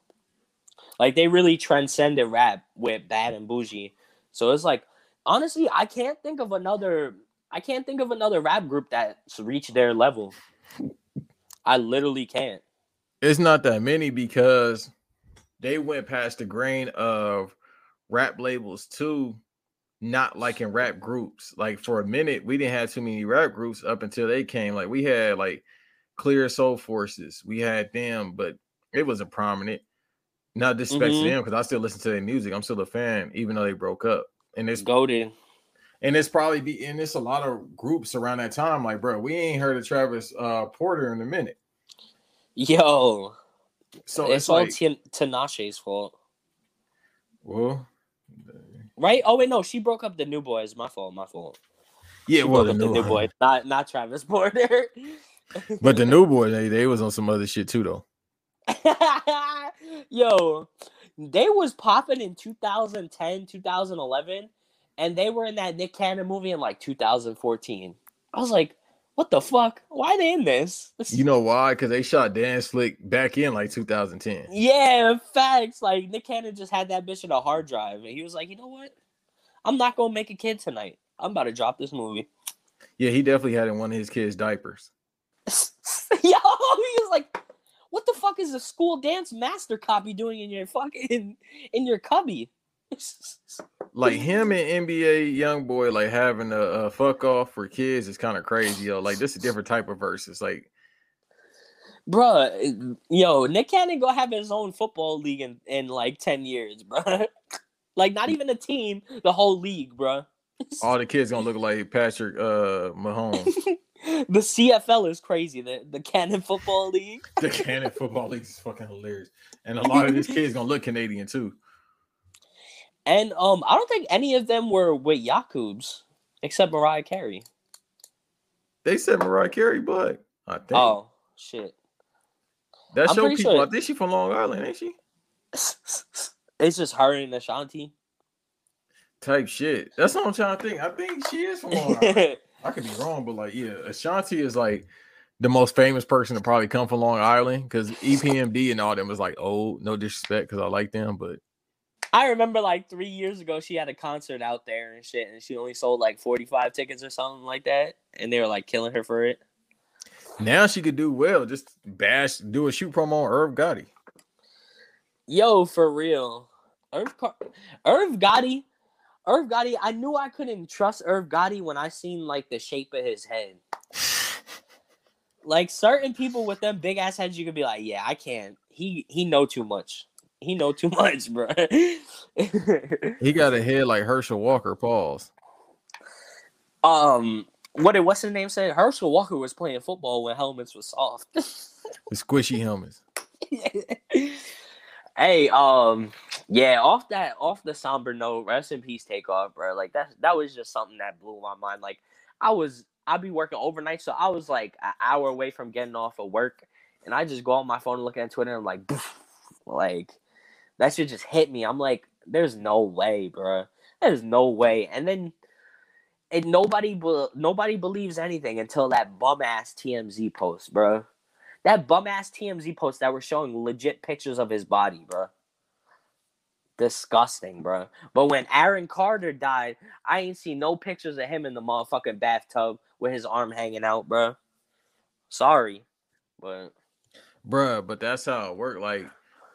[1.00, 3.94] Like they really transcended rap with Bad and Bougie.
[4.32, 4.84] So it's like
[5.26, 7.16] honestly, I can't think of another
[7.52, 10.34] I can't think of another rap group that's reached their level.
[11.66, 12.62] I literally can't.
[13.22, 14.90] It's not that many because
[15.60, 17.56] they went past the grain of
[18.10, 19.36] rap labels too,
[20.02, 21.54] not like in rap groups.
[21.58, 24.74] Like for a minute, we didn't have too many rap groups up until they came.
[24.74, 25.64] Like we had like
[26.16, 28.56] Clear Soul Forces, we had them, but
[28.94, 29.82] it wasn't prominent.
[30.56, 31.24] Not disrespect Mhm.
[31.24, 32.54] to them because I still listen to their music.
[32.54, 34.28] I'm still a fan, even though they broke up.
[34.58, 35.34] And it's golden.
[36.02, 38.86] and it's probably be and it's a lot of groups around that time.
[38.86, 41.60] Like, bro, we ain't heard of Travis uh Porter in a minute.
[42.68, 43.36] Yo,
[44.06, 46.14] So it's, it's, all like, Tinashe's fault.
[47.42, 47.88] well,
[48.98, 49.22] right?
[49.24, 50.76] Oh wait, no, she broke up the new boys.
[50.76, 51.14] My fault.
[51.14, 51.58] My fault.
[52.28, 54.88] Yeah, She well, the up new, boy, not not Travis Porter.
[55.82, 58.06] but the new boy, they, they was on some other shit too, though.
[60.10, 60.68] Yo,
[61.18, 64.50] they was popping in 2010, 2011,
[64.98, 67.96] and they were in that Nick Cannon movie in like 2014.
[68.34, 68.76] I was like,
[69.20, 69.82] what the fuck?
[69.90, 70.94] Why they in this?
[71.10, 71.74] You know why?
[71.74, 74.46] Because they shot Dan Slick back in like 2010.
[74.50, 75.82] Yeah, facts.
[75.82, 78.50] Like Nick Cannon just had that bitch in a hard drive, and he was like,
[78.50, 78.96] you know what?
[79.66, 81.00] I'm not gonna make a kid tonight.
[81.20, 82.30] I'm about to drop this movie.
[82.98, 84.90] Yeah, he definitely had in one of his kids' diapers.
[85.50, 85.60] Yo,
[86.22, 87.38] he was like,
[87.90, 91.36] "What the fuck is a school dance master copy doing in your fucking
[91.74, 92.52] in your cubby?"
[93.94, 98.18] Like him and NBA young boy like having a, a fuck off for kids is
[98.18, 99.00] kind of crazy, yo.
[99.00, 100.42] Like this is a different type of verses.
[100.42, 100.72] Like
[102.10, 106.84] Bruh, yo, Nick Cannon gonna have his own football league in, in like 10 years,
[106.90, 107.28] bruh.
[107.96, 110.26] like, not even a team, the whole league, bruh.
[110.82, 113.54] all the kids gonna look like Patrick uh Mahomes.
[114.28, 115.62] the CFL is crazy.
[115.62, 117.28] The the Cannon Football League.
[117.42, 119.30] the Cannon Football League is fucking hilarious,
[119.66, 121.54] and a lot of these kids gonna look Canadian too.
[123.10, 126.04] And um, I don't think any of them were with Yakubs
[126.44, 127.42] except Mariah Carey.
[128.86, 131.74] They said Mariah Carey, but I think Oh shit!
[132.94, 133.54] that I'm show people.
[133.54, 134.94] sure- I think she from Long Island, ain't she?
[135.54, 137.94] it's just her and Ashanti.
[139.22, 139.92] Type shit.
[139.98, 140.80] That's what I'm trying to think.
[140.80, 142.38] I think she is from Long Island.
[142.64, 144.86] I could be wrong, but like, yeah, Ashanti is like
[145.40, 149.08] the most famous person to probably come from Long Island because EPMD and all them
[149.08, 151.40] was like, oh, no disrespect because I like them, but
[152.14, 155.42] I remember like three years ago, she had a concert out there and shit, and
[155.44, 157.96] she only sold like 45 tickets or something like that.
[158.18, 159.40] And they were like killing her for it.
[160.40, 161.46] now she could do well.
[161.46, 163.88] Just bash, do a shoot promo on Irv Gotti.
[165.28, 166.50] Yo, for real.
[166.94, 167.36] Irv, Car-
[167.86, 168.64] Irv Gotti.
[169.28, 172.94] Irv Gotti, I knew I couldn't trust Irv Gotti when I seen like the shape
[172.94, 173.56] of his head.
[175.46, 178.58] Like certain people with them big ass heads, you could be like, yeah, I can't.
[178.70, 180.08] He he know too much.
[180.42, 181.48] He know too much, bro.
[183.20, 184.74] He got a head like Herschel Walker.
[184.74, 185.32] Pause.
[186.84, 188.70] um, what did what's his name say?
[188.70, 191.28] Herschel Walker was playing football when helmets was soft.
[192.14, 193.02] Squishy helmets.
[195.18, 196.12] hey, um,
[196.48, 199.76] yeah, off that off the somber note, rest in peace, Takeoff, bro.
[199.76, 201.82] Like that that was just something that blew my mind.
[201.82, 202.00] Like
[202.40, 205.96] I was I'd be working overnight, so I was like an hour away from getting
[205.96, 206.64] off of work,
[207.06, 208.92] and I just go on my phone and look at Twitter and I'm like,
[209.66, 210.12] like
[210.80, 211.66] that shit just hit me.
[211.66, 213.66] I'm like, there's no way, bro.
[214.02, 214.88] There's no way.
[214.88, 215.34] And then
[216.32, 221.06] and nobody be- nobody believes anything until that bum ass TMZ post, bro.
[221.64, 225.28] That bum ass TMZ post that were showing legit pictures of his body, bro.
[226.78, 227.88] Disgusting, bro.
[228.14, 232.20] But when Aaron Carter died, I ain't seen no pictures of him in the motherfucking
[232.20, 234.36] bathtub with his arm hanging out, bro.
[235.30, 235.84] Sorry,
[236.42, 236.74] but
[237.48, 238.82] Bruh, but that's how it worked.
[238.82, 239.10] Like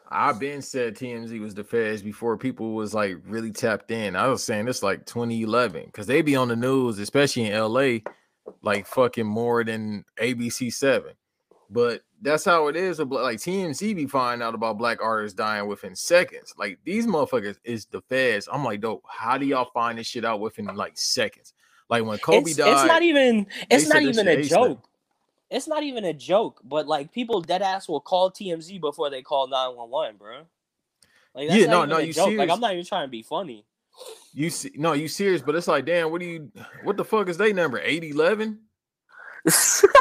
[0.09, 4.15] I've been said TMZ was the feds before people was like really tapped in.
[4.15, 7.99] I was saying this like 2011 because they be on the news, especially in LA,
[8.61, 11.13] like fucking more than ABC seven.
[11.69, 12.99] But that's how it is.
[12.99, 16.53] Like TMZ be finding out about black artists dying within seconds.
[16.57, 18.47] Like these motherfuckers is the feds.
[18.51, 19.03] I'm like, dope.
[19.07, 21.53] How do y'all find this shit out within like seconds?
[21.89, 24.87] Like when Kobe it's, died, it's not even it's not even a joke.
[25.51, 29.21] It's not even a joke, but like people dead ass will call TMZ before they
[29.21, 30.41] call 911, bro.
[31.33, 32.37] Like that's Yeah, not no, even no, a you joke.
[32.37, 32.49] Like.
[32.49, 33.65] I'm not even trying to be funny.
[34.33, 35.41] you see, no, you serious?
[35.41, 36.51] But it's like, damn, what do you?
[36.83, 37.79] What the fuck is they number?
[37.79, 38.59] 811?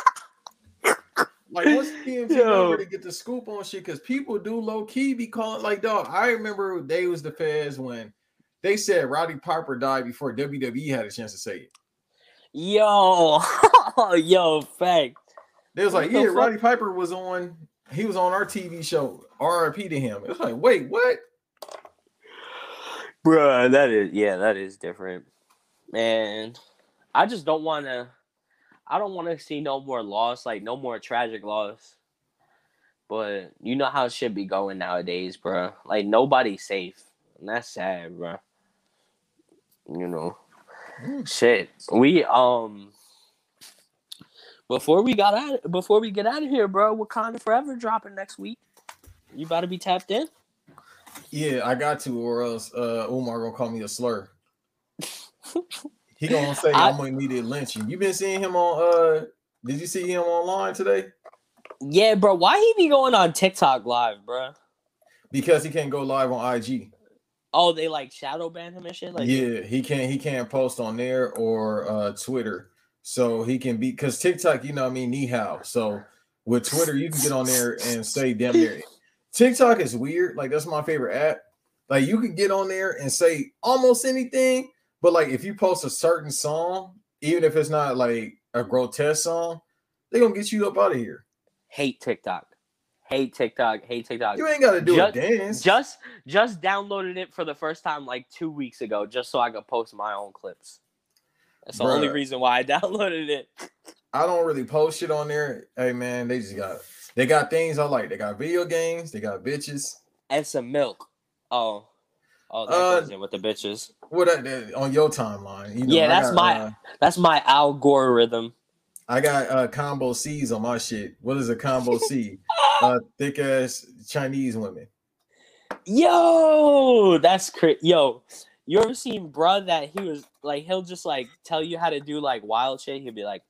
[1.50, 2.44] Like, what's TMZ Yo.
[2.62, 3.84] number to get the scoop on shit?
[3.84, 6.08] Because people do low key be calling like dog.
[6.10, 8.12] I remember they was the feds when
[8.62, 11.70] they said Roddy Piper died before WWE had a chance to say it.
[12.52, 13.40] yo,
[14.16, 15.16] yo, fact.
[15.74, 16.36] They was like, What the yeah, fuck?
[16.36, 17.56] Roddy Piper was on.
[17.92, 19.24] He was on our TV show.
[19.40, 20.22] RIP to him.
[20.26, 21.18] It's like, wait, what?
[23.24, 25.24] Bruh, that is yeah, that is different.
[25.90, 26.54] Man,
[27.14, 28.08] I just don't want to.
[28.86, 31.96] I don't want to see no more loss, like no more tragic loss.
[33.08, 35.72] But you know how it should be going nowadays, bruh.
[35.86, 37.02] Like nobody's safe,
[37.38, 38.38] and that's sad, bruh.
[39.88, 40.36] You know,
[41.24, 41.70] shit.
[41.90, 42.92] We um.
[44.68, 48.38] Before we got out, before we get out of here, bro, Wakanda Forever dropping next
[48.38, 48.58] week.
[49.34, 50.26] You about to be tapped in?
[51.30, 54.28] Yeah, I got to, or else uh Umar gonna call me a slur.
[56.16, 57.84] he gonna say I- I'm gonna need to lynch you.
[57.86, 58.82] You been seeing him on
[59.22, 59.24] uh
[59.64, 61.06] did you see him online today?
[61.80, 62.34] Yeah, bro.
[62.34, 64.50] Why he be going on TikTok live, bro?
[65.30, 66.92] Because he can't go live on IG.
[67.52, 69.12] Oh, they like shadow ban him and shit.
[69.12, 72.70] Like, yeah, he can't he can't post on there or uh Twitter.
[73.06, 75.60] So he can be because TikTok, you know, what I mean, knee how.
[75.60, 76.02] So
[76.46, 78.80] with Twitter, you can get on there and say damn near.
[79.34, 80.36] TikTok is weird.
[80.36, 81.42] Like that's my favorite app.
[81.90, 84.70] Like you can get on there and say almost anything,
[85.02, 89.24] but like if you post a certain song, even if it's not like a grotesque
[89.24, 89.60] song,
[90.10, 91.26] they're gonna get you up out of here.
[91.68, 92.46] hate TikTok.
[93.06, 93.84] Hate TikTok.
[93.84, 94.38] Hate TikTok.
[94.38, 95.60] You ain't gotta do Just- a dance.
[95.60, 99.50] Just just downloaded it for the first time like two weeks ago, just so I
[99.50, 100.80] could post my own clips.
[101.64, 103.48] That's the only reason why I downloaded it.
[104.12, 105.66] I don't really post shit on there.
[105.76, 106.76] Hey man, they just got
[107.14, 108.08] they got things I like.
[108.10, 109.96] They got video games, they got bitches.
[110.30, 111.08] And some milk.
[111.50, 111.86] Oh.
[112.50, 113.92] Oh, that Uh, goes in with the bitches.
[114.10, 115.74] What on your timeline?
[115.76, 116.70] You know, Yeah, that's got, my- uh,
[117.00, 118.54] That's my algorithm.
[119.08, 121.14] I got uh combo C's on my shit.
[121.20, 122.38] What is a combo C?
[122.82, 124.86] uh thick ass Chinese women.
[125.86, 127.78] Yo, that's crazy.
[127.82, 128.22] Yo,
[128.66, 132.00] you ever seen bruh that he was like he'll just like tell you how to
[132.00, 133.02] do like wild shit.
[133.02, 133.42] He'll be like,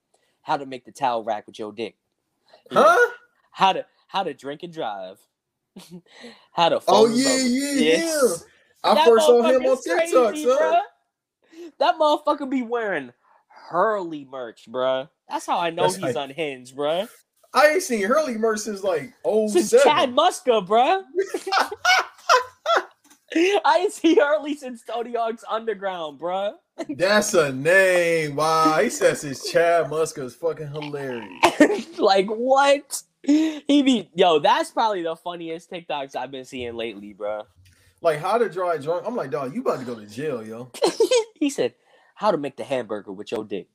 [0.42, 1.96] how to make the towel rack with your dick.
[2.70, 2.98] Huh?
[3.50, 5.18] How to how to drink and drive.
[6.52, 8.44] how to Oh yeah, yeah, Yes.
[8.84, 8.90] yeah.
[8.90, 10.58] I That first saw him on TikTok, crazy, son.
[10.58, 10.80] bruh.
[11.78, 13.12] That motherfucker be wearing
[13.48, 15.08] Hurley merch, bruh.
[15.28, 17.08] That's how I know That's he's like- unhinged, bruh.
[17.56, 19.70] I ain't seen Hurley merch since like oh Since.
[19.84, 21.02] Chad Muska, bruh.
[23.34, 26.54] I ain't see Hurley since Tony Hawk's Underground, bruh.
[26.90, 28.36] That's a name.
[28.36, 31.98] Wow, he says his Chad Muska is fucking hilarious.
[31.98, 33.02] like what?
[33.22, 34.38] He be yo.
[34.38, 37.44] That's probably the funniest TikToks I've been seeing lately, bruh.
[38.00, 39.04] Like how to drive drunk.
[39.06, 40.70] I'm like, dog, you about to go to jail, yo.
[41.36, 41.74] he said,
[42.14, 43.68] "How to make the hamburger with your dick."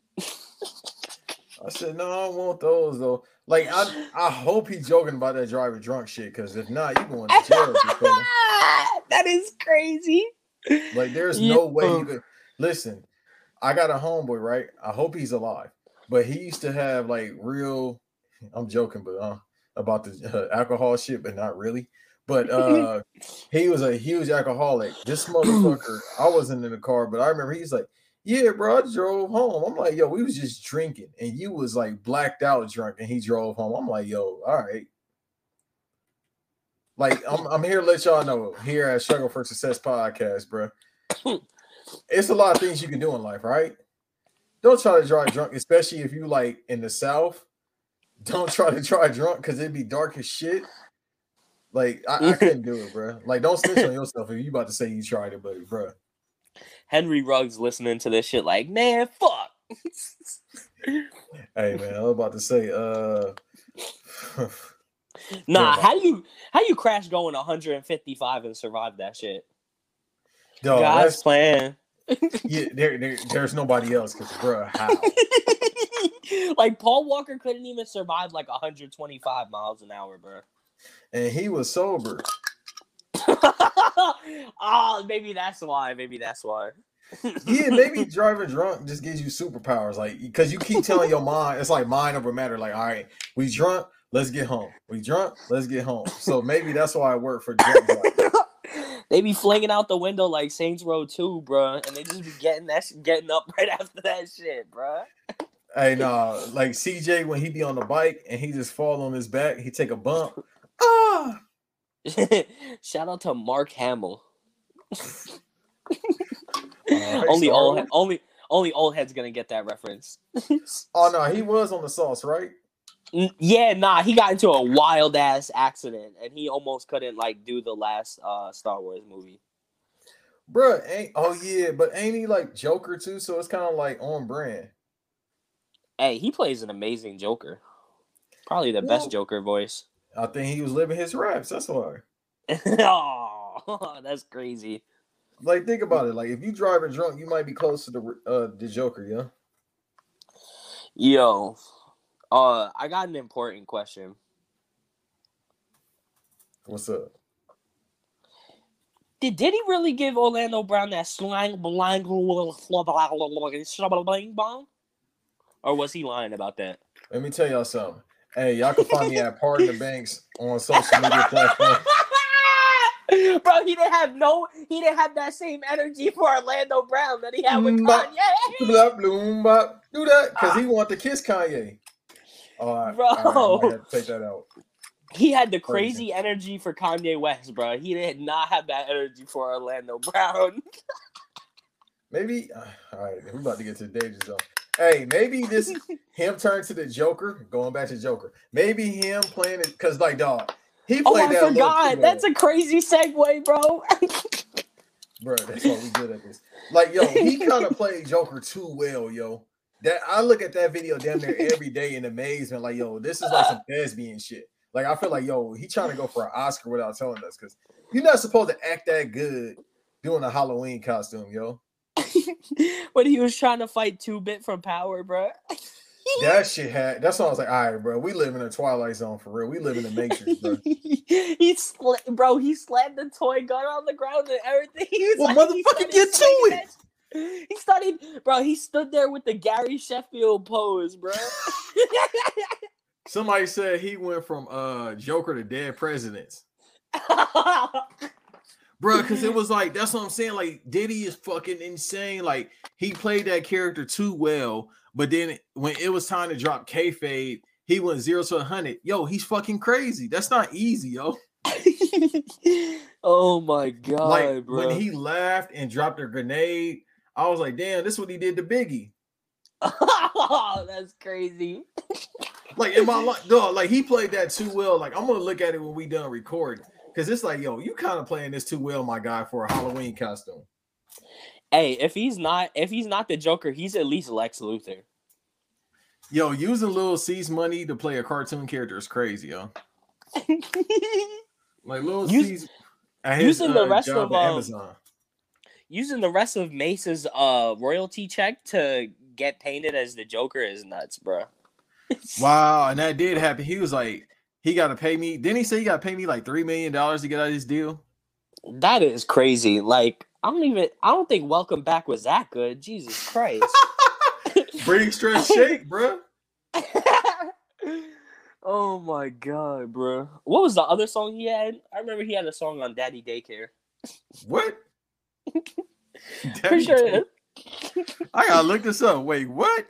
[1.66, 3.24] I said, no, I don't want those though.
[3.50, 6.32] Like I, I hope he's joking about that driving drunk shit.
[6.36, 7.74] Cause if not, you going to jail.
[7.84, 8.22] you feel me?
[9.10, 10.24] that is crazy.
[10.94, 11.56] Like there's Yeah.
[11.56, 12.22] no way you could
[12.60, 13.04] listen.
[13.62, 14.68] I got a homeboy, right?
[14.86, 15.72] I hope he's alive.
[16.10, 18.00] But he used to have like real.
[18.54, 19.38] I'm joking, but uh,
[19.76, 21.90] about the uh, alcohol shit, but not really.
[22.28, 23.02] But uh,
[23.52, 24.94] he was a huge alcoholic.
[25.06, 27.86] This motherfucker, I wasn't in the car, but I remember he's like,
[28.24, 31.76] "Yeah, bro, I drove home." I'm like, "Yo, we was just drinking, and you was
[31.76, 34.86] like blacked out drunk, and he drove home." I'm like, "Yo, all right."
[37.00, 40.70] Like I'm, I'm here to let y'all know here at Struggle for Success podcast, bro.
[42.10, 43.74] It's a lot of things you can do in life, right?
[44.62, 47.46] Don't try to drive drunk, especially if you like in the south.
[48.24, 50.64] Don't try to drive drunk because it'd be dark as shit.
[51.72, 53.20] Like I, I couldn't do it, bro.
[53.26, 55.92] Like don't snitch on yourself if you about to say you tried it, buddy, bro.
[56.90, 59.52] Henry Ruggs listening to this shit, like, man, fuck.
[61.56, 63.34] Hey man, I was about to say, uh
[65.48, 69.46] nah, how you how you crash going 155 and survive that shit?
[70.64, 71.76] dog, God's plan.
[72.44, 74.90] yeah, there, there, there's nobody else because bro, how?
[76.58, 80.40] like Paul Walker couldn't even survive like 125 miles an hour, bro.
[81.14, 82.20] And he was sober.
[84.62, 85.94] oh, maybe that's why.
[85.94, 86.72] Maybe that's why.
[87.24, 91.60] Yeah, maybe driving drunk just gives you superpowers, like because you keep telling your mind,
[91.60, 92.58] it's like mind over matter.
[92.58, 94.72] Like, all right, we drunk, let's get home.
[94.88, 96.08] We drunk, let's get home.
[96.08, 97.90] So maybe that's why I work for drunk.
[99.10, 102.32] they be flinging out the window like Saints Row 2, bro, and they just be
[102.40, 105.04] getting that sh- getting up right after that shit, bro.
[105.76, 109.14] Hey, nah, like CJ when he be on the bike and he just fall on
[109.14, 110.44] his back, he take a bump.
[110.82, 111.42] Ah,
[112.82, 114.24] Shout out to Mark Hamill.
[116.92, 120.18] Alright, only old only only old head's gonna get that reference.
[120.96, 122.52] oh no, he was on the sauce, right?
[123.14, 127.44] N- yeah, nah, he got into a wild ass accident and he almost couldn't like
[127.46, 129.40] do the last uh Star Wars movie.
[130.52, 133.20] Bruh, ain't oh yeah, but ain't he like Joker too?
[133.20, 134.70] So it's kind of like on brand.
[135.98, 137.60] Hey, he plays an amazing Joker.
[138.48, 139.86] Probably the Well- best Joker voice.
[140.20, 141.48] I think he was living his raps.
[141.48, 141.96] That's why.
[142.80, 144.84] oh, that's crazy.
[145.42, 146.14] Like, think about it.
[146.14, 149.24] Like, if you driving drunk, you might be close to the uh the Joker, yeah.
[150.94, 151.56] Yo,
[152.30, 154.16] uh, I got an important question.
[156.66, 157.14] What's up?
[159.22, 162.04] Did did he really give Orlando Brown that slang blang
[164.04, 164.66] bling bong?
[165.64, 166.80] Or was he lying about that?
[167.12, 168.02] Let me tell y'all something.
[168.36, 171.78] Hey, y'all can find me at Pardon the Banks on social media platforms.
[173.44, 177.34] Bro, he didn't have no he didn't have that same energy for Orlando Brown that
[177.34, 178.68] he had with Mm, Kanye.
[178.68, 179.84] Blah, bloom, bop.
[179.92, 181.80] Do that because he want to kiss Kanye.
[182.60, 183.08] All right, Bro.
[183.08, 184.46] all right, take that out.
[185.12, 186.12] He had the Crazy.
[186.12, 187.80] crazy energy for Kanye West, bro.
[187.80, 190.62] He did not have that energy for Orlando Brown.
[192.12, 194.38] Maybe uh, all right, we're about to get to the danger zone.
[194.80, 195.74] Hey, maybe this
[196.16, 198.32] him turn to the Joker, going back to Joker.
[198.54, 200.54] Maybe him playing it because like dog,
[200.88, 202.02] he Oh, played I that little forgot.
[202.02, 203.60] That's a crazy segue, bro.
[205.22, 205.36] bro.
[205.36, 206.40] That's why we good at this.
[206.72, 209.44] Like, yo, he kind of played Joker too well, yo.
[209.84, 212.64] That I look at that video damn near every day in amazement.
[212.64, 214.50] Like, yo, this is like some thespian shit.
[214.74, 217.36] Like, I feel like, yo, he trying to go for an Oscar without telling us
[217.38, 217.58] because
[217.92, 219.58] you're not supposed to act that good
[220.04, 221.60] doing a Halloween costume, yo.
[222.94, 225.30] when he was trying to fight Two Bit from Power, bro.
[226.22, 227.02] That shit had.
[227.02, 228.00] That's why I was like, all right, bro.
[228.00, 229.50] We live in a Twilight Zone for real.
[229.50, 230.58] We live in the Matrix, bro.
[230.64, 234.88] he sla- bro, he slammed the toy gun on the ground and everything.
[234.92, 236.70] He Well, like, motherfucker, get to it.
[237.14, 238.44] that He started, bro.
[238.44, 241.14] He stood there with the Gary Sheffield pose, bro.
[243.08, 246.44] Somebody said he went from uh Joker to dead presidents.
[248.80, 250.34] Bro, because it was like that's what I'm saying.
[250.34, 252.24] Like Diddy is fucking insane.
[252.24, 256.70] Like he played that character too well, but then when it was time to drop
[256.70, 258.78] kayfabe, he went zero to a hundred.
[258.84, 260.08] Yo, he's fucking crazy.
[260.08, 261.18] That's not easy, yo.
[263.04, 264.68] oh my god, like bro.
[264.68, 266.80] when he laughed and dropped a grenade,
[267.16, 268.92] I was like, damn, this is what he did to Biggie.
[269.62, 271.64] oh, That's crazy.
[272.56, 274.78] Like in my life, dog, like he played that too well.
[274.78, 276.66] Like I'm gonna look at it when we done recording.
[277.00, 279.54] Cause it's like, yo, you kind of playing this too well, my guy, for a
[279.54, 280.42] Halloween costume.
[281.50, 284.82] Hey, if he's not, if he's not the Joker, he's at least Lex Luthor.
[286.12, 289.50] Yo, using Lil C's money to play a cartoon character is crazy, yo.
[291.64, 292.50] Like Lil Use- C's
[293.06, 294.76] his, using the uh, rest job of, um, Amazon.
[295.70, 300.66] Using the rest of Mase's uh royalty check to get painted as the Joker is
[300.66, 301.24] nuts, bro.
[302.20, 303.46] Wow, and that did happen.
[303.46, 304.09] He was like,
[304.42, 305.18] he got to pay me.
[305.18, 307.28] Didn't he say he got to pay me like three million dollars to get out
[307.28, 307.82] of this deal?
[308.50, 309.62] That is crazy.
[309.62, 312.62] Like, I don't even I don't think Welcome Back was that good.
[312.62, 313.46] Jesus Christ.
[314.66, 316.00] Bring stress shake, bro.
[318.44, 320.10] oh my god, bro.
[320.24, 321.60] What was the other song he had?
[321.74, 323.48] I remember he had a song on Daddy Daycare.
[324.28, 324.58] What?
[326.42, 327.04] Daddy sure.
[328.14, 329.04] I gotta look this up.
[329.04, 329.68] Wait, what?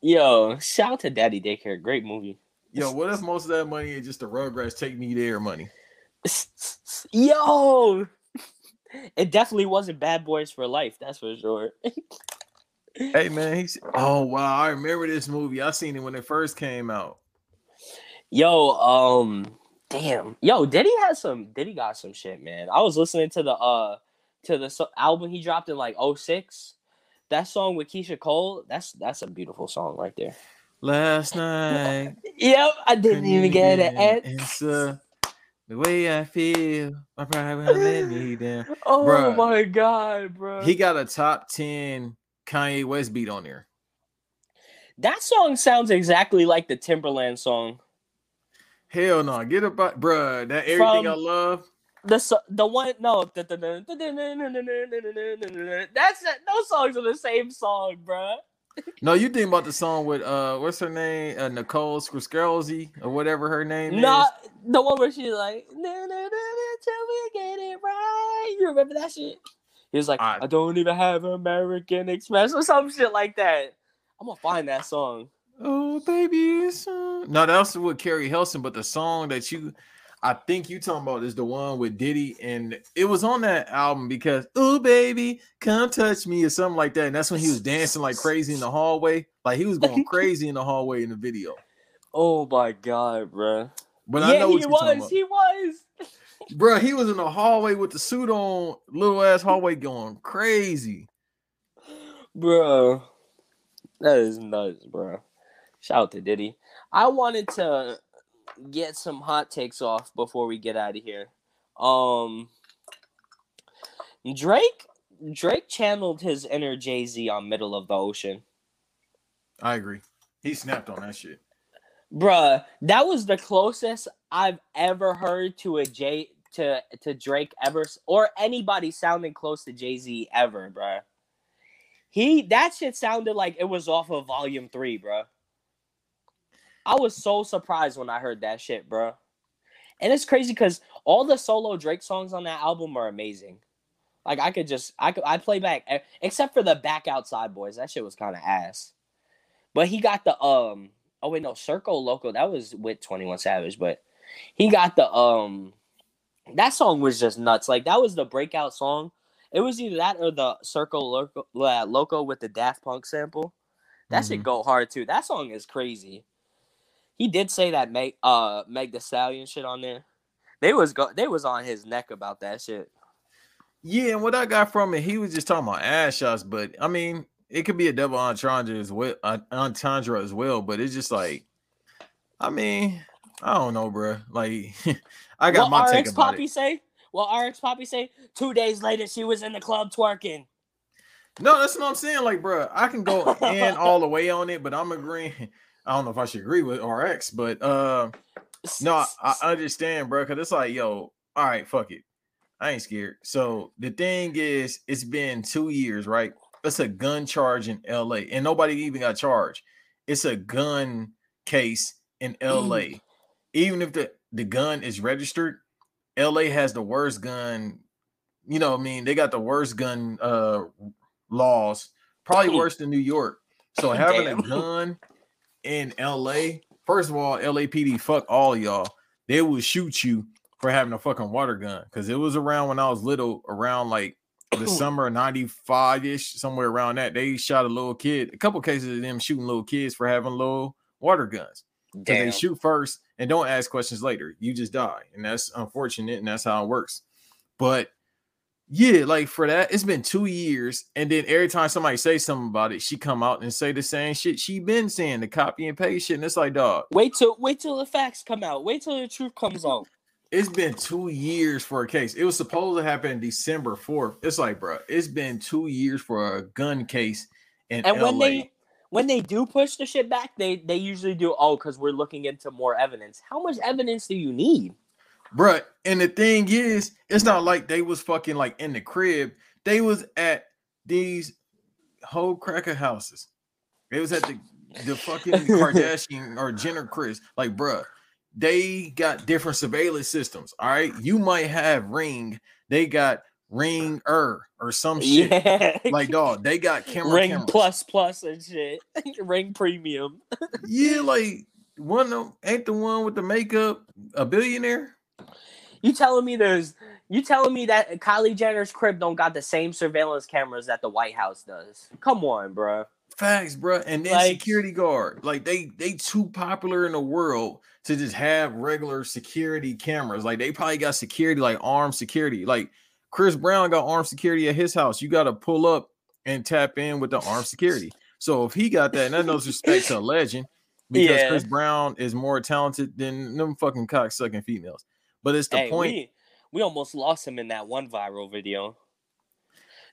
[0.00, 1.80] Yo, shout out to Daddy Daycare.
[1.80, 2.38] Great movie.
[2.72, 5.68] Yo, what if most of that money is just the Rugrats take me there money?
[7.12, 8.06] Yo,
[9.16, 10.96] it definitely wasn't Bad Boys for Life.
[11.00, 11.70] That's for sure.
[12.94, 15.62] Hey man, he's oh wow, I remember this movie.
[15.62, 17.18] I seen it when it first came out.
[18.30, 19.46] Yo, um,
[19.88, 20.36] damn.
[20.42, 21.52] Yo, Diddy has some.
[21.52, 22.68] Diddy got some shit, man.
[22.70, 23.98] I was listening to the uh
[24.44, 26.74] to the so- album he dropped in like 06.
[27.30, 28.64] That song with Keyshia Cole.
[28.68, 30.34] That's that's a beautiful song right there.
[30.80, 35.00] Last night, Yep, I didn't even get an answer.
[35.66, 38.64] The way I feel, my pride will let me down.
[38.86, 39.36] Oh Bruh.
[39.36, 40.62] my god, bro.
[40.62, 43.66] He got a top 10 Kanye West beat on there.
[44.98, 47.80] that song sounds exactly like the Timbaland song.
[48.86, 50.48] Hell no, get up, bruh.
[50.48, 51.64] That everything From- I love.
[52.04, 53.48] The the one no that's
[56.22, 58.36] those songs are the same song, bro.
[59.00, 61.38] No, you think about the song with uh, what's her name?
[61.38, 66.06] Uh, Nicole Skruskelzy or whatever her name Not the one where she's like, "Na, na,
[66.06, 68.56] na, na, till we get it right.
[68.58, 69.38] You remember that shit?
[69.92, 73.74] He was like, I- I, don't even have American Express or some shit like that.
[74.20, 75.28] I'm gonna find that song.
[75.60, 77.30] Oh baby, it's on.
[77.30, 78.62] no, that's with Keri Hilson.
[78.62, 79.72] But the song that you,
[80.22, 83.68] I think you talking about is the one with Diddy, and it was on that
[83.68, 87.06] album because oh baby, come touch me or something like that.
[87.06, 90.04] And that's when he was dancing like crazy in the hallway, like he was going
[90.10, 91.54] crazy in the hallway in the video.
[92.12, 93.70] Oh my god, bro.
[94.08, 95.10] But I yeah, know he was.
[95.10, 95.84] He was.
[96.56, 101.08] Bro, he was in the hallway with the suit on, little ass hallway going crazy.
[102.34, 103.02] Bro,
[104.00, 105.20] that is nuts, bro.
[105.80, 106.56] Shout out to Diddy.
[106.92, 107.98] I wanted to
[108.70, 111.26] get some hot takes off before we get out of here.
[111.78, 112.48] Um,
[114.34, 114.86] Drake,
[115.32, 118.42] Drake channeled his inner Jay Z on Middle of the Ocean,
[119.62, 120.00] I agree.
[120.42, 121.40] He snapped on that shit.
[122.12, 127.84] Bruh, That was the closest I've ever heard to a J to to Drake ever
[128.06, 131.00] or anybody sounding close to Jay Z ever, bruh.
[132.10, 135.24] He that shit sounded like it was off of Volume Three, bruh.
[136.86, 139.14] I was so surprised when I heard that shit, bro.
[140.00, 143.58] And it's crazy because all the solo Drake songs on that album are amazing.
[144.24, 145.86] Like I could just I could I play back
[146.20, 147.76] except for the Back Outside Boys.
[147.76, 148.92] That shit was kind of ass.
[149.74, 150.90] But he got the um
[151.22, 154.02] oh wait no Circo Loco that was with Twenty One Savage, but
[154.54, 155.72] he got the um
[156.54, 157.68] that song was just nuts.
[157.68, 159.12] Like that was the breakout song.
[159.50, 163.54] It was either that or the Circo Loco, uh, Loco with the Daft Punk sample.
[164.10, 164.44] That should Mhm.
[164.44, 165.06] go hard too.
[165.06, 166.24] That song is crazy.
[167.18, 170.04] He did say that Meg uh Meg the Stallion shit on there.
[170.60, 172.90] They was go they was on his neck about that shit.
[173.82, 176.74] Yeah, and what I got from it, he was just talking about ass shots, but
[176.80, 180.62] I mean, it could be a double entendre as well, uh, entendre as well.
[180.62, 181.44] But it's just like,
[182.40, 183.04] I mean,
[183.42, 184.18] I don't know, bro.
[184.30, 184.74] Like,
[185.38, 186.50] I got my take about Poppy it.
[186.50, 186.82] say?
[187.12, 190.46] Well, RX Poppy say two days later she was in the club twerking.
[191.40, 192.24] No, that's what I'm saying.
[192.24, 195.32] Like, bro, I can go in all the way on it, but I'm agreeing.
[195.88, 198.10] I don't know if I should agree with RX, but uh,
[198.82, 200.22] no, I, I understand, bro.
[200.22, 202.02] Because it's like, yo, all right, fuck it.
[202.60, 203.16] I ain't scared.
[203.22, 206.34] So the thing is, it's been two years, right?
[206.62, 209.62] It's a gun charge in LA, and nobody even got charged.
[210.06, 211.12] It's a gun
[211.46, 212.98] case in LA.
[213.54, 215.60] Even if the, the gun is registered,
[216.18, 217.78] LA has the worst gun.
[218.46, 220.64] You know, what I mean, they got the worst gun uh
[221.30, 221.90] laws,
[222.24, 223.38] probably worse than New York.
[223.80, 224.40] So having Damn.
[224.40, 224.98] a gun
[225.62, 228.88] in LA, first of all, LAPD, fuck all y'all.
[229.26, 230.26] They will shoot you
[230.58, 233.90] for having a fucking water gun because it was around when I was little, around
[233.90, 234.16] like
[234.52, 237.14] the summer of 95 ish, somewhere around that.
[237.14, 240.32] They shot a little kid, a couple cases of them shooting little kids for having
[240.32, 241.64] little water guns.
[241.94, 244.36] Because they shoot first and don't ask questions later.
[244.38, 245.02] You just die.
[245.14, 246.18] And that's unfortunate.
[246.18, 247.02] And that's how it works.
[247.58, 247.88] But
[248.70, 250.84] yeah, like for that, it's been two years.
[250.96, 253.82] And then every time somebody say something about it, she come out and say the
[253.82, 256.16] same shit she been saying, the copy and paste shit.
[256.16, 258.64] And it's like, dog, Wait till wait till the facts come out.
[258.64, 259.86] Wait till the truth comes out.
[260.30, 262.14] it's been two years for a case.
[262.14, 264.16] It was supposed to happen December 4th.
[264.22, 267.26] It's like, bro, it's been two years for a gun case
[267.70, 268.04] in And LA.
[268.10, 268.52] when they
[268.90, 272.26] when they do push the shit back, they they usually do oh because we're looking
[272.26, 273.22] into more evidence.
[273.28, 274.74] How much evidence do you need?
[275.36, 279.32] Bruh, and the thing is, it's not like they was fucking like in the crib.
[279.64, 280.44] They was at
[280.86, 281.34] these
[282.02, 283.28] whole cracker houses.
[283.90, 284.38] They was at the
[284.84, 287.20] the fucking Kardashian or Jenner Chris.
[287.36, 287.84] Like, bruh,
[288.36, 290.54] they got different surveillance systems.
[290.58, 290.92] All right.
[291.00, 292.38] You might have ring,
[292.68, 295.30] they got ring er or some shit.
[295.30, 297.50] Yeah, Like, dog, they got camera ring cameras.
[297.50, 298.80] plus plus and shit.
[299.20, 300.20] ring premium.
[300.66, 301.46] Yeah, like
[301.76, 303.84] one of them ain't the one with the makeup
[304.14, 304.96] a billionaire?
[305.82, 306.74] You telling me there's
[307.08, 310.88] you telling me that Kylie Jenner's crib don't got the same surveillance cameras that the
[310.88, 311.88] White House does?
[312.00, 312.84] Come on, bro.
[313.16, 313.78] Facts, bro.
[313.86, 315.24] And then Like- security guard.
[315.24, 320.24] Like they they too popular in the world to just have regular security cameras.
[320.24, 322.44] Like they probably got security, like armed security.
[322.44, 322.70] Like
[323.10, 325.00] Chris Brown got armed security at his house.
[325.00, 325.88] You got to pull up
[326.26, 327.90] and tap in with the armed security.
[328.18, 330.46] So if he got that, and that no respect to a legend,
[330.90, 331.28] because Yeah.
[331.30, 334.84] Chris Brown is more talented than them fucking cock sucking females.
[335.22, 335.92] But it's the hey, point.
[335.92, 336.10] we
[336.52, 338.76] we almost lost him in that one viral video.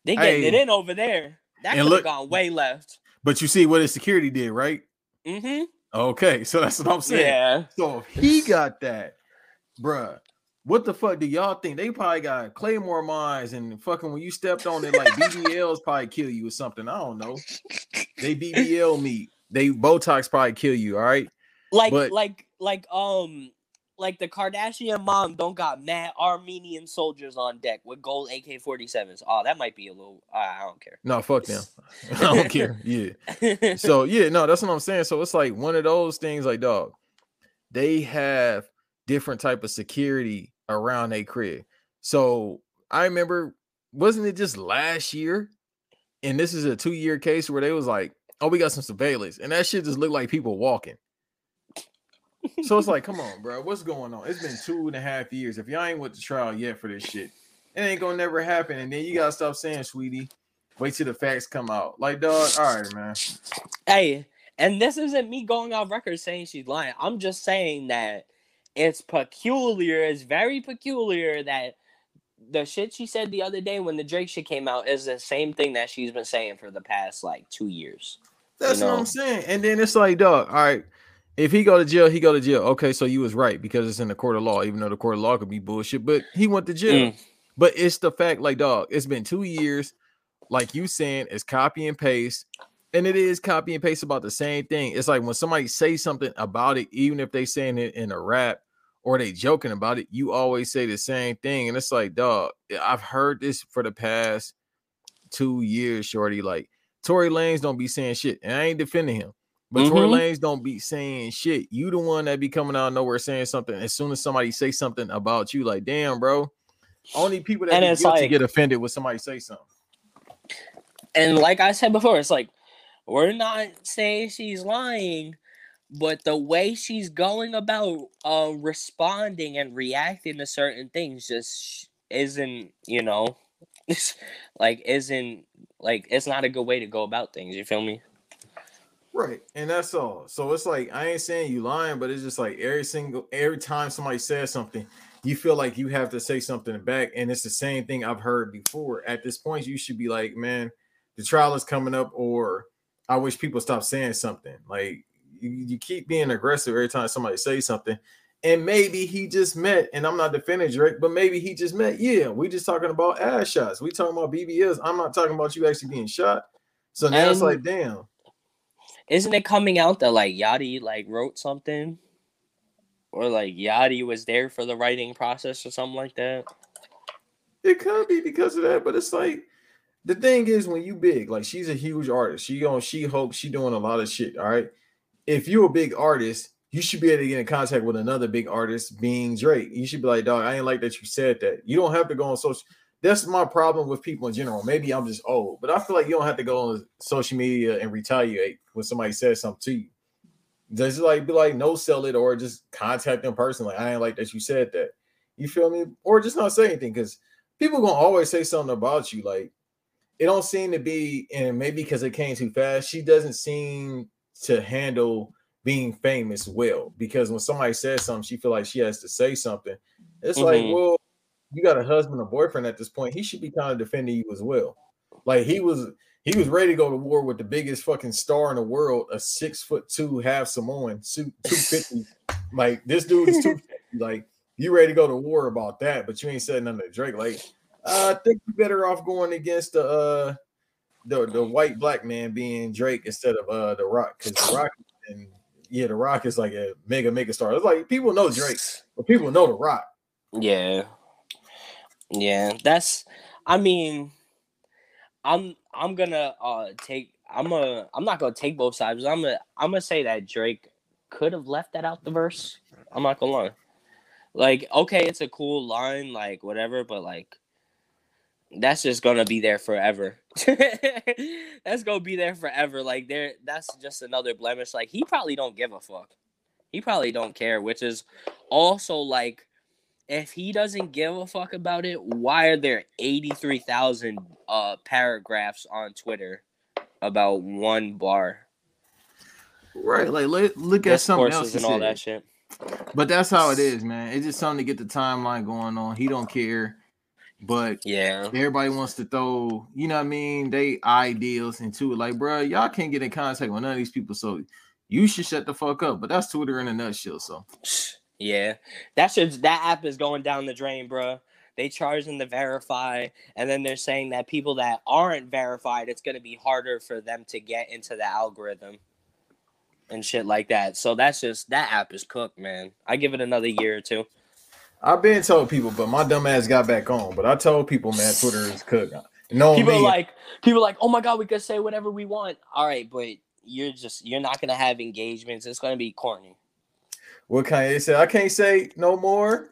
[0.04, 1.40] They getting it in over there.
[1.64, 3.00] That could have gone way left.
[3.24, 4.82] But you see what his security did, right?
[5.26, 5.64] Mm-hmm.
[5.94, 7.26] Okay, so that's what I'm saying.
[7.26, 7.64] Yeah.
[7.76, 9.16] So if he got that,
[9.82, 10.20] bruh,
[10.64, 11.78] what the fuck do y'all think?
[11.78, 16.08] They probably got Claymore mines and fucking when you stepped on it, like BBLs probably
[16.08, 16.88] kill you or something.
[16.88, 17.38] I don't know.
[18.22, 19.32] They BBL meat.
[19.50, 20.98] They Botox probably kill you.
[20.98, 21.28] All right.
[21.72, 23.52] Like But- like like um
[23.98, 29.22] like the Kardashian mom don't got mad Armenian soldiers on deck with gold AK 47s.
[29.28, 31.00] Oh, that might be a little I don't care.
[31.04, 31.64] No, fuck them.
[32.16, 32.80] I don't care.
[32.84, 33.76] Yeah.
[33.76, 35.06] So yeah, no, that's what I'm saying.
[35.06, 36.94] So it's like one of those things, like dog.
[37.72, 38.66] They have
[39.08, 41.66] different type of security around a crib.
[42.02, 43.56] So I remember,
[43.92, 45.50] wasn't it just last year?
[46.24, 48.84] And this is a two year case where they was like, "Oh, we got some
[48.84, 50.96] surveillance," and that shit just looked like people walking.
[52.64, 54.28] So it's like, come on, bro, what's going on?
[54.28, 55.58] It's been two and a half years.
[55.58, 57.32] If y'all ain't went to trial yet for this shit,
[57.76, 58.78] it ain't gonna never happen.
[58.78, 60.30] And then you gotta stop saying, sweetie,
[60.80, 62.00] wait till the facts come out.
[62.00, 63.16] Like, dog, all right, man.
[63.86, 64.26] Hey,
[64.58, 66.94] and this isn't me going on record saying she's lying.
[67.00, 68.26] I'm just saying that
[68.76, 70.04] it's peculiar.
[70.04, 71.76] It's very peculiar that
[72.52, 75.20] the shit she said the other day when the Drake shit came out is the
[75.20, 78.20] same thing that she's been saying for the past like two years.
[78.60, 79.00] That's You what?
[79.00, 79.46] I'm saying.
[79.48, 80.86] And then it's like, dog, all right.
[81.38, 82.62] If he go to jail, he go to jail.
[82.62, 84.98] Okay, so you was right because it's in the court of law, even though the
[84.98, 87.12] court of law could be bullshit, but he went to jail.
[87.12, 87.16] Mm.
[87.58, 89.94] But it's the fact, like, dog, it's been two years,
[90.50, 92.46] like you saying, it's copy and paste.
[92.94, 94.94] And it is copy and paste about the same thing.
[94.94, 98.20] It's like when somebody say something about it, even if they saying it in a
[98.20, 98.60] rap
[99.04, 101.68] or they joking about it, you always say the same thing.
[101.68, 102.52] And it's like, dog,
[102.82, 104.54] I've heard this for the past
[105.30, 106.42] two years, shorty.
[106.42, 106.70] Like
[107.04, 109.34] Tory Lanez don't be saying shit, and I ain't defending him.
[109.72, 110.14] But Tory Mhm.
[110.14, 111.68] Lanez don't be saying shit.
[111.72, 113.76] You the one that be coming out of nowhere saying something.
[113.76, 116.52] As soon as somebody say something about you, like, damn, bro.
[117.14, 119.66] Only people that And be it's like- get offended when somebody say something.
[121.14, 122.50] And like I said before, it's like
[123.06, 125.36] we're not saying she's lying,
[125.92, 132.72] but the way she's going about uh, responding and reacting to certain things just isn't,
[132.88, 133.38] you know,
[134.60, 135.46] like isn't
[135.80, 137.56] like it's not a good way to go about things.
[137.56, 138.02] You feel me?
[139.16, 139.40] Right.
[139.56, 140.28] And that's all.
[140.28, 143.58] So it's like I ain't saying you lying, but it's just like every single every
[143.58, 144.86] time somebody says something,
[145.24, 147.12] you feel like you have to say something back.
[147.16, 149.08] And it's the same thing I've heard before.
[149.08, 150.70] At this point, you should be like, man,
[151.16, 152.66] the trial is coming up, or
[153.08, 154.58] I wish people stop saying something.
[154.68, 155.06] Like
[155.40, 157.98] you, you keep being aggressive every time somebody says something.
[158.44, 162.02] And maybe he just met, and I'm not defending Drake, but maybe he just met.
[162.02, 163.80] Yeah, we just talking about ass shots.
[163.80, 164.78] We talking about BBS.
[164.84, 166.44] I'm not talking about you actually being shot.
[166.92, 168.10] So now it's like, damn.
[169.10, 171.98] Isn't it coming out that like Yachty like wrote something?
[173.12, 176.46] Or like Yachty was there for the writing process or something like that.
[177.64, 179.44] It could be because of that, but it's like
[180.04, 182.46] the thing is when you big, like she's a huge artist.
[182.46, 184.38] She on she hopes she doing a lot of shit.
[184.38, 184.70] All right.
[185.26, 188.28] If you're a big artist, you should be able to get in contact with another
[188.28, 189.70] big artist being Drake.
[189.72, 191.62] You should be like, dog, I ain't like that you said that.
[191.66, 192.62] You don't have to go on social.
[193.02, 194.64] That's my problem with people in general.
[194.64, 197.38] Maybe I'm just old, but I feel like you don't have to go on social
[197.38, 199.88] media and retaliate when somebody says something to you.
[200.74, 203.76] Just like be like, no, sell it, or just contact them personally.
[203.76, 204.90] I ain't like that you said that.
[205.38, 205.86] You feel me?
[206.04, 207.20] Or just not say anything because
[207.60, 209.22] people gonna always say something about you.
[209.24, 209.52] Like
[210.18, 214.10] it don't seem to be, and maybe because it came too fast, she doesn't seem
[214.44, 215.34] to handle
[215.64, 216.94] being famous well.
[216.98, 219.76] Because when somebody says something, she feel like she has to say something.
[220.22, 220.74] It's like, Mhm.
[220.74, 220.98] well,
[221.54, 223.14] you got a husband or boyfriend at this point.
[223.14, 224.78] He should be kind of defending you as well.
[225.26, 225.90] Like he was,
[226.26, 229.08] he was ready to go to war with the biggest fucking star in the world,
[229.12, 232.06] a six foot two half Samoan, two fifty.
[232.54, 233.98] like this dude is two fifty.
[233.98, 234.28] Like
[234.58, 237.16] you ready to go to war about that, but you ain't said nothing to Drake.
[237.16, 237.40] Like
[237.86, 240.36] uh, I think you better off going against the uh
[241.06, 244.72] the the white black man being Drake instead of uh the Rock because the Rock
[245.08, 245.28] and
[245.70, 247.54] yeah, the Rock is like a mega mega star.
[247.54, 248.60] It's like people know Drake,
[248.98, 249.86] but people know the Rock.
[250.34, 250.86] Yeah.
[252.10, 253.06] Yeah, that's
[253.46, 254.12] I mean
[255.24, 259.04] I'm I'm gonna uh take I'm a I'm not gonna take both sides.
[259.06, 260.68] I'm gonna I'm gonna say that Drake
[261.10, 262.58] could have left that out the verse.
[262.92, 263.52] I'm not gonna lie.
[264.34, 267.38] Like, okay, it's a cool line, like whatever, but like
[268.52, 270.18] that's just gonna be there forever.
[270.46, 272.84] that's gonna be there forever.
[272.84, 274.74] Like there that's just another blemish.
[274.74, 276.12] Like he probably don't give a fuck.
[276.72, 278.04] He probably don't care, which is
[278.50, 279.48] also like
[280.08, 285.94] if he doesn't give a fuck about it, why are there 83,000 uh paragraphs on
[285.94, 286.44] Twitter
[287.02, 288.40] about one bar?
[289.74, 291.54] Right, like let, look at something else.
[291.56, 292.24] And all that shit.
[292.94, 294.14] But that's how it is, man.
[294.14, 295.96] It's just something to get the timeline going on.
[295.96, 296.78] He don't care,
[297.42, 298.28] but Yeah.
[298.28, 301.98] everybody wants to throw, you know what I mean, they ideals into it.
[301.98, 304.42] Like, bro, y'all can't get in contact with none of these people, so
[304.88, 306.00] you should shut the fuck up.
[306.00, 307.20] But that's Twitter in a nutshell.
[307.20, 307.46] So
[308.20, 308.56] Yeah.
[308.96, 311.20] That shit's that app is going down the drain, bruh.
[311.58, 316.02] They charge them to verify, and then they're saying that people that aren't verified, it's
[316.02, 318.78] gonna be harder for them to get into the algorithm
[319.90, 320.76] and shit like that.
[320.76, 322.72] So that's just that app is cooked, man.
[322.86, 324.06] I give it another year or two.
[324.82, 327.16] I've been told people, but my dumb ass got back on.
[327.16, 328.94] But I told people, man, Twitter is cooked.
[329.32, 330.10] No, people me, like
[330.44, 333.08] people like oh my god we could say whatever we want all right but
[333.44, 336.36] you're just you're not gonna have engagements it's gonna be corny
[337.28, 339.50] what Kanye said, I can't say no more.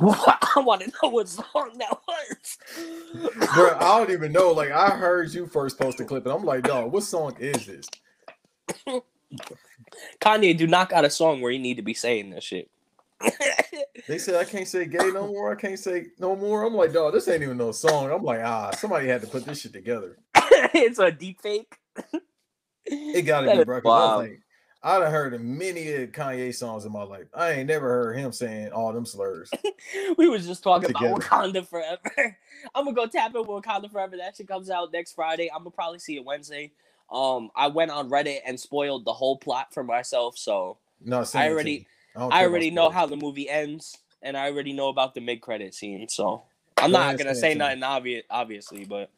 [0.04, 2.58] i want to know what song that was
[3.54, 4.50] Bro, I don't even know.
[4.50, 7.66] Like, I heard you first post the clip, and I'm like, dog, what song is
[7.66, 7.86] this?
[10.20, 12.68] kanye do not got a song where you need to be saying this shit
[14.08, 15.52] They said I can't say gay no more.
[15.52, 16.64] I can't say no more.
[16.64, 18.10] I'm like, dog, this ain't even no song.
[18.10, 20.16] I'm like, ah, somebody had to put this shit together.
[20.74, 21.76] it's a deep fake
[22.86, 23.80] It gotta That be, bro.
[23.84, 24.40] was like,
[24.84, 27.26] I done heard many of Kanye songs in my life.
[27.34, 29.50] I ain't never heard him saying all them slurs.
[30.18, 31.14] we was just talking Together.
[31.14, 32.36] about wakanda forever
[32.74, 35.60] i'm gonna go tap in with wakanda forever that shit comes out next friday i'm
[35.60, 36.70] gonna probably see it wednesday
[37.10, 41.48] um i went on reddit and spoiled the whole plot for myself so No, I
[41.50, 45.20] already- don't I already know how the movie ends, and I already know about the
[45.22, 46.08] mid-credit scene.
[46.08, 46.42] So
[46.76, 47.58] I'm not gonna say it say to me.
[47.58, 49.10] nothing obvious, obviously, but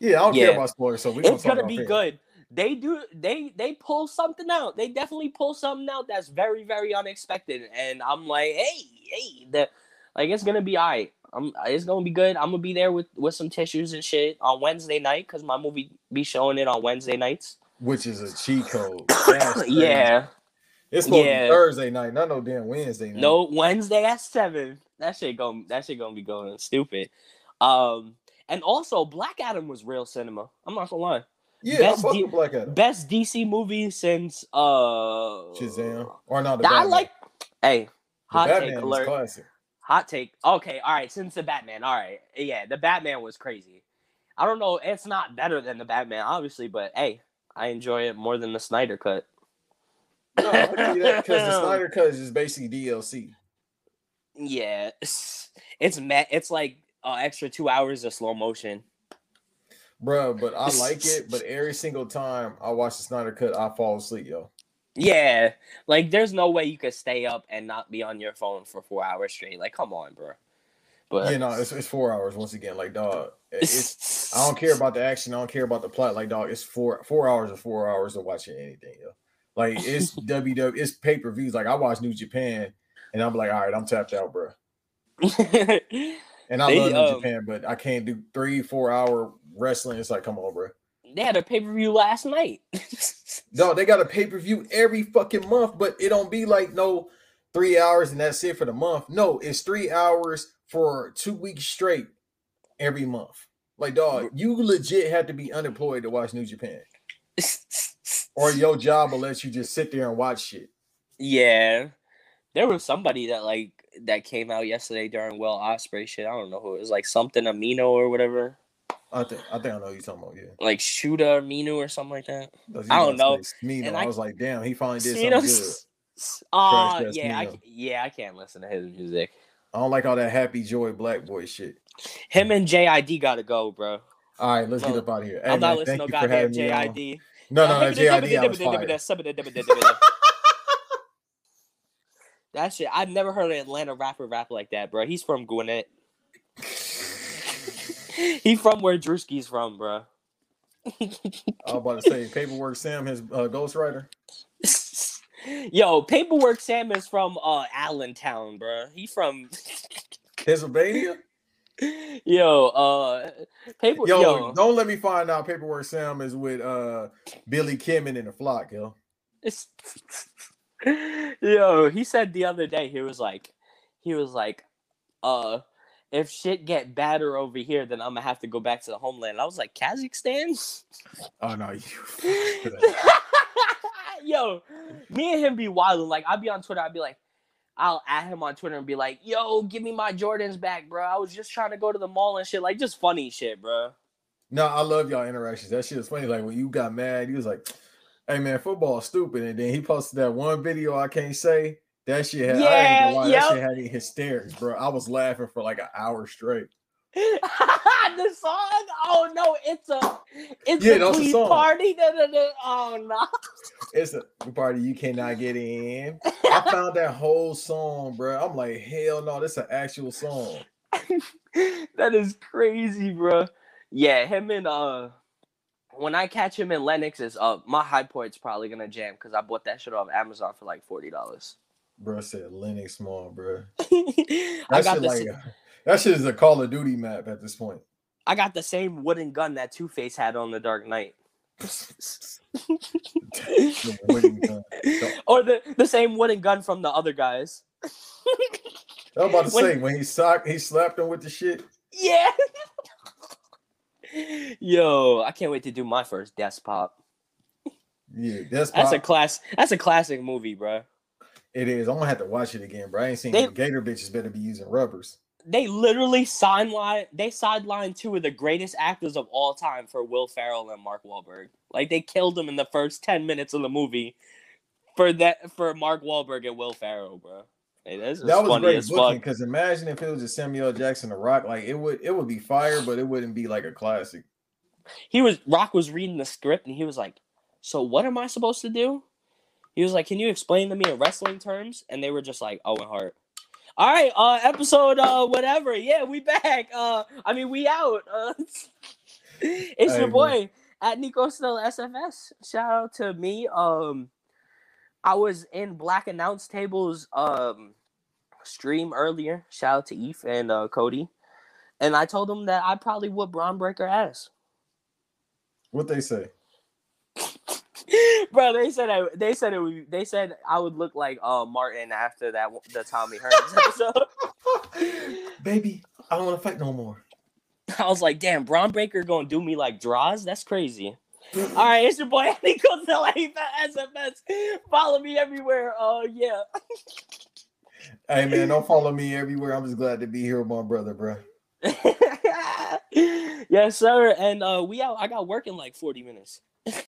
[0.00, 0.46] Yeah, I don't Yeah.
[0.48, 1.00] care about spoilers.
[1.02, 2.18] So we gonna it's gonna be good.
[2.54, 4.76] They do they they pull something out.
[4.78, 9.70] They definitely pull something out that's very very unexpected, and I'm like, hey hey, the
[10.16, 11.12] like it's gonna be alright.
[11.34, 12.36] I'm it's gonna be good.
[12.36, 15.58] I'm gonna be there with with some tissues and shit on Wednesday night because my
[15.58, 17.58] movie be showing it on Wednesday nights.
[17.80, 19.08] Which is a cheat code.
[19.68, 20.28] Yeah,
[20.92, 21.40] It's supposed to Yeah.
[21.40, 23.20] be Thursday night, not no damn Wednesday night.
[23.20, 24.80] no Wednesday at seven.
[25.00, 27.10] That shit going that shit gonna be going stupid.
[27.60, 28.16] Um,
[28.48, 30.50] and also Black Adam was real cinema.
[30.66, 31.24] I'm not gonna lie.
[31.64, 32.26] Yeah, Best D-.
[32.68, 36.12] Best DC movie since uh Shazam.
[36.26, 36.90] Or not the I Batman.
[36.90, 37.10] like.
[37.62, 37.88] Hey,
[38.26, 39.06] hot take alert.
[39.06, 39.46] classic.
[39.80, 40.34] Hot take.
[40.44, 41.10] Okay, all right.
[41.10, 42.20] Since the Batman, all right.
[42.36, 43.82] Yeah, the Batman was crazy.
[44.36, 44.78] I don't know.
[44.82, 47.22] It's not better than the Batman, obviously, but hey,
[47.56, 49.26] I enjoy it more than the Snyder cut.
[50.36, 53.30] No, I can see that because the Snyder Cut is basically DLC.
[54.36, 55.50] Yeah, it's
[55.80, 58.82] it's It's like uh, extra two hours of slow motion.
[60.04, 61.30] Bruh, but I like it.
[61.30, 64.50] But every single time I watch the Snyder Cut, I fall asleep, yo.
[64.96, 65.54] Yeah,
[65.88, 68.80] like there's no way you could stay up and not be on your phone for
[68.82, 69.58] four hours straight.
[69.58, 70.32] Like, come on, bro.
[71.10, 72.76] But You know, it's, it's four hours once again.
[72.76, 73.98] Like, dog, it's
[74.32, 75.32] I don't care about the action.
[75.34, 76.14] I don't care about the plot.
[76.14, 79.10] Like, dog, it's four four hours or four hours of watching anything, yo.
[79.56, 81.54] Like, it's WW, it's pay per views.
[81.54, 82.74] Like, I watch New Japan,
[83.12, 84.50] and I'm like, all right, I'm tapped out, bro.
[86.50, 89.98] And I They, love New um, Japan, but I can't do three, four hour wrestling.
[89.98, 90.68] It's like, come on, bro.
[91.14, 92.60] they had a pay per view last night.
[93.52, 96.72] No, they got a pay per view every fucking month, but it don't be like
[96.72, 97.08] no
[97.52, 99.08] three hours and that's it for the month.
[99.08, 102.06] No, it's three hours for two weeks straight
[102.78, 103.46] every month.
[103.78, 106.80] Like, dog, you legit have to be unemployed to watch New Japan,
[108.36, 110.70] or your job will let you just sit there and watch shit.
[111.18, 111.88] Yeah,
[112.54, 113.72] there was somebody that like
[114.02, 116.26] that came out yesterday during Will Ospreay shit.
[116.26, 118.58] I don't know who it was, like something Amino or whatever,
[119.14, 120.34] I think I think I know who you're talking about.
[120.36, 122.50] Yeah, like Shuda Minu or something like that.
[122.90, 123.38] I don't know.
[123.62, 123.86] Smino.
[123.86, 125.74] And I, I- was like, damn, he finally did You something good.
[126.52, 129.30] uh, Trash ass yeah, I, yeah, I can't listen to his music.
[129.72, 131.76] I don't like all that happy joy black boy shit.
[132.28, 134.00] Him and JID gotta go, bro.
[134.40, 135.40] All right, let's No, get up out of here.
[135.44, 136.86] Hey, I'm not man, listening to you goddamn having me on.
[136.94, 137.18] JID.
[137.50, 139.00] No, no, no, JID, I was fired.
[142.52, 145.06] That shit, I've never heard an Atlanta rapper rap like that, bro.
[145.06, 145.88] He's from Gwinnett.
[148.16, 150.02] He from where Drewski's from, bro.
[150.86, 154.06] I was about to say, Paperwork Sam, his uh, ghostwriter.
[155.72, 158.86] Yo, Paperwork Sam is from uh Allentown, bro.
[158.94, 159.50] He from
[160.36, 161.16] Pennsylvania?
[162.24, 163.30] yo, uh
[163.80, 167.08] paper Yo, yo, don't let me find out Paperwork Sam is with uh
[167.48, 168.94] Billy Kimmon in the flock, yo.
[169.42, 169.66] It's-
[171.40, 173.52] Yo, he said the other day he was like,
[174.00, 174.64] he was like,
[175.22, 175.60] uh,
[176.14, 178.98] if shit get badder over here, then I'm gonna have to go back to the
[178.98, 179.40] homeland.
[179.40, 180.84] I was like, Kazakhstan.
[181.40, 182.72] Oh no, you
[184.24, 184.62] Yo,
[185.10, 186.08] me and him be wilding.
[186.08, 186.80] Like I'll be on Twitter.
[186.80, 187.16] I'll be like,
[187.76, 191.02] I'll add him on Twitter and be like, Yo, give me my Jordans back, bro.
[191.02, 192.62] I was just trying to go to the mall and shit.
[192.62, 193.90] Like just funny shit, bro.
[194.52, 195.70] No, I love y'all interactions.
[195.70, 196.28] That shit is funny.
[196.28, 197.68] Like when you got mad, he was like,
[198.28, 201.78] "Hey man, football is stupid," and then he posted that one video I can't say.
[202.06, 203.42] That shit had, I Yeah, lie, yep.
[203.42, 204.74] that shit had me hysterics, bro.
[204.76, 206.68] I was laughing for like an hour straight.
[207.14, 208.86] the song?
[209.06, 210.18] Oh no, it's a
[210.66, 211.48] it's Yeah, a that's song.
[211.48, 211.94] party.
[211.94, 212.48] Da, da, da.
[212.64, 213.26] Oh no.
[213.92, 216.20] It's a party you cannot get in.
[216.50, 218.38] I found that whole song, bro.
[218.44, 220.64] I'm like, hell no, that's an actual song.
[221.96, 223.46] that is crazy, bro.
[223.90, 225.10] Yeah, him and uh
[225.96, 229.34] when I catch him in Lenox is uh my high point's probably gonna jam because
[229.34, 231.56] I bought that shit off Amazon for like forty dollars.
[231.98, 233.62] Bro said Lenox Mall, bro.
[233.80, 235.34] I That got shit like sa-
[235.86, 237.80] that shit is a Call of Duty map at this point.
[238.26, 241.14] I got the same wooden gun that Two Face had on the Dark Knight.
[243.32, 247.62] The or the, the same wooden gun from the other guys.
[247.84, 247.88] I
[249.16, 251.64] was about to When- say when he socked, he slapped him with the shit.
[251.92, 252.30] Yeah.
[254.60, 256.94] Yo, I can't wait to do my first desk pop.
[258.16, 259.40] Yeah, that's That's a class.
[259.56, 260.82] That's a classic movie, bro.
[261.54, 261.88] It is.
[261.88, 263.02] I'm gonna have to watch it again, bro.
[263.02, 265.18] I ain't seen They- Gator bitches better be using rubbers.
[265.46, 267.04] They literally sideline.
[267.12, 271.02] They sidelined two of the greatest actors of all time for Will Ferrell and Mark
[271.04, 271.48] Wahlberg.
[271.70, 274.16] Like they killed them in the first ten minutes of the movie
[274.96, 277.42] for that for Mark Wahlberg and Will Ferrell, bro.
[277.84, 281.10] Hey, That was funny great as booking because imagine if it was just Samuel Jackson,
[281.10, 281.44] The Rock.
[281.44, 284.24] Like it would, it would be fire, but it wouldn't be like a classic.
[285.10, 287.16] He was Rock was reading the script and he was like,
[287.60, 289.02] "So what am I supposed to do?"
[289.74, 292.40] He was like, "Can you explain to me in wrestling terms?" And they were just
[292.40, 293.14] like, "Owen Hart."
[293.76, 295.74] All right, uh, episode uh, whatever.
[295.74, 296.68] Yeah, we back.
[296.72, 298.02] Uh, I mean, we out.
[298.12, 298.34] Uh,
[299.40, 300.48] it's your boy
[300.80, 302.32] at Nico Still SFS.
[302.48, 303.48] Shout out to me.
[303.52, 304.10] Um,
[305.02, 307.74] I was in Black Announce Tables um
[308.44, 309.44] stream earlier.
[309.50, 311.08] Shout out to Eve and uh, Cody.
[311.80, 314.30] and I told them that I probably would Bron Breakker ass.
[315.70, 316.26] What they say?
[318.32, 321.44] Bro, they said I, they said it would, they said I would look like uh
[321.44, 323.56] Martin after that the Tommy Hearns
[324.76, 325.24] episode.
[325.42, 327.04] Baby, I don't want to fight no more.
[327.78, 330.24] I was like, damn, Bron Breakker gonna do me like draws?
[330.24, 330.96] That's crazy.
[331.34, 334.12] All right, it's your boy Nico SMS.
[334.70, 335.74] Follow me everywhere.
[335.78, 336.42] Oh uh, yeah.
[338.08, 339.54] hey man, don't follow me everywhere.
[339.54, 341.16] I'm just glad to be here with my brother, bro.
[342.92, 344.14] yes, sir.
[344.18, 344.96] And uh we out.
[344.98, 346.40] I got work in like 40 minutes.